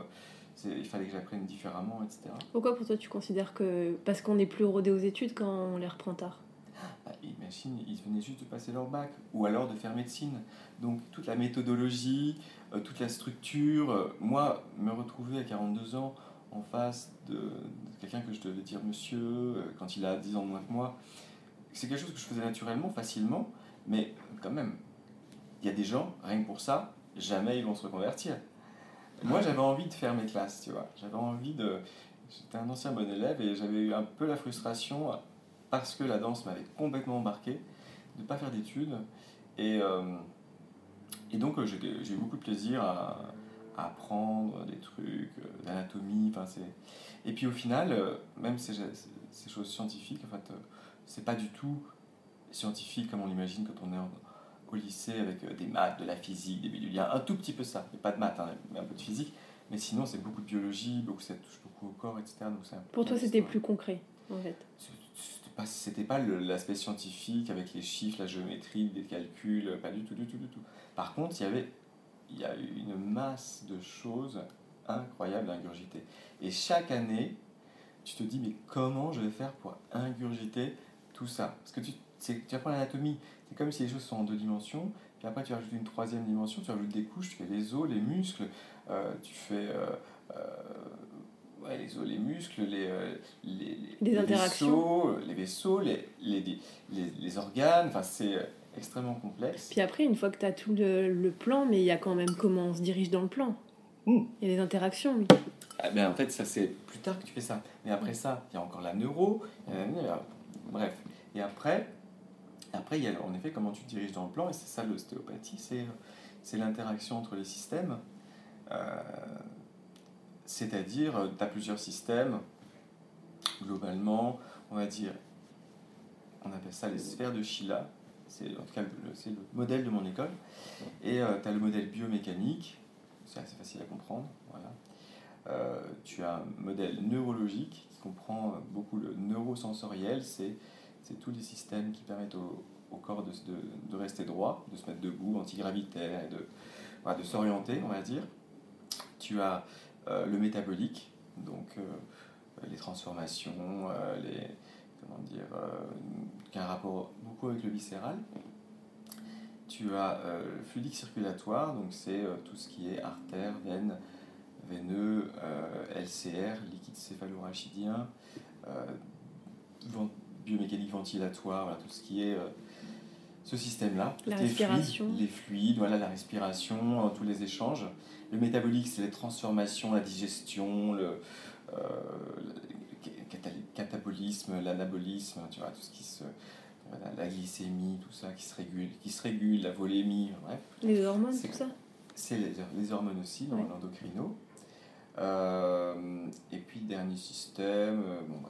il 0.65 0.85
fallait 0.85 1.07
que 1.07 1.13
j'apprenne 1.13 1.45
différemment, 1.45 2.01
etc. 2.05 2.31
Pourquoi 2.53 2.75
pour 2.75 2.87
toi 2.87 2.97
tu 2.97 3.09
considères 3.09 3.53
que... 3.53 3.97
Parce 4.05 4.23
qu'on 4.23 4.39
est 4.39 4.47
plus 4.47 4.65
rodé 4.65 4.91
aux 4.91 4.99
études 4.99 5.35
quand 5.35 5.51
on 5.51 5.77
les 5.77 5.89
reprend 5.89 6.15
tard? 6.15 6.39
Bah, 7.05 7.13
imagine, 7.23 7.79
ils 7.87 8.01
venaient 8.03 8.21
juste 8.21 8.41
de 8.41 8.45
passer 8.45 8.73
leur 8.73 8.87
bac 8.87 9.11
ou 9.35 9.45
alors 9.45 9.69
de 9.69 9.77
faire 9.77 9.95
médecine. 9.95 10.41
Donc 10.81 11.01
toute 11.11 11.27
la 11.27 11.37
méthodologie, 11.37 12.41
euh, 12.73 12.81
toute 12.81 13.01
la 13.01 13.09
structure, 13.09 14.15
moi, 14.21 14.63
me 14.79 14.93
retrouver 14.93 15.39
à 15.39 15.45
42 15.45 15.95
ans 15.97 16.15
en 16.53 16.63
face 16.63 17.13
de, 17.29 17.51
quelqu'un 18.01 18.21
que 18.21 18.33
je 18.33 18.41
devais 18.41 18.63
dire 18.63 18.83
monsieur 18.83 19.19
euh, 19.19 19.63
quand 19.79 19.97
il 19.97 20.05
a 20.05 20.17
10 20.17 20.37
ans 20.37 20.43
de 20.43 20.49
moins 20.49 20.63
que 20.63 20.73
moi. 20.73 20.97
C'est 21.73 21.89
quelque 21.89 22.01
chose 22.01 22.13
que 22.13 22.19
je 22.19 22.25
faisais 22.25 22.45
naturellement, 22.45 22.91
facilement, 22.91 23.49
mais 23.87 24.13
quand 24.43 24.51
même, 24.51 24.77
il 25.63 25.69
y 25.69 25.71
a 25.71 25.75
des 25.75 25.85
gens, 25.85 26.15
rien 26.25 26.43
que 26.43 26.47
pour 26.47 26.61
ça, 26.61 26.95
jamais 27.21 27.59
ils 27.59 27.65
vont 27.65 27.75
se 27.75 27.85
reconvertir. 27.85 28.37
Moi, 29.23 29.41
j'avais 29.43 29.59
envie 29.59 29.87
de 29.87 29.93
faire 29.93 30.15
mes 30.15 30.25
classes, 30.25 30.63
tu 30.63 30.71
vois. 30.71 30.89
J'avais 30.97 31.15
envie 31.15 31.55
de. 31.55 31.79
J'étais 32.31 32.59
un 32.59 32.69
ancien 32.71 32.93
bon 32.93 33.09
élève 33.11 33.41
et 33.41 33.55
j'avais 33.55 33.79
eu 33.79 33.93
un 33.93 34.05
peu 34.05 34.27
la 34.27 34.37
frustration, 34.37 35.11
parce 35.69 35.95
que 35.95 36.05
la 36.05 36.19
danse 36.19 36.47
m'avait 36.47 36.65
complètement 36.77 37.19
embarqué, 37.19 37.61
de 38.17 38.23
ne 38.23 38.27
pas 38.27 38.37
faire 38.37 38.51
d'études. 38.51 38.97
Et, 39.59 39.81
euh, 39.83 40.17
et 41.33 41.37
donc, 41.37 41.63
j'ai 41.65 41.77
eu 41.77 42.17
beaucoup 42.17 42.37
de 42.37 42.43
plaisir 42.43 42.83
à, 42.83 43.33
apprendre 43.77 44.65
des 44.67 44.79
trucs 44.79 45.07
euh, 45.07 45.65
d'anatomie. 45.65 46.33
Enfin, 46.35 46.45
et 47.25 47.33
puis 47.33 47.47
au 47.47 47.53
final, 47.53 47.93
euh, 47.93 48.17
même 48.39 48.59
ces, 48.59 48.75
ces 49.31 49.51
choses 49.51 49.71
scientifiques, 49.71 50.23
en 50.25 50.29
fait, 50.29 50.51
euh, 50.51 50.59
c'est 51.07 51.25
pas 51.25 51.35
du 51.35 51.49
tout 51.49 51.83
scientifique 52.51 53.11
comme 53.11 53.23
on 53.23 53.27
l'imagine 53.27 53.67
quand 53.67 53.87
on 53.87 53.93
est 53.93 53.99
au 54.73 54.77
lycée 54.77 55.19
avec 55.19 55.57
des 55.57 55.67
maths, 55.67 56.01
de 56.01 56.05
la 56.05 56.17
physique, 56.17 56.63
des 56.63 56.69
bidules. 56.69 56.89
Il 56.91 56.95
y 56.95 56.99
a 56.99 57.15
un 57.15 57.21
tout 57.21 57.37
petit 57.37 57.53
peu 57.53 57.65
ça, 57.65 57.87
il 57.93 57.99
pas 57.99 58.13
de 58.13 58.19
maths, 58.19 58.39
hein, 58.39 58.51
mais 58.73 58.79
un 58.79 58.85
peu 58.85 58.95
de 58.95 59.01
physique. 59.01 59.33
Mais 59.71 59.79
sinon, 59.79 60.05
c'est 60.05 60.23
beaucoup 60.23 60.41
de 60.41 60.47
biologie, 60.47 61.01
beaucoup, 61.03 61.21
ça 61.21 61.35
touche 61.35 61.61
beaucoup 61.63 61.89
au 61.89 61.93
corps, 61.93 62.19
etc. 62.19 62.37
Donc 62.41 62.65
Pour 62.93 63.05
toi, 63.05 63.17
c'était 63.17 63.43
plus 63.43 63.61
concret, 63.61 64.01
en 64.31 64.39
fait 64.39 64.57
C'était 65.65 66.03
pas, 66.03 66.19
pas 66.19 66.25
l'aspect 66.25 66.75
scientifique 66.75 67.51
avec 67.51 67.73
les 67.75 67.83
chiffres, 67.83 68.19
la 68.21 68.27
géométrie, 68.27 68.89
des 68.89 69.03
calculs, 69.03 69.79
pas 69.81 69.91
du 69.91 70.03
tout, 70.03 70.15
du 70.15 70.27
tout, 70.27 70.39
du 70.39 70.49
tout. 70.49 70.61
Par 70.97 71.15
contre, 71.15 71.37
il 71.41 71.45
y 71.45 71.47
avait 71.47 71.69
il 72.33 72.41
y 72.41 72.45
a 72.45 72.55
une 72.55 72.97
masse 72.97 73.65
de 73.69 73.81
choses 73.81 74.41
incroyables 74.87 75.51
à 75.51 75.55
ingurgiter. 75.55 76.03
Et 76.41 76.51
chaque 76.51 76.91
année, 76.91 77.37
tu 78.05 78.15
te 78.15 78.23
dis, 78.23 78.39
mais 78.39 78.55
comment 78.67 79.13
je 79.13 79.21
vais 79.21 79.31
faire 79.31 79.53
pour 79.53 79.77
ingurgiter 79.93 80.75
tout 81.13 81.27
ça? 81.27 81.57
Parce 81.61 81.73
que 81.73 81.81
tu, 81.81 81.93
tu 82.47 82.55
apprends 82.55 82.71
l'anatomie, 82.71 83.19
c'est 83.51 83.59
comme 83.59 83.73
si 83.73 83.83
les 83.83 83.89
choses 83.89 84.03
sont 84.03 84.17
en 84.17 84.25
deux 84.25 84.37
dimensions, 84.37 84.91
puis 85.19 85.27
après 85.27 85.43
tu 85.43 85.53
rajoutes 85.53 85.73
une 85.73 85.85
troisième 85.85 86.25
dimension, 86.25 86.63
tu 86.65 86.71
rajoutes 86.71 86.89
des 86.89 87.03
couches, 87.03 87.31
tu 87.31 87.37
fais 87.37 87.47
les 87.51 87.75
os, 87.75 87.89
les 87.89 88.01
muscles, 88.01 88.45
euh, 88.89 89.13
tu 89.23 89.35
fais 89.35 89.55
euh, 89.55 89.87
euh, 90.37 91.65
ouais, 91.65 91.77
les 91.77 91.99
os, 91.99 92.07
les 92.07 92.19
muscles, 92.19 92.63
les, 92.63 92.89
les, 93.45 93.79
les, 94.01 94.19
interactions. 94.19 94.69
Vaisseaux, 94.69 95.19
les 95.27 95.35
vaisseaux, 95.35 95.81
les, 95.81 96.09
les, 96.23 96.59
les 96.93 97.39
organes, 97.39 97.89
enfin 97.89 98.05
c'est 98.05 98.37
extrêmement 98.77 99.15
complexe. 99.15 99.69
Puis 99.71 99.81
après, 99.81 100.05
une 100.05 100.15
fois 100.15 100.31
que 100.31 100.39
tu 100.39 100.47
as 100.47 100.53
tout 100.53 100.75
le, 100.77 101.31
plan, 101.37 101.67
mais 101.67 101.81
il 101.81 101.85
y 101.85 101.91
a 101.91 101.97
quand 101.97 102.15
même 102.15 102.31
comment 102.39 102.67
on 102.67 102.75
se 102.75 102.83
dirige 102.83 103.11
dans 103.11 103.23
le 103.23 103.29
plan. 103.29 103.57
Hmm. 104.07 104.27
Il 104.41 104.49
y 104.49 104.53
a 104.53 104.55
des 104.55 104.63
interactions. 104.63 105.27
Ah 105.81 105.91
ben, 105.91 106.09
en 106.09 106.15
fait, 106.15 106.31
ça 106.31 106.45
c'est 106.45 106.69
plus 106.87 107.01
tard 107.01 107.19
que 107.19 107.25
tu 107.25 107.33
fais 107.33 107.41
ça. 107.41 107.63
Mais 107.85 107.91
après 107.91 108.15
ça, 108.15 108.47
il 108.51 108.55
y 108.55 108.57
a 108.59 108.63
encore 108.63 108.81
la 108.81 108.95
neuro. 108.95 109.43
bref. 110.71 110.95
Et 111.35 111.41
après, 111.41 111.87
après, 112.73 112.99
il 112.99 113.05
y 113.05 113.09
a 113.09 113.23
en 113.23 113.35
effet 113.35 113.51
comment 113.51 113.73
tu 113.73 113.85
diriges 113.85 114.13
dans 114.13 114.27
le 114.27 114.33
plan. 114.33 114.49
Et 114.49 114.53
c'est 114.53 114.67
ça 114.67 114.85
l'ostéopathie, 114.85 115.59
c'est, 115.59 116.57
l'interaction 116.57 117.19
entre 117.19 117.37
les 117.37 117.45
systèmes. 117.45 117.99
Euh, 118.71 119.01
c'est-à-dire, 120.45 121.31
tu 121.37 121.45
as 121.45 121.47
plusieurs 121.47 121.79
systèmes. 121.79 122.41
Globalement, 123.63 124.39
on 124.71 124.77
va 124.77 124.87
dire, 124.87 125.13
on 126.45 126.53
appelle 126.53 126.73
ça 126.73 126.89
les 126.89 126.99
sphères 126.99 127.33
de 127.33 127.43
Sheila 127.43 127.89
c'est 128.31 128.57
en 128.57 128.63
tout 128.63 128.73
cas 128.73 128.83
c'est 129.13 129.31
le 129.31 129.45
modèle 129.53 129.85
de 129.85 129.91
mon 129.91 130.05
école. 130.07 130.31
Et 131.03 131.21
euh, 131.21 131.41
tu 131.43 131.49
as 131.49 131.53
le 131.53 131.59
modèle 131.59 131.91
biomécanique, 131.91 132.79
c'est 133.27 133.41
assez 133.41 133.57
facile 133.57 133.83
à 133.83 133.85
comprendre. 133.85 134.27
Voilà. 134.51 134.73
Euh, 135.49 135.83
tu 136.05 136.23
as 136.23 136.37
un 136.37 136.45
modèle 136.59 137.07
neurologique 137.07 137.89
qui 137.91 137.99
comprend 138.01 138.55
beaucoup 138.71 138.99
le 138.99 139.15
neurosensoriel, 139.15 140.23
c'est 140.23 140.57
tous 141.21 141.31
les 141.31 141.43
systèmes 141.43 141.93
qui 141.93 142.03
permettent 142.03 142.35
au, 142.35 142.65
corps 143.03 143.25
de, 143.25 143.97
rester 143.97 144.25
droit, 144.25 144.67
de 144.71 144.77
se 144.77 144.87
mettre 144.87 145.01
debout, 145.01 145.39
antigravitaire, 145.39 146.25
et 146.25 146.29
de, 146.29 147.23
s'orienter, 147.23 147.81
on 147.85 147.89
va 147.89 148.03
dire. 148.03 148.23
Tu 149.19 149.41
as 149.41 149.65
euh, 150.09 150.27
le 150.27 150.39
métabolique, 150.39 151.13
donc 151.39 151.77
les 152.69 152.77
transformations, 152.77 153.89
les, 154.23 154.49
comment 155.01 155.19
dire, 155.23 155.47
qui 156.51 156.59
a 156.59 156.65
un 156.65 156.67
rapport 156.67 157.13
beaucoup 157.23 157.49
avec 157.49 157.63
le 157.63 157.71
viscéral. 157.71 158.19
Tu 159.71 159.95
as 159.95 160.19
euh, 160.25 160.43
le 160.59 160.65
fluidique 160.65 160.97
circulatoire, 160.97 161.75
donc 161.75 161.87
c'est 161.91 162.25
euh, 162.25 162.35
tout 162.45 162.57
ce 162.57 162.69
qui 162.69 162.89
est 162.89 163.01
artère, 163.01 163.55
veine, 163.65 163.97
veineux, 164.69 165.31
euh, 165.45 165.85
LCR, 165.95 166.61
liquide 166.73 166.97
céphalorachidien, 166.97 168.09
biomécanique 170.45 170.91
ventilatoire, 170.91 171.65
voilà, 171.65 171.79
tout 171.79 171.89
ce 171.89 172.03
qui 172.03 172.23
est 172.23 172.37
ce 173.45 173.57
système-là. 173.57 174.17
La 174.27 174.37
respiration. 174.37 175.09
Les 175.19 175.27
fluides, 175.27 175.79
voilà, 175.79 175.99
la 175.99 176.09
respiration, 176.09 177.11
tous 177.11 177.25
les 177.25 177.43
échanges. 177.43 177.87
Le 178.33 178.39
métabolique, 178.39 178.87
c'est 178.87 179.03
les 179.03 179.11
transformations, 179.11 179.93
la 179.93 180.01
digestion, 180.01 180.93
le, 180.93 181.21
catabolisme, 183.75 184.61
l'anabolisme, 184.63 185.41
tu 185.51 185.61
vois, 185.61 185.71
tout 185.71 185.81
ce 185.81 185.91
qui 185.91 186.05
se. 186.05 186.25
la 187.17 187.27
glycémie, 187.27 187.99
tout 188.01 188.13
ça 188.13 188.29
qui 188.33 188.45
se 188.45 188.55
régule, 188.55 188.89
qui 189.03 189.11
se 189.11 189.23
régule, 189.23 189.63
la 189.63 189.73
volémie, 189.73 190.33
bref. 190.43 190.61
Les 190.83 191.05
hormones, 191.05 191.39
tout 191.39 191.53
ça? 191.53 191.67
C'est 192.15 192.37
les, 192.37 192.53
les, 192.77 192.93
hormones 192.93 193.21
aussi, 193.21 193.47
dans 193.47 193.57
l'endocrino. 193.57 194.37
Euh, 195.19 196.27
et 196.53 196.59
puis, 196.59 196.81
dernier 196.81 197.17
système, 197.17 198.03
euh, 198.07 198.21
bon, 198.29 198.41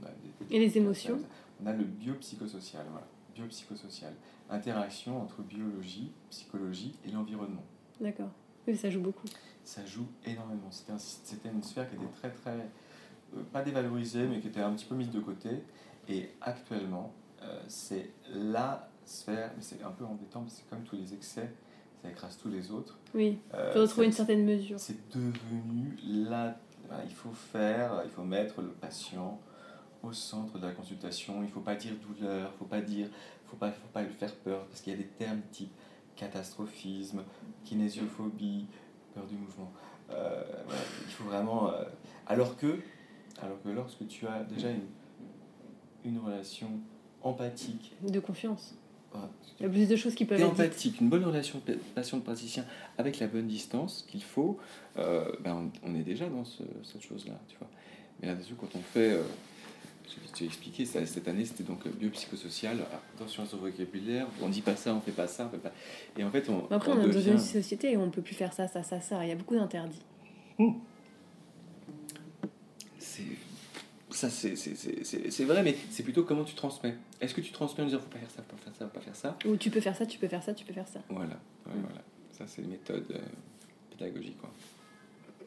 on 0.00 0.06
a 0.06 0.10
et 0.50 0.58
les 0.58 0.78
émotions 0.78 1.20
On 1.62 1.66
a 1.66 1.72
le 1.72 1.84
biopsychosocial, 1.84 2.84
voilà. 2.90 3.06
Biopsychosocial. 3.34 4.12
Interaction 4.48 5.22
entre 5.22 5.42
biologie, 5.42 6.10
psychologie 6.30 6.96
et 7.06 7.10
l'environnement. 7.12 7.64
D'accord. 8.00 8.30
Oui, 8.66 8.76
ça 8.76 8.90
joue 8.90 9.00
beaucoup. 9.00 9.28
Ça 9.64 9.84
joue 9.86 10.06
énormément. 10.26 10.70
C'était 10.70 11.48
une 11.48 11.62
sphère 11.62 11.88
qui 11.88 11.96
était 11.96 12.12
très, 12.12 12.30
très 12.30 12.66
euh, 13.36 13.42
pas 13.52 13.62
dévalorisée, 13.62 14.26
mais 14.26 14.40
qui 14.40 14.48
était 14.48 14.60
un 14.60 14.72
petit 14.72 14.86
peu 14.86 14.96
mise 14.96 15.10
de 15.10 15.20
côté. 15.20 15.50
Et 16.08 16.30
actuellement, 16.40 17.12
euh, 17.42 17.60
c'est 17.68 18.10
la 18.34 18.90
sphère, 19.04 19.52
mais 19.56 19.62
c'est 19.62 19.82
un 19.82 19.90
peu 19.90 20.04
embêtant, 20.04 20.40
parce 20.40 20.54
que 20.54 20.60
c'est 20.60 20.70
comme 20.70 20.82
tous 20.82 20.96
les 20.96 21.14
excès, 21.14 21.52
ça 22.02 22.10
écrase 22.10 22.36
tous 22.36 22.48
les 22.48 22.72
autres. 22.72 22.98
Oui, 23.14 23.38
il 23.52 23.56
euh, 23.56 23.72
faut 23.72 23.80
retrouver 23.80 24.06
une 24.06 24.12
certaine 24.12 24.44
mesure. 24.44 24.80
C'est 24.80 25.08
devenu 25.10 25.96
là, 26.04 26.58
il 27.04 27.14
faut 27.14 27.32
faire, 27.32 28.02
il 28.04 28.10
faut 28.10 28.24
mettre 28.24 28.62
le 28.62 28.70
patient 28.70 29.40
au 30.02 30.12
centre 30.12 30.58
de 30.58 30.66
la 30.66 30.72
consultation. 30.72 31.36
Il 31.38 31.46
ne 31.46 31.50
faut 31.50 31.60
pas 31.60 31.74
dire 31.74 31.92
douleur, 31.96 32.50
il 32.50 32.52
ne 32.52 32.58
faut 32.58 32.64
pas 32.64 32.80
dire, 32.80 33.08
faut 33.46 33.56
pas, 33.56 33.70
faut 33.70 33.88
pas 33.92 34.02
lui 34.02 34.12
faire 34.12 34.34
peur, 34.36 34.66
parce 34.66 34.80
qu'il 34.80 34.92
y 34.92 34.96
a 34.96 34.98
des 34.98 35.08
termes 35.08 35.40
type 35.52 35.72
catastrophisme, 36.16 37.22
kinésiophobie, 37.64 38.66
peur 39.14 39.26
du 39.26 39.36
mouvement. 39.36 39.72
il 40.10 41.12
faut 41.12 41.24
vraiment. 41.24 41.72
alors 42.26 42.56
que 42.56 42.78
alors 43.42 43.62
que 43.62 43.68
lorsque 43.68 44.06
tu 44.06 44.26
as 44.26 44.42
déjà 44.44 44.70
une, 44.70 44.86
une 46.04 46.18
relation 46.18 46.68
empathique. 47.22 47.92
De 48.06 48.20
confiance. 48.20 48.74
il 49.58 49.62
y 49.62 49.66
a 49.66 49.68
plus 49.68 49.88
de 49.88 49.96
choses 49.96 50.14
qui 50.14 50.24
peuvent 50.24 50.40
être 50.40 50.50
empathique, 50.50 51.00
une 51.00 51.08
bonne 51.08 51.24
relation 51.24 51.60
patient-praticien 51.94 52.64
avec 52.98 53.18
la 53.18 53.26
bonne 53.26 53.46
distance 53.46 54.04
qu'il 54.08 54.22
faut, 54.22 54.58
euh, 54.98 55.30
ben 55.40 55.70
on, 55.82 55.94
est 55.94 56.02
déjà 56.02 56.28
dans 56.28 56.44
cette 56.44 57.02
chose-là, 57.02 57.38
tu 57.48 57.56
vois. 57.58 57.68
Mais 58.20 58.28
là-dessus, 58.28 58.54
quand 58.54 58.74
on 58.74 58.80
fait, 58.80 59.18
euh, 60.18 60.20
je 60.34 60.40
vais 60.40 60.46
expliqué, 60.46 60.84
cette 60.84 61.28
année 61.28 61.44
c'était 61.44 61.64
donc 61.64 61.86
biopsychosocial, 61.88 62.78
attention 63.16 63.42
à 63.42 63.46
son 63.46 63.58
vocabulaire, 63.58 64.26
on 64.42 64.48
dit 64.48 64.62
pas 64.62 64.76
ça, 64.76 64.94
on 64.94 65.00
fait 65.00 65.12
pas 65.12 65.26
ça, 65.26 65.46
on 65.46 65.50
fait 65.50 65.62
pas... 65.62 65.72
Et 66.18 66.24
en 66.24 66.30
fait, 66.30 66.48
on. 66.48 66.66
Après, 66.70 66.92
on, 66.92 67.02
est 67.02 67.12
dans 67.12 67.20
une 67.20 67.38
société 67.38 67.92
et 67.92 67.96
on 67.96 68.10
peut 68.10 68.22
plus 68.22 68.34
faire 68.34 68.52
ça, 68.52 68.68
ça, 68.68 68.82
ça, 68.82 69.00
ça, 69.00 69.24
il 69.24 69.28
y 69.28 69.32
a 69.32 69.36
beaucoup 69.36 69.56
d'interdits. 69.56 70.02
Mmh 70.58 70.72
ça 74.20 74.28
c'est 74.28 75.44
vrai, 75.44 75.62
mais 75.62 75.74
c'est 75.90 76.02
plutôt 76.02 76.24
comment 76.24 76.44
tu 76.44 76.54
transmets. 76.54 76.94
Est-ce 77.20 77.34
que 77.34 77.40
tu 77.40 77.52
transmets 77.52 77.84
en 77.84 77.86
disant 77.86 78.00
faut 78.00 78.08
pas 78.08 78.18
faire 78.18 78.30
ça, 78.30 78.42
faut 78.42 78.56
pas 78.56 78.62
faire 78.62 78.74
ça, 78.74 78.84
faut 78.86 78.92
pas 78.92 79.00
faire 79.00 79.16
ça? 79.16 79.38
Ou 79.46 79.56
tu 79.56 79.70
peux 79.70 79.80
faire 79.80 79.96
ça, 79.96 80.06
tu 80.06 80.18
peux 80.18 80.28
faire 80.28 80.42
ça, 80.42 80.54
tu 80.54 80.64
peux 80.64 80.72
faire 80.72 80.88
ça. 80.88 81.00
Voilà, 81.08 81.38
voilà. 81.64 82.02
Ça 82.32 82.44
c'est 82.46 82.62
les 82.62 82.68
méthodes 82.68 83.06
euh, 83.10 83.18
pédagogiques. 83.90 84.38
Quoi. 84.38 84.50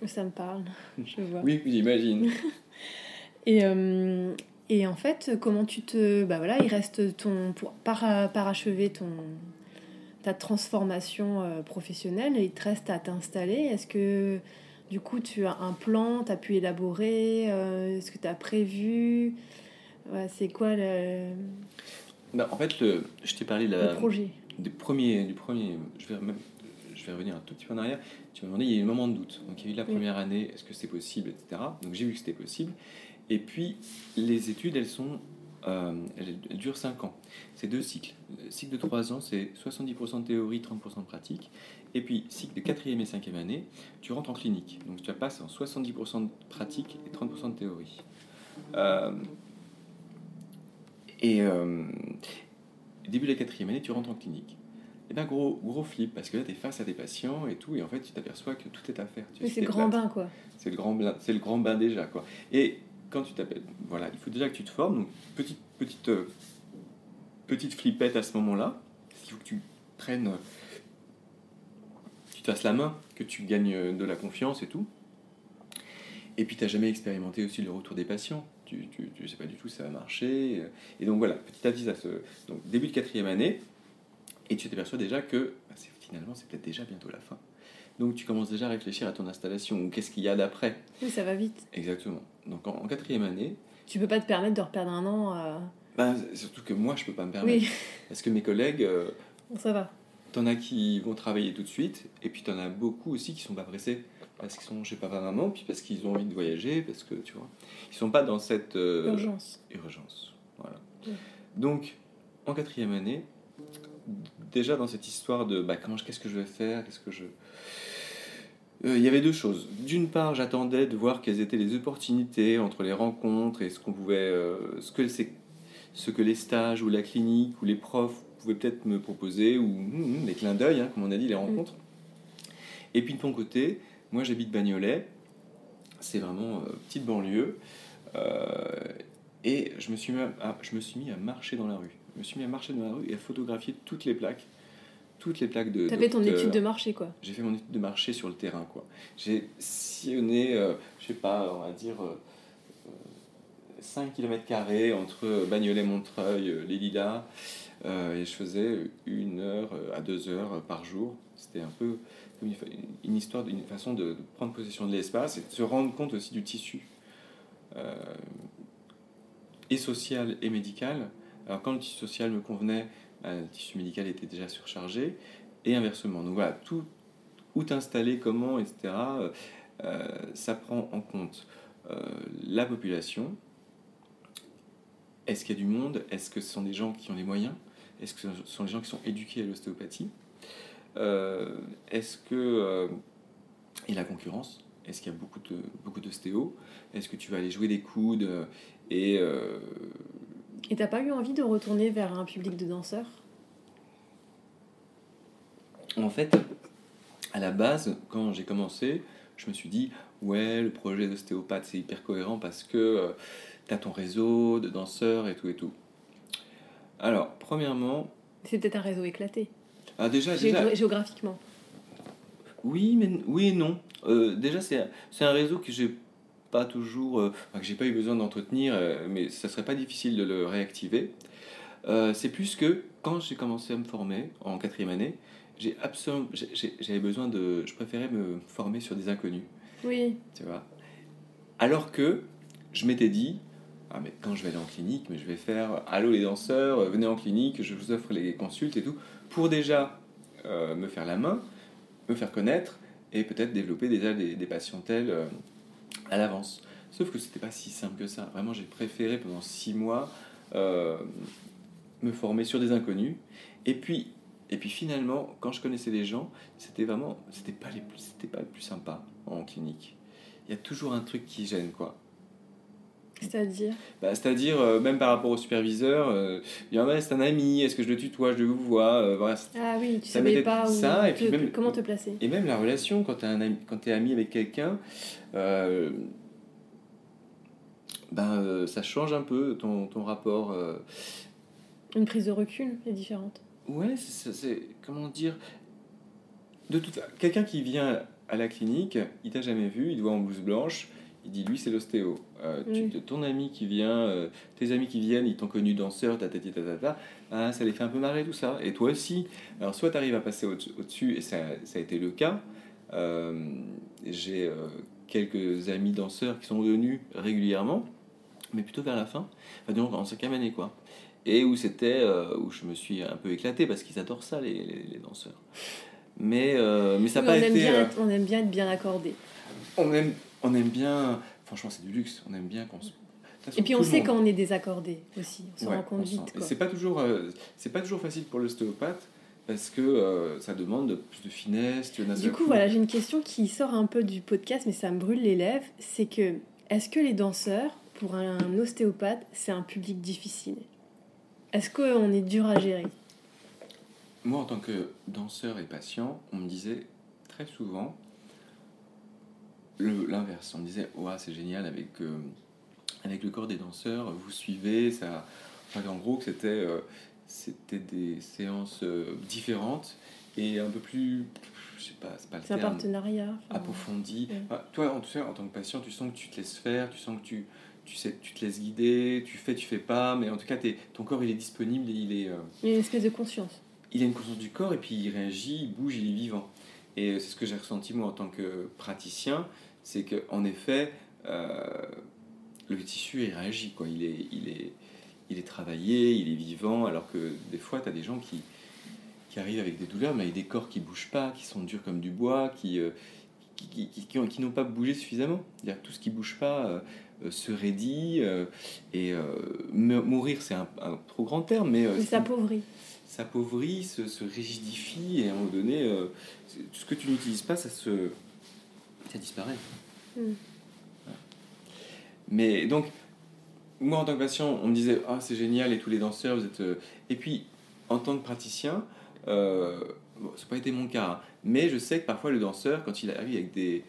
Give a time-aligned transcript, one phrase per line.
[0.08, 0.64] Ça me parle,
[1.06, 1.42] je vois.
[1.42, 2.32] Oui, j'imagine.
[3.46, 4.34] et, euh,
[4.70, 6.24] et en fait, comment tu te.
[6.24, 7.54] Bah voilà, il reste ton.
[7.54, 9.10] Pour parachever ton,
[10.24, 13.54] ta transformation euh, professionnelle, il te reste à t'installer.
[13.72, 14.40] Est-ce que
[14.90, 18.36] du coup tu as un plan, tu as pu élaborer euh, Est-ce que tu as
[18.36, 19.36] prévu
[20.30, 21.32] C'est quoi le.
[22.34, 24.30] Bah, en fait, le, je t'ai parlé de la, projet.
[24.58, 26.38] Du premier, du premier je, vais même,
[26.96, 28.00] je vais revenir un tout petit peu en arrière.
[28.34, 29.44] Tu m'as demandé, il y a eu un moment de doute.
[29.48, 31.62] Donc il y a eu la première année, est-ce que c'est possible, etc.
[31.84, 32.72] Donc j'ai vu que c'était possible.
[33.30, 33.78] Et puis,
[34.18, 35.20] les études, elles sont
[35.68, 37.14] euh, elles, durent 5 ans.
[37.56, 38.14] C'est deux cycles.
[38.44, 41.52] Le cycle de 3 ans, c'est 70% de théorie, 30% de pratique.
[41.94, 43.66] Et puis, cycle de 4e et 5e année,
[44.02, 44.80] tu rentres en clinique.
[44.88, 48.02] Donc, tu passes en 70% de pratique et 30% de théorie.
[48.76, 49.12] Euh,
[51.22, 51.84] et euh,
[53.08, 54.58] début de la 4e année, tu rentres en clinique.
[55.10, 57.56] Et bien, gros, gros flip, parce que là, tu es face à des patients et
[57.56, 59.26] tout, et en fait, tu t'aperçois que tout est à faire.
[59.40, 60.28] c'est le grand bain, quoi.
[60.58, 62.24] C'est le grand bain, c'est le grand bain déjà, quoi.
[62.52, 62.80] Et
[63.14, 64.96] quand tu t'appelles, voilà, il faut déjà que tu te formes.
[64.96, 66.28] Donc, petite, petite, euh,
[67.46, 68.82] petite flippette à ce moment-là.
[69.24, 69.62] Il faut que tu
[70.00, 70.32] prennes,
[72.34, 74.88] tu te fasses la main, que tu gagnes euh, de la confiance et tout.
[76.38, 78.46] Et puis, tu n'as jamais expérimenté aussi le retour des patients.
[78.66, 78.90] Tu
[79.22, 80.62] ne sais pas du tout si ça va marcher.
[80.62, 80.68] Euh.
[81.00, 82.08] Et donc, voilà, petit à petit, ça se.
[82.48, 83.62] Donc, début de quatrième année,
[84.50, 87.38] et tu t'aperçois déjà que bah, finalement, c'est peut-être déjà bientôt la fin.
[88.00, 90.76] Donc tu commences déjà à réfléchir à ton installation ou qu'est-ce qu'il y a d'après.
[91.04, 91.68] Oui, ça va vite.
[91.74, 92.24] Exactement.
[92.48, 93.56] Donc en, quatrième année.
[93.86, 95.36] Tu peux pas te permettre de reperdre un an.
[95.36, 95.60] Euh...
[95.98, 97.64] Ben, surtout que moi, je peux pas me permettre.
[97.64, 97.70] Oui.
[98.10, 98.84] Parce que mes collègues.
[98.84, 99.12] Euh,
[99.58, 99.92] ça va.
[100.32, 103.42] T'en as qui vont travailler tout de suite, et puis t'en as beaucoup aussi qui
[103.42, 104.04] sont pas pressés
[104.44, 107.16] parce qu'ils sont chez papa maman, puis parce qu'ils ont envie de voyager, parce que
[107.16, 107.48] tu vois,
[107.92, 109.64] ils sont pas dans cette euh, urgence.
[109.72, 110.80] Urgence, voilà.
[111.56, 111.96] Donc,
[112.46, 113.26] en quatrième année,
[114.52, 117.24] déjà dans cette histoire de bah, qu'est-ce que je vais faire, qu'est-ce que je
[118.86, 119.68] euh, il y avait deux choses.
[119.80, 123.94] D'une part, j'attendais de voir quelles étaient les opportunités entre les rencontres et ce qu'on
[123.94, 125.08] pouvait, euh, ce que
[125.94, 129.66] ce que les stages ou la clinique ou les profs pouvaient peut-être me proposer ou
[129.66, 131.76] hum, hum, les clins d'œil, hein, comme on a dit, les rencontres.
[132.94, 133.80] Et puis de ton côté,
[134.12, 135.08] moi j'habite Bagnolet,
[136.00, 137.58] c'est vraiment euh, petite banlieue,
[139.44, 141.92] et je me suis mis à, je me suis mis à marcher dans la rue.
[142.14, 144.46] Je me suis mis à marcher dans la rue et à photographier toutes les plaques
[145.20, 145.88] toutes les plaques de.
[145.88, 147.14] T'as fait ton étude de marché, quoi.
[147.22, 148.86] J'ai fait mon étude de marché sur le terrain, quoi.
[149.18, 151.96] J'ai sillonné, euh, je sais pas, on va dire,
[153.80, 154.44] 5 km
[154.96, 157.26] entre Bagnolet-Montreuil, euh, les Lilas,
[157.86, 161.16] euh, et je faisais une heure à deux heures par jour.
[161.36, 161.98] C'était un peu
[162.42, 166.34] une, histoire, une façon de, prendre possession de l'espace et de se rendre compte aussi
[166.34, 166.88] du tissu.
[169.70, 171.10] et social et médical.
[171.48, 172.86] Alors quand le tissu social me convenait, euh,
[173.24, 175.18] le tissu médical était déjà surchargé,
[175.66, 176.24] et inversement.
[176.24, 176.84] Donc voilà, tout,
[177.56, 179.30] où t'installer, comment, etc., euh,
[179.84, 181.48] euh, ça prend en compte
[182.46, 183.36] la population.
[185.28, 186.06] Est-ce qu'il y a du monde?
[186.12, 187.54] Est-ce que ce sont des gens qui ont les moyens?
[188.02, 190.10] Est-ce que ce sont des gens qui sont éduqués à l'ostéopathie?
[190.96, 192.90] Est-ce que...
[193.90, 194.64] et la concurrence?
[194.86, 196.56] Est-ce qu'il y a beaucoup de beaucoup d'ostéo
[196.94, 198.48] Est-ce que tu vas aller jouer des coudes?
[198.90, 199.20] Et
[200.70, 203.08] et t'as pas eu envie de retourner vers un public de danseurs?
[205.98, 206.36] En fait,
[207.34, 209.04] à la base, quand j'ai commencé,
[209.38, 209.92] je me suis dit,
[210.22, 213.10] ouais, le projet d'ostéopathe, c'est hyper cohérent parce que euh,
[213.68, 215.72] tu as ton réseau de danseurs et tout et tout.
[217.00, 218.10] Alors, premièrement...
[218.44, 219.50] C'est peut-être un réseau éclaté.
[219.98, 221.38] Ah, déjà, Géographiquement.
[222.64, 223.80] Oui, mais oui et non.
[224.06, 224.80] Euh, déjà, c'est
[225.22, 225.96] un réseau que j'ai
[226.54, 230.16] pas toujours, euh, que j'ai pas eu besoin d'entretenir, euh, mais ça serait pas difficile
[230.16, 231.12] de le réactiver.
[231.88, 235.16] Euh, c'est plus que quand j'ai commencé à me former en quatrième année,
[235.58, 236.28] j'ai absolument,
[236.80, 239.42] j'avais besoin de, je préférais me former sur des inconnus.
[239.84, 240.18] Oui.
[240.36, 240.64] Tu vois.
[241.58, 242.22] Alors que
[242.72, 243.40] je m'étais dit,
[243.90, 246.82] ah mais quand je vais aller en clinique, mais je vais faire, allô les danseurs,
[246.90, 248.96] venez en clinique, je vous offre les consultes et tout,
[249.30, 250.00] pour déjà
[250.46, 251.42] me faire la main,
[252.10, 252.80] me faire connaître
[253.12, 255.12] et peut-être développer déjà des, des patientèles
[256.10, 256.62] à l'avance.
[256.92, 258.26] Sauf que c'était pas si simple que ça.
[258.34, 260.12] Vraiment, j'ai préféré pendant six mois
[260.54, 260.98] euh,
[262.02, 263.16] me former sur des inconnus.
[263.66, 264.12] Et puis,
[264.50, 268.28] et puis finalement, quand je connaissais les gens, c'était vraiment, c'était pas les plus, c'était
[268.28, 269.98] pas le plus sympa en clinique.
[270.48, 271.98] Il y a toujours un truc qui gêne, quoi.
[273.22, 276.40] C'est-à-dire bah, C'est-à-dire, euh, même par rapport au superviseur, euh,
[276.72, 279.36] il y a c'est un ami, est-ce que je le tutoie, je le vois euh,
[279.56, 282.18] Ah oui, tu savais pas ça, et puis même, comment te placer.
[282.22, 284.78] Et même la relation, quand tu es ami avec quelqu'un,
[288.12, 290.56] ben, ça change un peu ton, ton rapport.
[291.96, 293.42] Une prise de recul est différente.
[293.68, 295.38] Ouais, c'est comment dire
[296.70, 300.12] de toute quelqu'un qui vient à la clinique, il t'a jamais vu, il te voit
[300.12, 300.88] en blouse blanche,
[301.26, 302.20] il dit lui c'est l'ostéo.
[302.44, 303.02] Euh, tu- Oui.
[303.06, 304.28] ton ami qui vient, euh,
[304.58, 306.98] tes amis qui viennent, ils t'ont connu danseur, ta ta ta ta ta,
[307.32, 308.58] ah, ça les fait un peu marrer tout ça.
[308.62, 309.28] Et toi aussi.
[309.62, 312.42] Alors soit tu arrives à passer au- au-dessus, et ça, ça a été le cas.
[312.94, 313.34] Euh,
[314.06, 314.52] J'ai
[315.08, 317.86] quelques amis danseurs qui sont venus régulièrement,
[318.54, 319.30] mais plutôt vers la fin,
[319.70, 320.76] enfin en cinquième année quoi.
[321.26, 322.04] Et où c'était,
[322.38, 325.40] où je me suis un peu éclaté parce qu'ils adorent ça les, les- les danseurs.
[326.20, 326.56] Mais,
[327.00, 327.60] mais ça n'a Oui, pas on, aime été.
[327.64, 329.14] bien, euh, être- on aime bien être bien accordé.
[329.78, 330.12] on aime,
[330.44, 331.22] on aime bien.
[331.56, 332.24] Franchement, c'est du luxe.
[332.28, 332.90] On aime bien qu'on se.
[333.58, 335.44] Et puis on sait monde- quand on est désaccordé aussi.
[335.56, 336.34] On se Ouais, rend compte vite.
[336.36, 339.08] Et c'est pas toujours, euh, c'est pas toujours facile pour l'ostéopathe
[339.46, 341.92] parce que euh, ça demande de- plus de finesse.
[341.92, 344.90] Tu Du coup, voilà, j'ai une question qui sort un peu du podcast, mais ça
[344.90, 345.66] me brûle les lèvres.
[345.78, 346.36] C'est que,
[346.72, 350.56] est-ce que les danseurs, pour un ostéopathe, c'est un public difficile?
[351.52, 352.88] Est-ce qu'on est dur à gérer?
[354.24, 356.88] Moi, en tant que danseur et patient, on me disait
[357.28, 357.96] très souvent
[359.80, 360.54] l'inverse.
[360.56, 362.18] On me disait, ouais, c'est génial avec, euh,
[363.04, 365.26] avec le corps des danseurs, vous suivez, ça.
[365.76, 366.80] Enfin, en gros, que c'était euh,
[367.28, 369.98] c'était des séances euh, différentes
[370.38, 371.26] et un peu plus.
[371.78, 372.74] Je sais pas, c'est pas le C'est un terme.
[372.74, 374.30] partenariat enfin, approfondi.
[374.30, 374.58] Ouais.
[374.72, 376.90] Toi, en tout cas, en tant que patient, tu sens que tu te laisses faire,
[376.90, 377.46] tu sens que tu,
[377.84, 380.58] tu, sais, tu te laisses guider, tu fais, tu fais pas, mais en tout cas,
[380.94, 382.30] ton corps, il est disponible, et il, est,
[382.62, 383.62] Il y a une espèce de conscience.
[383.92, 386.48] il a une conscience du corps, et puis il réagit, il bouge, il est vivant.
[386.98, 389.48] Et c'est ce que j'ai ressenti, moi, en tant que praticien,
[389.84, 390.92] c'est qu'en effet,
[391.26, 391.58] euh,
[392.70, 393.88] le tissu, il réagit, quoi.
[393.88, 394.74] Il est, il, est,
[395.30, 398.42] il est travaillé, il est vivant, alors que des fois, tu as des gens qui,
[399.30, 401.82] qui arrivent avec des douleurs, mais avec des corps qui bougent pas, qui sont durs
[401.84, 402.92] comme du bois, qui, euh,
[403.56, 405.42] qui, qui, qui- qui ont- qui n'ont pas bougé suffisamment.
[405.58, 406.68] C'est-à-dire tout ce qui bouge pas
[407.24, 408.22] euh, se raidit,
[408.94, 409.14] et
[409.74, 411.96] mourir, c'est un, un trop grand terme, mais euh,
[413.16, 416.06] S'appauvrit, se, se rigidifie, et à un moment donné, euh,
[416.72, 418.10] tout ce que tu n'utilises pas, ça se.
[419.12, 419.54] ça disparaît.
[420.18, 420.32] Mm.
[421.04, 421.20] Voilà.
[422.30, 422.88] Mais donc,
[423.80, 426.38] moi en tant que patient, on me disait Ah, c'est génial, et tous les danseurs,
[426.38, 426.62] vous êtes.
[426.62, 426.80] euh,
[427.12, 427.44] Et puis,
[427.88, 428.84] en tant que praticien,
[429.28, 429.80] euh,
[430.20, 432.84] bon, ça n'a pas été mon cas, hein, mais je sais que parfois le danseur,
[432.84, 433.84] quand il arrive avec des.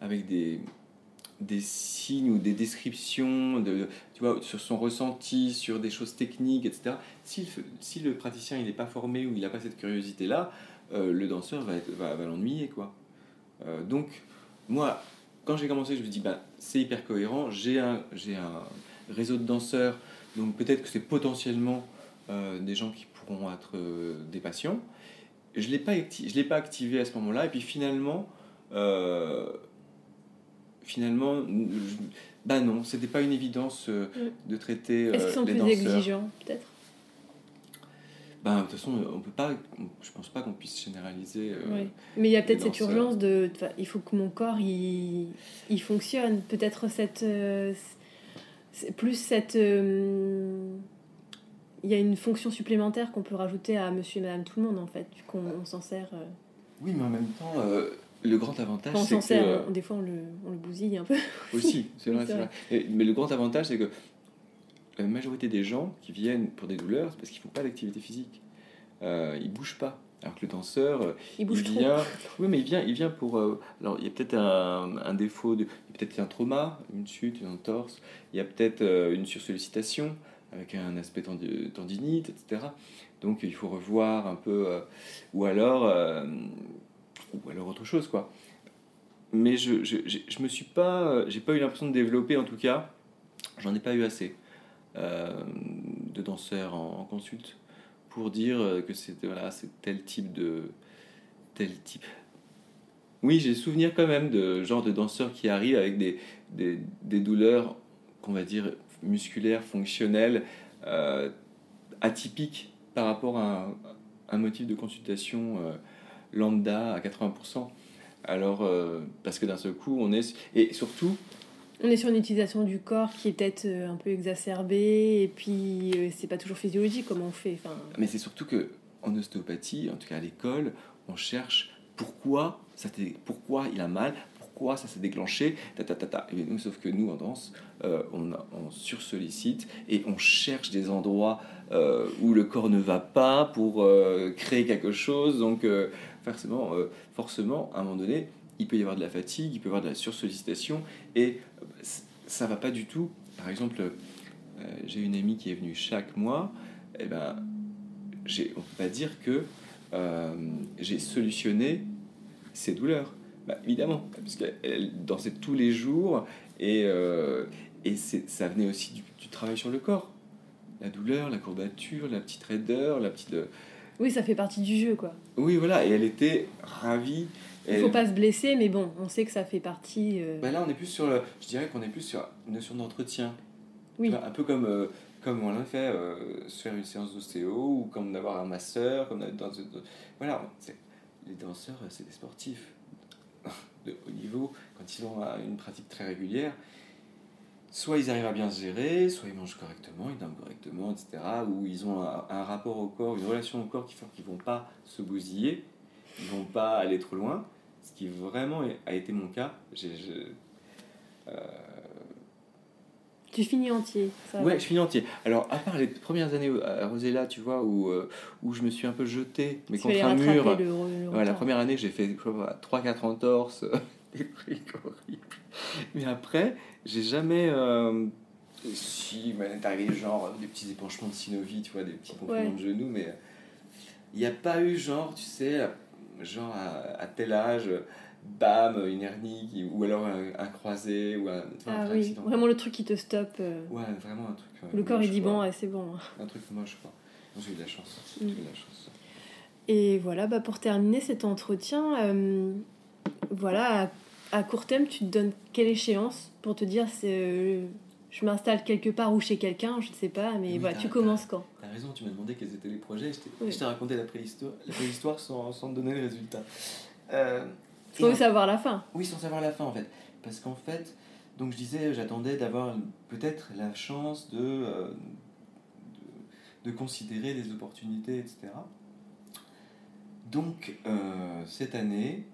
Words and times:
avec 0.00 0.28
des 0.28 0.60
des 1.40 1.60
signes 1.60 2.30
ou 2.30 2.38
des 2.38 2.52
descriptions 2.52 3.60
de, 3.60 3.88
tu 4.14 4.20
vois, 4.20 4.40
sur 4.42 4.60
son 4.60 4.76
ressenti, 4.76 5.54
sur 5.54 5.78
des 5.78 5.90
choses 5.90 6.16
techniques, 6.16 6.66
etc. 6.66 6.96
Si, 7.24 7.42
le- 7.56 7.64
si 7.80 8.00
le 8.00 8.14
praticien 8.14 8.60
n'est 8.62 8.72
pas 8.72 8.86
formé 8.86 9.26
ou 9.26 9.32
il 9.34 9.40
n'a 9.40 9.50
pas 9.50 9.60
cette 9.60 9.76
curiosité-là, 9.76 10.50
euh, 10.92 11.12
le 11.12 11.28
danseur 11.28 11.62
va, 11.64 12.14
va, 12.14 12.24
l'ennuyer. 12.24 12.68
quoi. 12.68 12.92
Euh, 13.66 13.82
donc, 13.82 14.22
moi, 14.68 15.02
quand 15.44 15.56
j'ai 15.56 15.68
commencé, 15.68 15.96
je 15.96 16.02
me 16.02 16.08
dis, 16.08 16.20
bah, 16.20 16.42
c'est 16.58 16.80
hyper 16.80 17.04
cohérent, 17.04 17.50
j'ai 17.50 17.78
un, 17.78 18.02
j'ai 18.12 18.34
un 18.34 18.62
réseau 19.10 19.36
de 19.36 19.44
danseurs, 19.44 19.96
donc 20.36 20.56
peut-être 20.56 20.82
que 20.82 20.88
c'est 20.88 21.00
potentiellement 21.00 21.86
euh, 22.30 22.58
des 22.58 22.74
gens 22.74 22.90
qui 22.90 23.06
pourront 23.14 23.52
être 23.52 23.72
des 24.30 24.40
patients. 24.40 24.80
Je 25.54 25.66
ne 25.68 25.72
l'ai 25.72 26.34
l'ai 26.34 26.44
pas 26.44 26.56
activé 26.56 27.00
à 27.00 27.04
ce 27.04 27.14
moment-là, 27.14 27.46
et 27.46 27.48
puis 27.48 27.60
finalement, 27.60 28.28
finalement, 30.88 31.36
bah 32.46 32.60
non, 32.60 32.82
c'était 32.82 33.06
pas 33.06 33.20
une 33.20 33.32
évidence 33.32 33.88
euh, 33.88 34.06
de 34.48 34.56
traiter 34.56 35.06
euh, 35.08 35.12
Est-ce 35.12 35.24
qu'ils 35.26 35.34
sont 35.34 35.44
les 35.44 35.52
plus 35.52 35.58
danseurs. 35.60 35.72
exigeants, 35.96 36.30
peut-être? 36.44 36.66
Ben, 38.44 38.56
de 38.56 38.60
toute 38.62 38.70
façon, 38.72 38.92
on 39.14 39.18
peut 39.20 39.30
pas, 39.32 39.50
je 40.00 40.12
pense 40.12 40.28
pas 40.28 40.42
qu'on 40.42 40.52
puisse 40.52 40.82
généraliser. 40.84 41.50
euh, 41.52 41.62
Oui. 41.72 41.88
Mais 42.16 42.28
il 42.28 42.32
y 42.32 42.36
a 42.36 42.42
peut-être 42.42 42.62
cette 42.62 42.78
urgence 42.80 43.18
de. 43.18 43.50
il 43.76 43.86
faut 43.86 43.98
que 43.98 44.14
mon 44.16 44.30
corps 44.30 44.60
il, 44.60 45.28
il 45.68 45.82
fonctionne. 45.82 46.40
Peut-être 46.42 46.88
cette. 46.88 47.22
euh, 47.24 47.74
plus 48.96 49.14
cette. 49.14 49.56
euh, 49.56 50.72
il 51.84 51.90
y 51.90 51.94
a 51.94 51.98
une 51.98 52.16
fonction 52.16 52.50
supplémentaire 52.50 53.12
qu'on 53.12 53.22
peut 53.22 53.34
rajouter 53.36 53.76
à 53.76 53.90
monsieur 53.90 54.20
et 54.20 54.24
madame 54.24 54.44
tout 54.44 54.60
le 54.60 54.66
monde, 54.66 54.78
en 54.78 54.86
fait, 54.86 55.06
qu'on 55.26 55.42
on 55.60 55.64
s'en 55.64 55.80
sert. 55.80 56.08
Oui, 56.80 56.92
mais 56.96 57.02
en 57.04 57.10
même 57.10 57.26
temps, 57.38 57.54
le 58.22 58.36
grand 58.38 58.58
avantage, 58.60 58.94
c'est 59.04 59.16
que 59.16 59.20
sert, 59.22 59.46
euh, 59.46 59.70
des 59.70 59.82
fois 59.82 59.96
on 59.96 60.00
le, 60.02 60.22
on 60.46 60.50
le 60.50 60.56
bousille 60.56 60.96
un 60.98 61.04
peu. 61.04 61.16
aussi, 61.54 61.86
c'est 61.98 62.10
vrai, 62.10 62.24
vrai. 62.24 62.48
Et- 62.70 62.86
mais 62.88 63.04
le 63.04 63.12
grand 63.12 63.30
avantage, 63.32 63.66
c'est 63.66 63.78
que 63.78 63.90
la 64.98 65.04
majorité 65.06 65.48
des 65.48 65.62
gens 65.64 65.94
qui 66.02 66.12
viennent 66.12 66.48
pour 66.48 66.66
des 66.68 66.76
douleurs, 66.76 67.10
c'est 67.12 67.16
parce 67.18 67.30
qu'ils 67.30 67.40
font 67.40 67.48
pas 67.48 67.62
d'activité 67.62 68.00
physique. 68.00 68.40
Euh, 69.02 69.38
ils 69.40 69.52
bougent 69.52 69.78
pas. 69.78 69.98
Alors 70.22 70.34
que 70.34 70.40
le 70.46 70.48
danseur, 70.50 71.14
Il 71.38 71.46
bouge 71.46 71.60
il 71.60 71.64
trop. 71.66 71.78
vient, 71.78 71.96
oui, 72.40 72.48
mais 72.48 72.58
il 72.58 72.64
vient, 72.64 72.80
il 72.82 72.92
vient 72.94 73.08
pour. 73.10 73.38
euh, 73.38 73.60
alors, 73.80 73.96
il 74.00 74.04
y 74.04 74.08
a 74.08 74.10
peut-être 74.10 74.34
un, 74.34 74.96
un 74.96 75.14
défaut, 75.14 75.54
de, 75.54 75.62
il 75.62 75.66
y 75.66 75.94
a 75.94 75.98
peut-être 75.98 76.18
un 76.18 76.26
trauma, 76.26 76.80
une 76.92 77.06
chute, 77.06 77.40
une 77.40 77.46
entorse. 77.46 78.00
Il 78.32 78.38
y 78.38 78.40
a 78.40 78.44
peut-être 78.44 78.82
euh, 78.82 79.14
une 79.14 79.24
sursollicitation 79.26 80.16
avec 80.52 80.74
un 80.74 80.96
aspect 80.96 81.20
tendi- 81.20 81.70
tendinite, 81.70 82.30
etc. 82.30 82.66
Donc, 83.20 83.44
il 83.44 83.54
faut 83.54 83.68
revoir 83.68 84.26
un 84.26 84.34
peu, 84.34 84.64
euh, 84.66 84.80
ou 85.34 85.44
alors, 85.44 85.84
ou 87.34 87.50
alors 87.50 87.68
autre 87.68 87.84
chose, 87.84 88.08
quoi. 88.08 88.30
Mais 89.32 89.56
je, 89.56 89.84
je, 89.84 89.98
je, 90.06 90.18
je 90.26 90.42
me 90.42 90.48
suis 90.48 90.64
pas, 90.64 91.02
euh, 91.02 91.24
j'ai 91.28 91.40
pas 91.40 91.52
eu 91.54 91.60
l'impression 91.60 91.86
de 91.86 91.92
développer, 91.92 92.36
en 92.36 92.44
tout 92.44 92.56
cas, 92.56 92.90
j'en 93.58 93.74
ai 93.74 93.80
pas 93.80 93.94
eu 93.94 94.02
assez 94.02 94.34
euh, 94.96 95.42
de 96.14 96.22
danseurs 96.22 96.74
en, 96.74 97.00
en 97.00 97.04
consulte 97.04 97.56
pour 98.08 98.30
dire 98.30 98.58
euh, 98.58 98.80
que 98.80 98.94
c'est 98.94 99.22
voilà, 99.22 99.50
tel 99.82 100.02
type 100.02 100.32
de 100.32 100.70
tel 101.54 101.70
type. 101.82 102.06
Oui, 103.22 103.40
j'ai 103.40 103.54
souvenir 103.54 103.92
quand 103.94 104.06
même 104.06 104.30
de 104.30 104.62
genre 104.62 104.82
de 104.82 104.92
danseurs 104.92 105.32
qui 105.32 105.48
arrivent 105.48 105.76
avec 105.76 105.98
des, 105.98 106.20
des, 106.52 106.78
des 107.02 107.20
douleurs 107.20 107.76
qu'on 108.22 108.32
va 108.32 108.44
dire 108.44 108.72
musculaires, 109.02 109.62
fonctionnelles, 109.62 110.44
atypiques 112.00 112.72
par 112.94 113.06
rapport 113.06 113.38
à 113.38 113.74
un, 114.30 114.38
motif 114.38 114.68
de 114.68 114.76
consultation 114.76 115.58
lambda 116.32 116.94
à 116.94 117.00
80%. 117.00 117.68
Alors, 118.24 118.62
euh, 118.62 119.00
parce 119.22 119.38
que 119.38 119.46
d'un 119.46 119.56
seul 119.56 119.72
coup, 119.72 119.96
on 120.00 120.12
est... 120.12 120.34
Et 120.54 120.72
surtout, 120.72 121.16
On 121.82 121.88
est 121.88 121.96
sur 121.96 122.08
une 122.08 122.16
utilisation 122.16 122.64
du 122.64 122.78
corps 122.78 123.10
qui 123.12 123.28
est 123.28 123.32
peut-être 123.32 123.64
euh, 123.64 123.88
un 123.88 123.96
peu 123.96 124.10
exacerbée, 124.10 125.22
et 125.22 125.28
puis 125.28 125.92
euh, 125.96 126.10
c'est 126.16 126.26
pas 126.26 126.36
toujours 126.36 126.58
physiologique 126.58 127.06
comment 127.06 127.26
on 127.26 127.32
fait. 127.32 127.58
Mais 127.96 128.06
c'est 128.06 128.18
surtout 128.18 128.44
que 128.44 128.70
en 129.02 129.14
ostéopathie, 129.16 129.88
en 129.92 129.96
tout 129.96 130.08
cas 130.08 130.16
à 130.16 130.20
l'école, 130.20 130.72
on 131.08 131.16
cherche 131.16 131.70
pourquoi 131.96 132.60
ça 132.74 132.88
pourquoi 133.24 133.66
il 133.72 133.80
a 133.80 133.88
mal, 133.88 134.14
pourquoi 134.58 134.76
ça 134.76 134.88
s'est 134.88 134.98
déclenché, 134.98 135.54
ta, 135.76 135.84
ta, 135.84 135.94
ta, 135.94 136.06
ta. 136.08 136.26
Nous, 136.32 136.58
sauf 136.58 136.78
que 136.80 136.88
nous 136.88 137.10
en 137.10 137.14
danse, 137.14 137.52
euh, 137.84 138.02
on, 138.12 138.32
on 138.32 138.70
sursollicite 138.70 139.68
et 139.88 140.02
on 140.06 140.18
cherche 140.18 140.70
des 140.72 140.90
endroits 140.90 141.40
euh, 141.70 142.08
où 142.20 142.34
le 142.34 142.42
corps 142.42 142.68
ne 142.68 142.78
va 142.80 142.98
pas 142.98 143.44
pour 143.44 143.84
euh, 143.84 144.32
créer 144.36 144.66
quelque 144.66 144.90
chose. 144.90 145.38
Donc 145.38 145.64
forcément, 146.24 146.72
forcément, 147.14 147.70
à 147.72 147.80
un 147.80 147.84
moment 147.84 147.94
donné, 147.96 148.26
il 148.58 148.66
peut 148.66 148.76
y 148.76 148.80
avoir 148.80 148.96
de 148.96 149.00
la 149.00 149.08
fatigue, 149.08 149.54
il 149.54 149.60
peut 149.60 149.68
y 149.68 149.70
avoir 149.70 149.82
de 149.82 149.88
la 149.88 149.94
sursollicitation 149.94 150.82
et 151.14 151.38
ça 152.26 152.48
va 152.48 152.56
pas 152.56 152.72
du 152.72 152.86
tout. 152.86 153.10
Par 153.36 153.48
exemple, 153.48 153.92
j'ai 154.86 155.00
une 155.02 155.14
amie 155.14 155.36
qui 155.36 155.52
est 155.52 155.54
venue 155.54 155.76
chaque 155.76 156.16
mois. 156.16 156.52
Et 156.98 157.04
ben, 157.06 157.36
j'ai- 158.26 158.52
on 158.56 158.60
peut 158.60 158.76
pas 158.76 158.88
dire 158.88 159.12
que 159.22 159.44
j'ai 160.80 160.98
solutionné 160.98 161.84
ses 162.54 162.74
douleurs. 162.74 163.14
Bah, 163.48 163.56
évidemment, 163.64 164.04
parce 164.14 164.36
qu'elle 164.36 165.04
dansait 165.04 165.30
tous 165.30 165.54
les 165.54 165.72
jours 165.72 166.26
et, 166.60 166.82
euh, 166.84 167.46
et 167.86 167.96
ça 167.96 168.46
venait 168.46 168.68
aussi 168.68 168.92
du, 168.92 169.02
du, 169.18 169.28
travail 169.28 169.56
sur 169.56 169.70
le 169.70 169.78
corps. 169.78 170.12
La 170.82 170.90
douleur, 170.90 171.30
la 171.30 171.38
courbature, 171.38 172.08
la 172.10 172.20
petite 172.20 172.44
raideur, 172.44 173.00
la 173.00 173.08
petite. 173.08 173.34
Oui, 173.98 174.10
ça 174.10 174.22
fait 174.22 174.34
partie 174.34 174.60
du 174.60 174.76
jeu, 174.76 174.94
quoi. 174.94 175.14
Oui, 175.38 175.56
voilà, 175.56 175.86
et 175.86 175.90
elle 175.90 176.04
était 176.04 176.46
ravie. 176.62 177.26
Il 177.66 177.74
ne 177.74 177.80
faut 177.80 177.88
pas 177.88 178.06
se 178.06 178.12
blesser, 178.12 178.54
mais 178.54 178.68
bon, 178.68 178.90
on 179.00 179.08
sait 179.08 179.24
que 179.24 179.32
ça 179.32 179.44
fait 179.44 179.60
partie. 179.60 180.20
Euh, 180.20 180.38
bah 180.40 180.50
là, 180.50 180.62
on 180.66 180.70
est 180.70 180.74
plus 180.74 180.86
sur 180.86 181.06
le. 181.06 181.22
Je 181.40 181.48
dirais 181.48 181.68
qu'on 181.68 181.82
est 181.82 181.88
plus 181.88 182.02
sur 182.02 182.28
une 182.46 182.54
notion 182.54 182.74
d'entretien. 182.74 183.34
Oui. 183.98 184.14
un 184.14 184.30
peu 184.30 184.44
comme, 184.44 184.64
euh, 184.64 184.86
comme 185.22 185.42
on 185.42 185.50
l'a 185.50 185.64
fait, 185.64 185.88
euh, 185.88 186.48
se 186.48 186.62
faire 186.62 186.74
une 186.74 186.84
séance 186.84 187.14
d'ostéo, 187.14 187.52
ou 187.52 187.88
comme 187.90 188.12
d'avoir 188.12 188.40
un 188.40 188.44
masseur, 188.44 189.08
comme 189.08 189.20
dans, 189.20 189.50
Voilà, 190.18 190.48
les 191.26 191.34
danseurs, 191.34 191.78
c'est 191.88 192.06
des 192.06 192.12
sportifs 192.12 192.74
de 193.86 193.96
haut 194.06 194.10
niveau. 194.10 194.52
Quand 194.76 194.98
ils 194.98 195.04
ont 195.04 195.22
une 195.38 195.56
pratique 195.56 195.88
très 195.88 196.06
régulière, 196.06 196.52
soit 197.70 197.98
ils 197.98 198.10
arrivent 198.10 198.26
à 198.26 198.32
bien 198.32 198.50
se 198.50 198.60
gérer, 198.60 199.08
soit 199.08 199.28
ils 199.28 199.34
mangent 199.34 199.56
correctement, 199.56 200.10
ils 200.10 200.18
dorment 200.18 200.34
correctement, 200.34 200.90
etc. 200.92 201.06
Ou 201.48 201.66
ils 201.66 201.86
ont 201.86 202.02
un, 202.02 202.44
rapport 202.44 202.78
au 202.78 202.88
corps, 202.88 203.16
une 203.16 203.26
relation 203.26 203.62
au 203.62 203.66
corps 203.66 203.86
qui 203.86 203.94
fait 203.94 204.06
qu'ils 204.14 204.24
ne 204.24 204.30
vont 204.30 204.42
pas 204.42 204.70
se 204.84 205.02
bousiller, 205.02 205.64
ils 206.18 206.26
ne 206.26 206.30
vont 206.30 206.44
pas 206.44 206.78
aller 206.78 206.98
trop 206.98 207.16
loin. 207.16 207.46
Ce 207.82 207.92
qui 207.92 208.08
vraiment 208.08 208.62
a 208.86 208.92
été 208.92 209.12
mon 209.12 209.28
cas. 209.28 209.54
Euh, 211.28 211.48
Tu 213.32 213.44
finis 213.44 213.70
entier. 213.70 214.10
Ça 214.32 214.40
ouais, 214.42 214.58
je 214.58 214.64
finis 214.64 214.80
entier. 214.80 215.04
Alors, 215.24 215.46
à 215.50 215.58
part 215.58 215.76
les 215.76 215.86
premières 215.86 216.32
années 216.34 216.50
à 216.64 216.86
Rosella, 216.86 217.26
tu 217.26 217.40
vois, 217.40 217.62
où, 217.62 217.88
euh, 217.88 218.08
où 218.42 218.54
je 218.54 218.62
me 218.62 218.70
suis 218.70 218.86
un 218.86 218.92
peu 218.92 219.04
jeté, 219.04 219.60
mais 219.68 219.78
contre 219.78 220.02
un 220.02 220.14
mur. 220.14 220.56
la 221.12 221.34
première 221.34 221.58
année, 221.58 221.76
j'ai 221.76 221.90
fait 221.90 222.08
3-4 222.08 223.04
entorses, 223.04 223.64
des 224.14 224.26
trucs 224.28 224.74
horribles. 224.74 225.22
Mais 225.94 226.04
après, 226.04 226.56
j'ai 226.84 227.02
jamais. 227.02 227.48
Euh, 227.50 228.06
si, 228.74 229.34
m'est 229.38 229.64
arrivé 229.64 229.94
genre 229.94 230.34
des 230.40 230.46
petits 230.46 230.70
épanchements 230.70 231.08
de 231.08 231.14
synovie, 231.14 231.62
tu 231.62 231.70
vois, 231.70 231.84
des 231.84 231.92
petits 231.92 232.14
gonflements 232.18 232.54
de 232.54 232.58
genoux, 232.58 232.88
mais 232.88 233.14
il 234.14 234.20
n'y 234.20 234.26
a 234.26 234.30
pas 234.30 234.60
eu 234.62 234.76
genre, 234.76 235.14
tu 235.14 235.22
sais, 235.22 235.68
genre 236.22 236.54
à, 236.54 237.06
tel 237.06 237.32
âge, 237.32 237.70
bam, 238.24 238.86
une 238.86 239.02
hernie, 239.02 239.70
ou 239.72 239.84
alors 239.84 240.06
un, 240.06 240.46
croisé, 240.46 241.16
ou 241.16 241.28
un, 241.28 241.42
ah, 241.66 241.86
oui. 241.90 242.16
Vraiment 242.24 242.46
le 242.46 242.56
truc 242.56 242.72
qui 242.72 242.84
te 242.84 242.94
stoppe. 242.94 243.36
Euh. 243.40 243.62
Ouais, 243.70 243.82
vraiment 244.00 244.28
un 244.28 244.32
truc. 244.32 244.50
Euh, 244.64 244.76
le 244.76 244.82
corps 244.82 245.02
il 245.02 245.10
dit 245.10 245.20
bon, 245.20 245.50
c'est 245.52 245.66
bon. 245.66 245.94
Un 246.20 246.26
truc 246.26 246.42
moche, 246.50 246.78
quoi. 246.82 246.92
J'ai 247.38 247.52
eu 247.52 247.54
de 247.54 247.60
la 247.60 247.66
chance. 247.66 248.00
Mm. 248.20 248.26
J'ai 248.26 248.32
eu 248.32 248.36
de 248.36 248.48
la 248.48 248.54
chance. 248.54 248.90
Et 249.68 249.98
voilà, 249.98 250.26
bah 250.26 250.40
pour 250.40 250.60
terminer 250.60 251.00
cet 251.00 251.24
entretien, 251.24 251.94
voilà, 253.30 253.90
à 254.32 254.42
court 254.42 254.66
terme, 254.66 254.86
tu 254.86 255.00
te 255.00 255.04
donnes 255.04 255.32
quelle 255.52 255.66
échéance 255.66 256.30
pour 256.42 256.54
te 256.54 256.64
dire 256.64 256.86
c'est, 256.88 257.08
euh, 257.10 257.66
je 258.10 258.24
m'installe 258.24 258.64
quelque 258.64 258.90
part 258.90 259.12
ou 259.12 259.20
chez 259.20 259.38
quelqu'un, 259.38 259.80
je 259.80 259.90
ne 259.90 259.94
sais 259.94 260.08
pas, 260.08 260.32
mais 260.38 260.58
voilà, 260.58 260.76
tu 260.76 260.88
commences 260.88 261.26
quand? 261.26 261.44
T'as 261.60 261.68
raison, 261.68 261.92
tu 261.94 262.04
m'as 262.04 262.10
demandé 262.10 262.34
quels 262.34 262.52
étaient 262.54 262.68
les 262.68 262.76
projets, 262.76 263.12
je 263.12 263.56
t'ai, 263.58 263.64
raconté 263.64 263.96
la 263.96 264.04
préhistoire, 264.04 264.52
la 264.66 264.74
préhistoire 264.74 265.18
sans, 265.18 265.52
sans 265.52 265.70
donner 265.70 265.94
le 265.94 266.02
résultat. 266.02 266.42
Euh, 267.12 267.46
sans 267.98 268.14
savoir 268.14 268.46
la 268.46 268.58
fin. 268.58 268.84
Oui, 268.94 269.04
sans 269.04 269.18
savoir 269.18 269.40
la 269.40 269.52
fin 269.52 269.64
en 269.64 269.72
fait. 269.72 269.88
Parce 270.22 270.40
qu'en 270.40 270.54
fait, 270.54 270.94
donc 271.38 271.52
je 271.52 271.56
disais, 271.56 271.94
j'attendais 271.94 272.36
d'avoir 272.36 272.76
peut-être 273.08 273.52
la 273.56 273.72
chance 273.72 274.28
de, 274.30 274.38
euh, 274.40 274.88
de, 276.64 276.70
de, 276.70 276.76
considérer 276.76 277.32
des 277.32 277.52
opportunités, 277.52 278.18
etc. 278.18 278.48
Donc, 280.30 280.76
euh, 280.84 281.44
cette 281.46 281.74
année, 281.74 282.26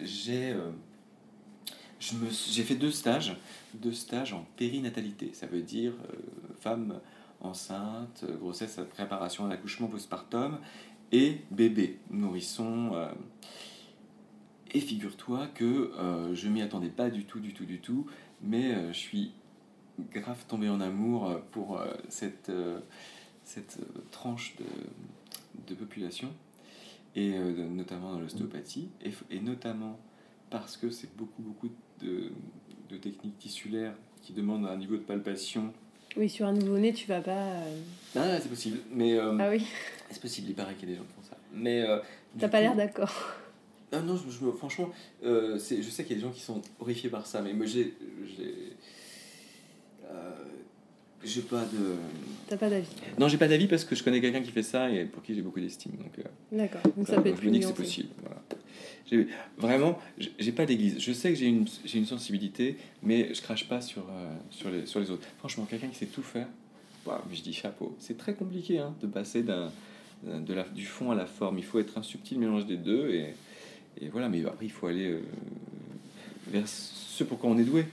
j'ai 0.00 0.52
euh, 0.52 0.70
j'ai 2.00 2.62
fait 2.62 2.76
deux 2.76 2.90
stages, 2.90 3.36
deux 3.74 3.92
stages 3.92 4.32
en 4.32 4.46
périnatalité. 4.56 5.32
Ça 5.34 5.46
veut 5.46 5.60
dire 5.60 5.92
femme 6.60 6.98
enceinte, 7.42 8.24
grossesse, 8.40 8.80
préparation 8.94 9.44
à 9.44 9.48
l'accouchement 9.48 9.88
postpartum 9.88 10.58
et 11.12 11.42
bébé, 11.50 11.98
nourrisson. 12.10 12.92
Euh. 14.74 14.78
et 14.78 14.80
figure-toi 14.80 15.48
que 15.54 15.92
je 16.32 16.48
m'y 16.48 16.62
attendais 16.62 16.88
pas 16.88 17.10
du 17.10 17.24
tout, 17.24 17.40
du 17.40 17.52
tout, 17.52 17.64
du 17.64 17.80
tout, 17.80 18.06
mais 18.42 18.74
je 18.92 18.98
suis 18.98 19.32
grave 20.12 20.44
tombé 20.48 20.68
en 20.68 20.80
amour 20.80 21.40
pour 21.52 21.80
cette, 22.08 22.50
cette 23.44 23.78
tranche 24.10 24.54
de, 24.56 24.64
de 25.66 25.74
population 25.74 26.30
et 27.16 27.32
euh, 27.34 27.52
notamment 27.68 28.12
dans 28.12 28.20
l'ostéopathie, 28.20 28.88
et, 29.04 29.10
et, 29.30 29.40
notamment 29.40 29.98
parce 30.48 30.76
que 30.76 30.90
c'est 30.90 31.14
beaucoup, 31.16 31.42
beaucoup 31.42 31.68
de, 32.00 32.30
de, 32.88 32.96
techniques 32.96 33.38
tissulaires 33.38 33.94
qui 34.22 34.32
demandent 34.32 34.66
un 34.66 34.76
niveau 34.76 34.96
de 34.96 35.02
palpation. 35.02 35.72
Oui, 36.16 36.28
sur 36.28 36.46
un 36.46 36.52
nouveau-né, 36.52 36.92
tu 36.92 37.06
vas 37.06 37.20
pas. 37.20 37.30
Euh... 37.32 37.80
Ah, 38.16 38.38
c'est 38.40 38.48
possible. 38.48 38.78
Mais, 38.92 39.14
euh, 39.14 39.36
ah 39.38 39.48
oui 39.50 39.64
C'est 40.10 40.20
possible, 40.20 40.48
il 40.50 40.54
paraît 40.54 40.74
qu'il 40.74 40.88
y 40.88 40.92
a 40.92 40.94
des 40.94 40.98
gens 41.00 41.06
qui 41.06 41.14
font 41.14 41.28
ça. 41.28 41.36
Mais. 41.52 41.82
Euh, 41.82 41.98
T'as 42.38 42.48
pas 42.48 42.60
l'air 42.60 42.76
d'accord. 42.76 43.12
Ah 43.92 44.00
non, 44.00 44.16
je, 44.16 44.30
je, 44.30 44.50
franchement, 44.52 44.90
je 45.22 45.58
sais 45.58 46.04
qu'il 46.04 46.16
y 46.16 46.18
a 46.18 46.22
des 46.22 46.28
gens 46.28 46.32
qui 46.32 46.40
sont 46.40 46.62
horrifiés 46.78 47.10
par 47.10 47.26
ça, 47.26 47.42
mais 47.42 47.52
moi 47.52 47.66
j'ai 47.66 47.94
j'ai 51.22 51.42
pas 51.42 51.64
de. 51.64 51.96
T'as 52.48 52.56
pas 52.56 52.70
d'avis 52.70 52.88
Non, 53.18 53.28
j'ai 53.28 53.36
pas 53.36 53.48
d'avis 53.48 53.66
parce 53.66 53.84
que 53.84 53.94
je 53.94 54.02
connais 54.02 54.20
quelqu'un 54.20 54.40
qui 54.40 54.50
fait 54.50 54.62
ça 54.62 54.90
et 54.90 55.04
pour 55.04 55.22
qui 55.22 55.34
j'ai 55.34 55.42
beaucoup 55.42 55.60
d'estime. 55.60 55.92
Donc, 55.92 56.18
euh, 56.18 56.22
D'accord, 56.50 56.80
donc 56.96 57.06
ça 57.06 57.20
peut 57.20 57.28
être 57.28 57.40
Je 57.40 57.46
me 57.46 57.52
dis 57.52 57.60
que 57.60 57.66
c'est 57.66 57.74
possible. 57.74 58.08
Voilà. 58.22 59.26
Vraiment, 59.58 59.98
j'ai 60.38 60.52
pas 60.52 60.64
d'église. 60.66 60.98
Je 60.98 61.12
sais 61.12 61.30
que 61.30 61.34
j'ai 61.34 61.46
une, 61.46 61.66
une 61.94 62.06
sensibilité, 62.06 62.76
mais 63.02 63.34
je 63.34 63.42
crache 63.42 63.68
pas 63.68 63.80
sur, 63.80 64.02
euh, 64.08 64.34
sur, 64.50 64.70
les, 64.70 64.86
sur 64.86 65.00
les 65.00 65.10
autres. 65.10 65.26
Franchement, 65.38 65.66
quelqu'un 65.68 65.88
qui 65.88 65.96
sait 65.96 66.06
tout 66.06 66.22
faire, 66.22 66.46
bah, 67.04 67.22
je 67.32 67.42
dis 67.42 67.52
chapeau. 67.52 67.94
C'est 67.98 68.16
très 68.16 68.34
compliqué 68.34 68.78
hein, 68.78 68.94
de 69.02 69.06
passer 69.06 69.42
d'un, 69.42 69.70
de 70.22 70.54
la, 70.54 70.62
du 70.62 70.86
fond 70.86 71.10
à 71.10 71.14
la 71.14 71.26
forme. 71.26 71.58
Il 71.58 71.64
faut 71.64 71.80
être 71.80 71.98
un 71.98 72.02
subtil 72.02 72.38
mélange 72.38 72.66
des 72.66 72.76
deux. 72.76 73.10
Et, 73.10 73.34
et 73.98 74.08
voilà, 74.08 74.28
mais 74.28 74.44
après, 74.44 74.66
il 74.66 74.70
faut 74.70 74.86
aller 74.86 75.10
euh, 75.10 75.22
vers 76.48 76.66
ce 76.66 77.24
pour 77.24 77.38
quoi 77.38 77.50
on 77.50 77.58
est 77.58 77.64
doué. 77.64 77.86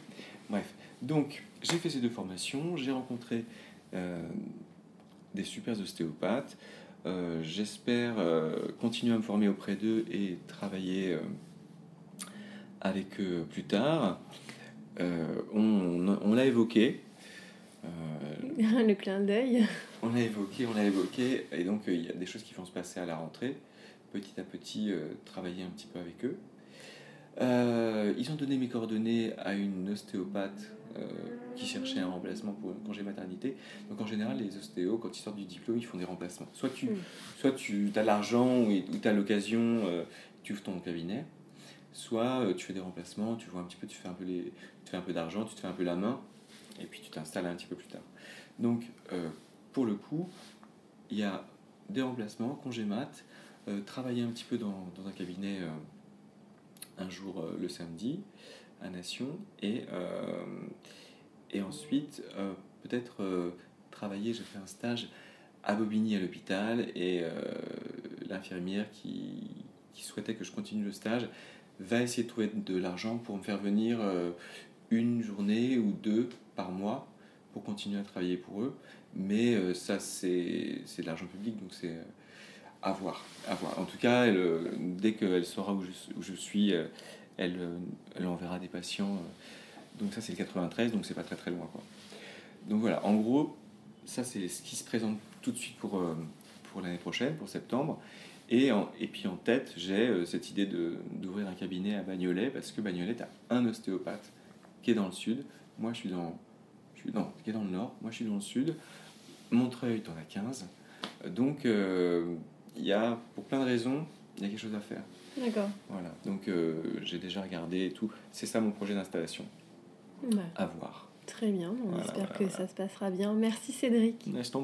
Bref, 0.49 0.73
donc 1.01 1.43
j'ai 1.61 1.77
fait 1.77 1.89
ces 1.89 1.99
deux 1.99 2.09
formations, 2.09 2.77
j'ai 2.77 2.91
rencontré 2.91 3.45
euh, 3.93 4.21
des 5.33 5.43
super 5.43 5.79
ostéopathes. 5.79 6.57
Euh, 7.05 7.41
j'espère 7.43 8.15
continuer 8.79 9.13
à 9.13 9.17
me 9.17 9.21
former 9.21 9.47
auprès 9.47 9.75
d'eux 9.75 10.05
et 10.11 10.37
travailler 10.47 11.17
avec 12.81 13.19
eux 13.19 13.45
plus 13.49 13.63
tard. 13.63 14.19
on, 14.99 16.17
on 16.21 16.33
l'a 16.33 16.45
évoqué. 16.45 17.01
Le 18.57 18.93
clin 18.95 19.19
d'œil. 19.19 19.67
On 20.01 20.09
l'a 20.09 20.21
évoqué, 20.21 20.65
on 20.65 20.73
l'a 20.73 20.83
évoqué, 20.83 21.45
et 21.51 21.63
donc 21.63 21.83
il 21.87 22.05
y 22.05 22.09
a 22.09 22.13
des 22.13 22.25
choses 22.25 22.43
qui 22.43 22.53
vont 22.53 22.65
se 22.65 22.71
passer 22.71 22.99
à 22.99 23.05
la 23.05 23.15
rentrée. 23.15 23.55
Petit 24.13 24.39
à 24.39 24.43
petit, 24.43 24.91
travailler 25.25 25.63
un 25.63 25.69
petit 25.69 25.87
peu 25.87 25.99
avec 25.99 26.23
eux. 26.25 26.37
ils 28.17 28.31
ont 28.31 28.35
donné 28.35 28.57
mes 28.57 28.67
coordonnées 28.67 29.33
à 29.37 29.53
une 29.53 29.89
ostéopathe 29.89 30.71
euh, 30.97 31.05
qui 31.55 31.65
cherchaient 31.65 31.99
un 31.99 32.09
remplacement 32.09 32.53
pour 32.53 32.69
un 32.69 32.85
congé 32.85 33.01
maternité. 33.01 33.57
Donc 33.89 33.99
en 33.99 34.05
général, 34.05 34.37
les 34.37 34.55
ostéos, 34.57 34.99
quand 34.99 35.17
ils 35.17 35.21
sortent 35.21 35.37
du 35.37 35.45
diplôme, 35.45 35.77
ils 35.77 35.85
font 35.85 35.97
des 35.97 36.05
remplacements. 36.05 36.47
Soit 36.53 36.69
tu, 36.69 36.89
soit 37.39 37.51
tu 37.51 37.91
as 37.95 38.03
l'argent 38.03 38.61
ou 38.61 38.71
tu 39.01 39.07
as 39.07 39.13
l'occasion, 39.13 39.81
euh, 39.85 40.03
tu 40.43 40.53
ouvres 40.53 40.61
ton 40.61 40.79
cabinet, 40.79 41.25
soit 41.93 42.41
euh, 42.41 42.53
tu 42.53 42.67
fais 42.67 42.73
des 42.73 42.79
remplacements, 42.79 43.35
tu 43.37 43.49
vois 43.49 43.61
un 43.61 43.63
petit 43.63 43.75
peu, 43.75 43.87
tu 43.87 43.97
fais 43.97 44.07
un 44.07 44.13
peu, 44.13 44.23
les, 44.23 44.53
tu 44.85 44.91
fais 44.91 44.97
un 44.97 45.01
peu 45.01 45.13
d'argent, 45.13 45.45
tu 45.45 45.55
te 45.55 45.59
fais 45.59 45.67
un 45.67 45.73
peu 45.73 45.83
la 45.83 45.95
main, 45.95 46.21
et 46.79 46.85
puis 46.85 47.01
tu 47.01 47.09
t'installes 47.09 47.47
un 47.47 47.55
petit 47.55 47.67
peu 47.67 47.75
plus 47.75 47.87
tard. 47.87 48.03
Donc 48.59 48.85
pour 49.73 49.85
le 49.85 49.95
coup, 49.95 50.29
il 51.09 51.17
y 51.17 51.23
a 51.23 51.43
des 51.89 52.03
remplacements, 52.03 52.53
congé 52.55 52.85
mat, 52.85 53.23
travailler 53.85 54.23
un 54.23 54.29
petit 54.29 54.45
peu 54.45 54.57
dans, 54.57 54.87
dans 54.95 55.07
un 55.07 55.11
cabinet 55.11 55.59
un 56.97 57.09
jour 57.09 57.45
le 57.59 57.69
samedi, 57.69 58.21
à 58.81 58.89
Nation. 58.89 59.37
Et, 59.61 59.83
euh, 59.91 60.45
et 61.51 61.61
ensuite, 61.61 62.23
euh, 62.37 62.53
peut-être 62.83 63.23
euh, 63.23 63.51
travailler, 63.91 64.33
j'ai 64.33 64.43
fait 64.43 64.59
un 64.59 64.67
stage 64.67 65.09
à 65.63 65.75
Bobigny 65.75 66.15
à 66.15 66.19
l'hôpital 66.19 66.87
et 66.95 67.25
l'infirmière 68.29 68.89
qui, 68.91 69.49
qui, 69.93 70.03
souhaitait 70.03 70.33
que 70.33 70.45
je 70.45 70.51
continue 70.51 70.85
le 70.85 70.93
stage 70.93 71.27
va 71.81 72.01
essayer 72.01 72.23
de 72.23 72.29
trouver 72.29 72.47
de 72.47 72.77
l'argent 72.77 73.17
pour 73.17 73.35
me 73.35 73.43
faire 73.43 73.57
venir 73.57 73.99
une 74.91 75.21
journée 75.21 75.77
ou 75.77 75.91
deux 75.91 76.29
par 76.55 76.71
mois 76.71 77.11
pour 77.51 77.65
continuer 77.65 77.99
à 77.99 78.03
travailler 78.03 78.37
pour 78.37 78.61
eux. 78.61 78.77
Mais 79.13 79.73
ça, 79.73 79.99
c'est 79.99 80.29
de 80.99 81.05
l'argent 81.05 81.25
public, 81.25 81.59
donc 81.59 81.73
c'est 81.73 81.97
à 82.87 82.91
voir, 82.93 83.25
à 83.47 83.55
voir. 83.55 83.79
En 83.79 83.85
tout 83.85 83.97
cas, 83.97 84.25
elle, 84.25 84.71
dès 84.77 85.13
qu'elle 85.13 85.45
saura 85.45 85.73
où 85.73 85.83
je, 86.21 86.33
suis, 86.33 86.71
elle, 86.71 87.55
euh, 87.59 87.77
elle 88.15 88.27
enverra 88.27 88.59
des 88.59 88.67
patients. 88.67 89.15
Euh, 89.15 89.99
donc 89.99 90.13
ça, 90.13 90.21
c'est 90.21 90.31
le 90.31 90.37
93, 90.37 90.91
donc 90.91 91.05
c'est 91.05 91.13
pas 91.13 91.23
très 91.23 91.35
très 91.35 91.51
loin. 91.51 91.67
Quoi. 91.71 91.81
Donc 92.67 92.81
voilà, 92.81 93.05
en 93.05 93.15
gros, 93.15 93.55
ça 94.05 94.23
c'est 94.23 94.47
ce 94.47 94.61
qui 94.61 94.75
se 94.75 94.83
présente 94.83 95.17
tout 95.41 95.51
de 95.51 95.57
suite 95.57 95.77
pour, 95.77 95.97
euh, 95.97 96.15
pour 96.71 96.81
l'année 96.81 96.97
prochaine, 96.97 97.35
pour 97.35 97.49
septembre. 97.49 97.99
Et, 98.49 98.69
et 98.99 99.07
puis 99.07 99.27
en 99.27 99.35
tête, 99.35 99.73
j'ai 99.75 100.07
euh, 100.07 100.25
cette 100.25 100.49
idée 100.49 100.65
d'ouvrir 100.65 101.47
un 101.47 101.53
cabinet 101.53 101.95
à 101.95 102.01
Bagnolet, 102.01 102.49
parce 102.49 102.71
que 102.71 102.79
Bagnolet 102.79 103.17
a 103.21 103.27
un 103.55 103.65
ostéopathe 103.65 104.31
qui 104.81 104.91
est 104.91 104.93
dans 104.93 105.05
le 105.05 105.11
sud. 105.11 105.43
Moi, 105.79 105.91
je 105.93 105.99
suis 105.99 106.09
dans, 106.09 106.37
je 106.95 107.01
suis 107.01 107.11
dans, 107.11 107.33
qui 107.43 107.49
est 107.49 107.53
dans 107.53 107.63
le 107.63 107.69
nord. 107.69 107.93
Moi, 108.01 108.11
je 108.11 108.17
suis 108.17 108.25
dans 108.25 108.35
le 108.35 108.41
sud. 108.41 108.75
Montreuil, 109.51 110.01
en 110.07 110.17
as 110.17 110.23
15. 110.23 110.67
Donc, 111.25 111.65
euh, 111.65 112.35
il 112.77 112.85
y 112.85 112.93
a, 112.93 113.17
pour 113.35 113.43
plein 113.45 113.59
de 113.59 113.65
raisons, 113.65 114.05
il 114.37 114.43
y 114.43 114.45
a 114.45 114.49
quelque 114.49 114.59
chose 114.59 114.75
à 114.75 114.79
faire. 114.79 115.01
D'accord. 115.37 115.69
Voilà. 115.89 116.13
Donc, 116.25 116.47
euh, 116.47 116.81
j'ai 117.03 117.19
déjà 117.19 117.41
regardé 117.41 117.85
et 117.85 117.91
tout. 117.91 118.11
C'est 118.31 118.45
ça 118.45 118.59
mon 118.59 118.71
projet 118.71 118.93
d'installation. 118.95 119.45
Ouais. 120.23 120.37
À 120.55 120.65
voir. 120.65 121.07
Très 121.25 121.51
bien. 121.51 121.69
On 121.69 121.89
Voilà, 121.89 122.03
espère 122.05 122.15
voilà, 122.25 122.33
que 122.35 122.43
voilà. 122.45 122.57
ça 122.57 122.67
se 122.67 122.73
passera 122.73 123.11
bien. 123.11 123.33
Merci 123.33 123.71
Cédric. 123.71 124.25
Je 124.25 124.49
t'en 124.51 124.63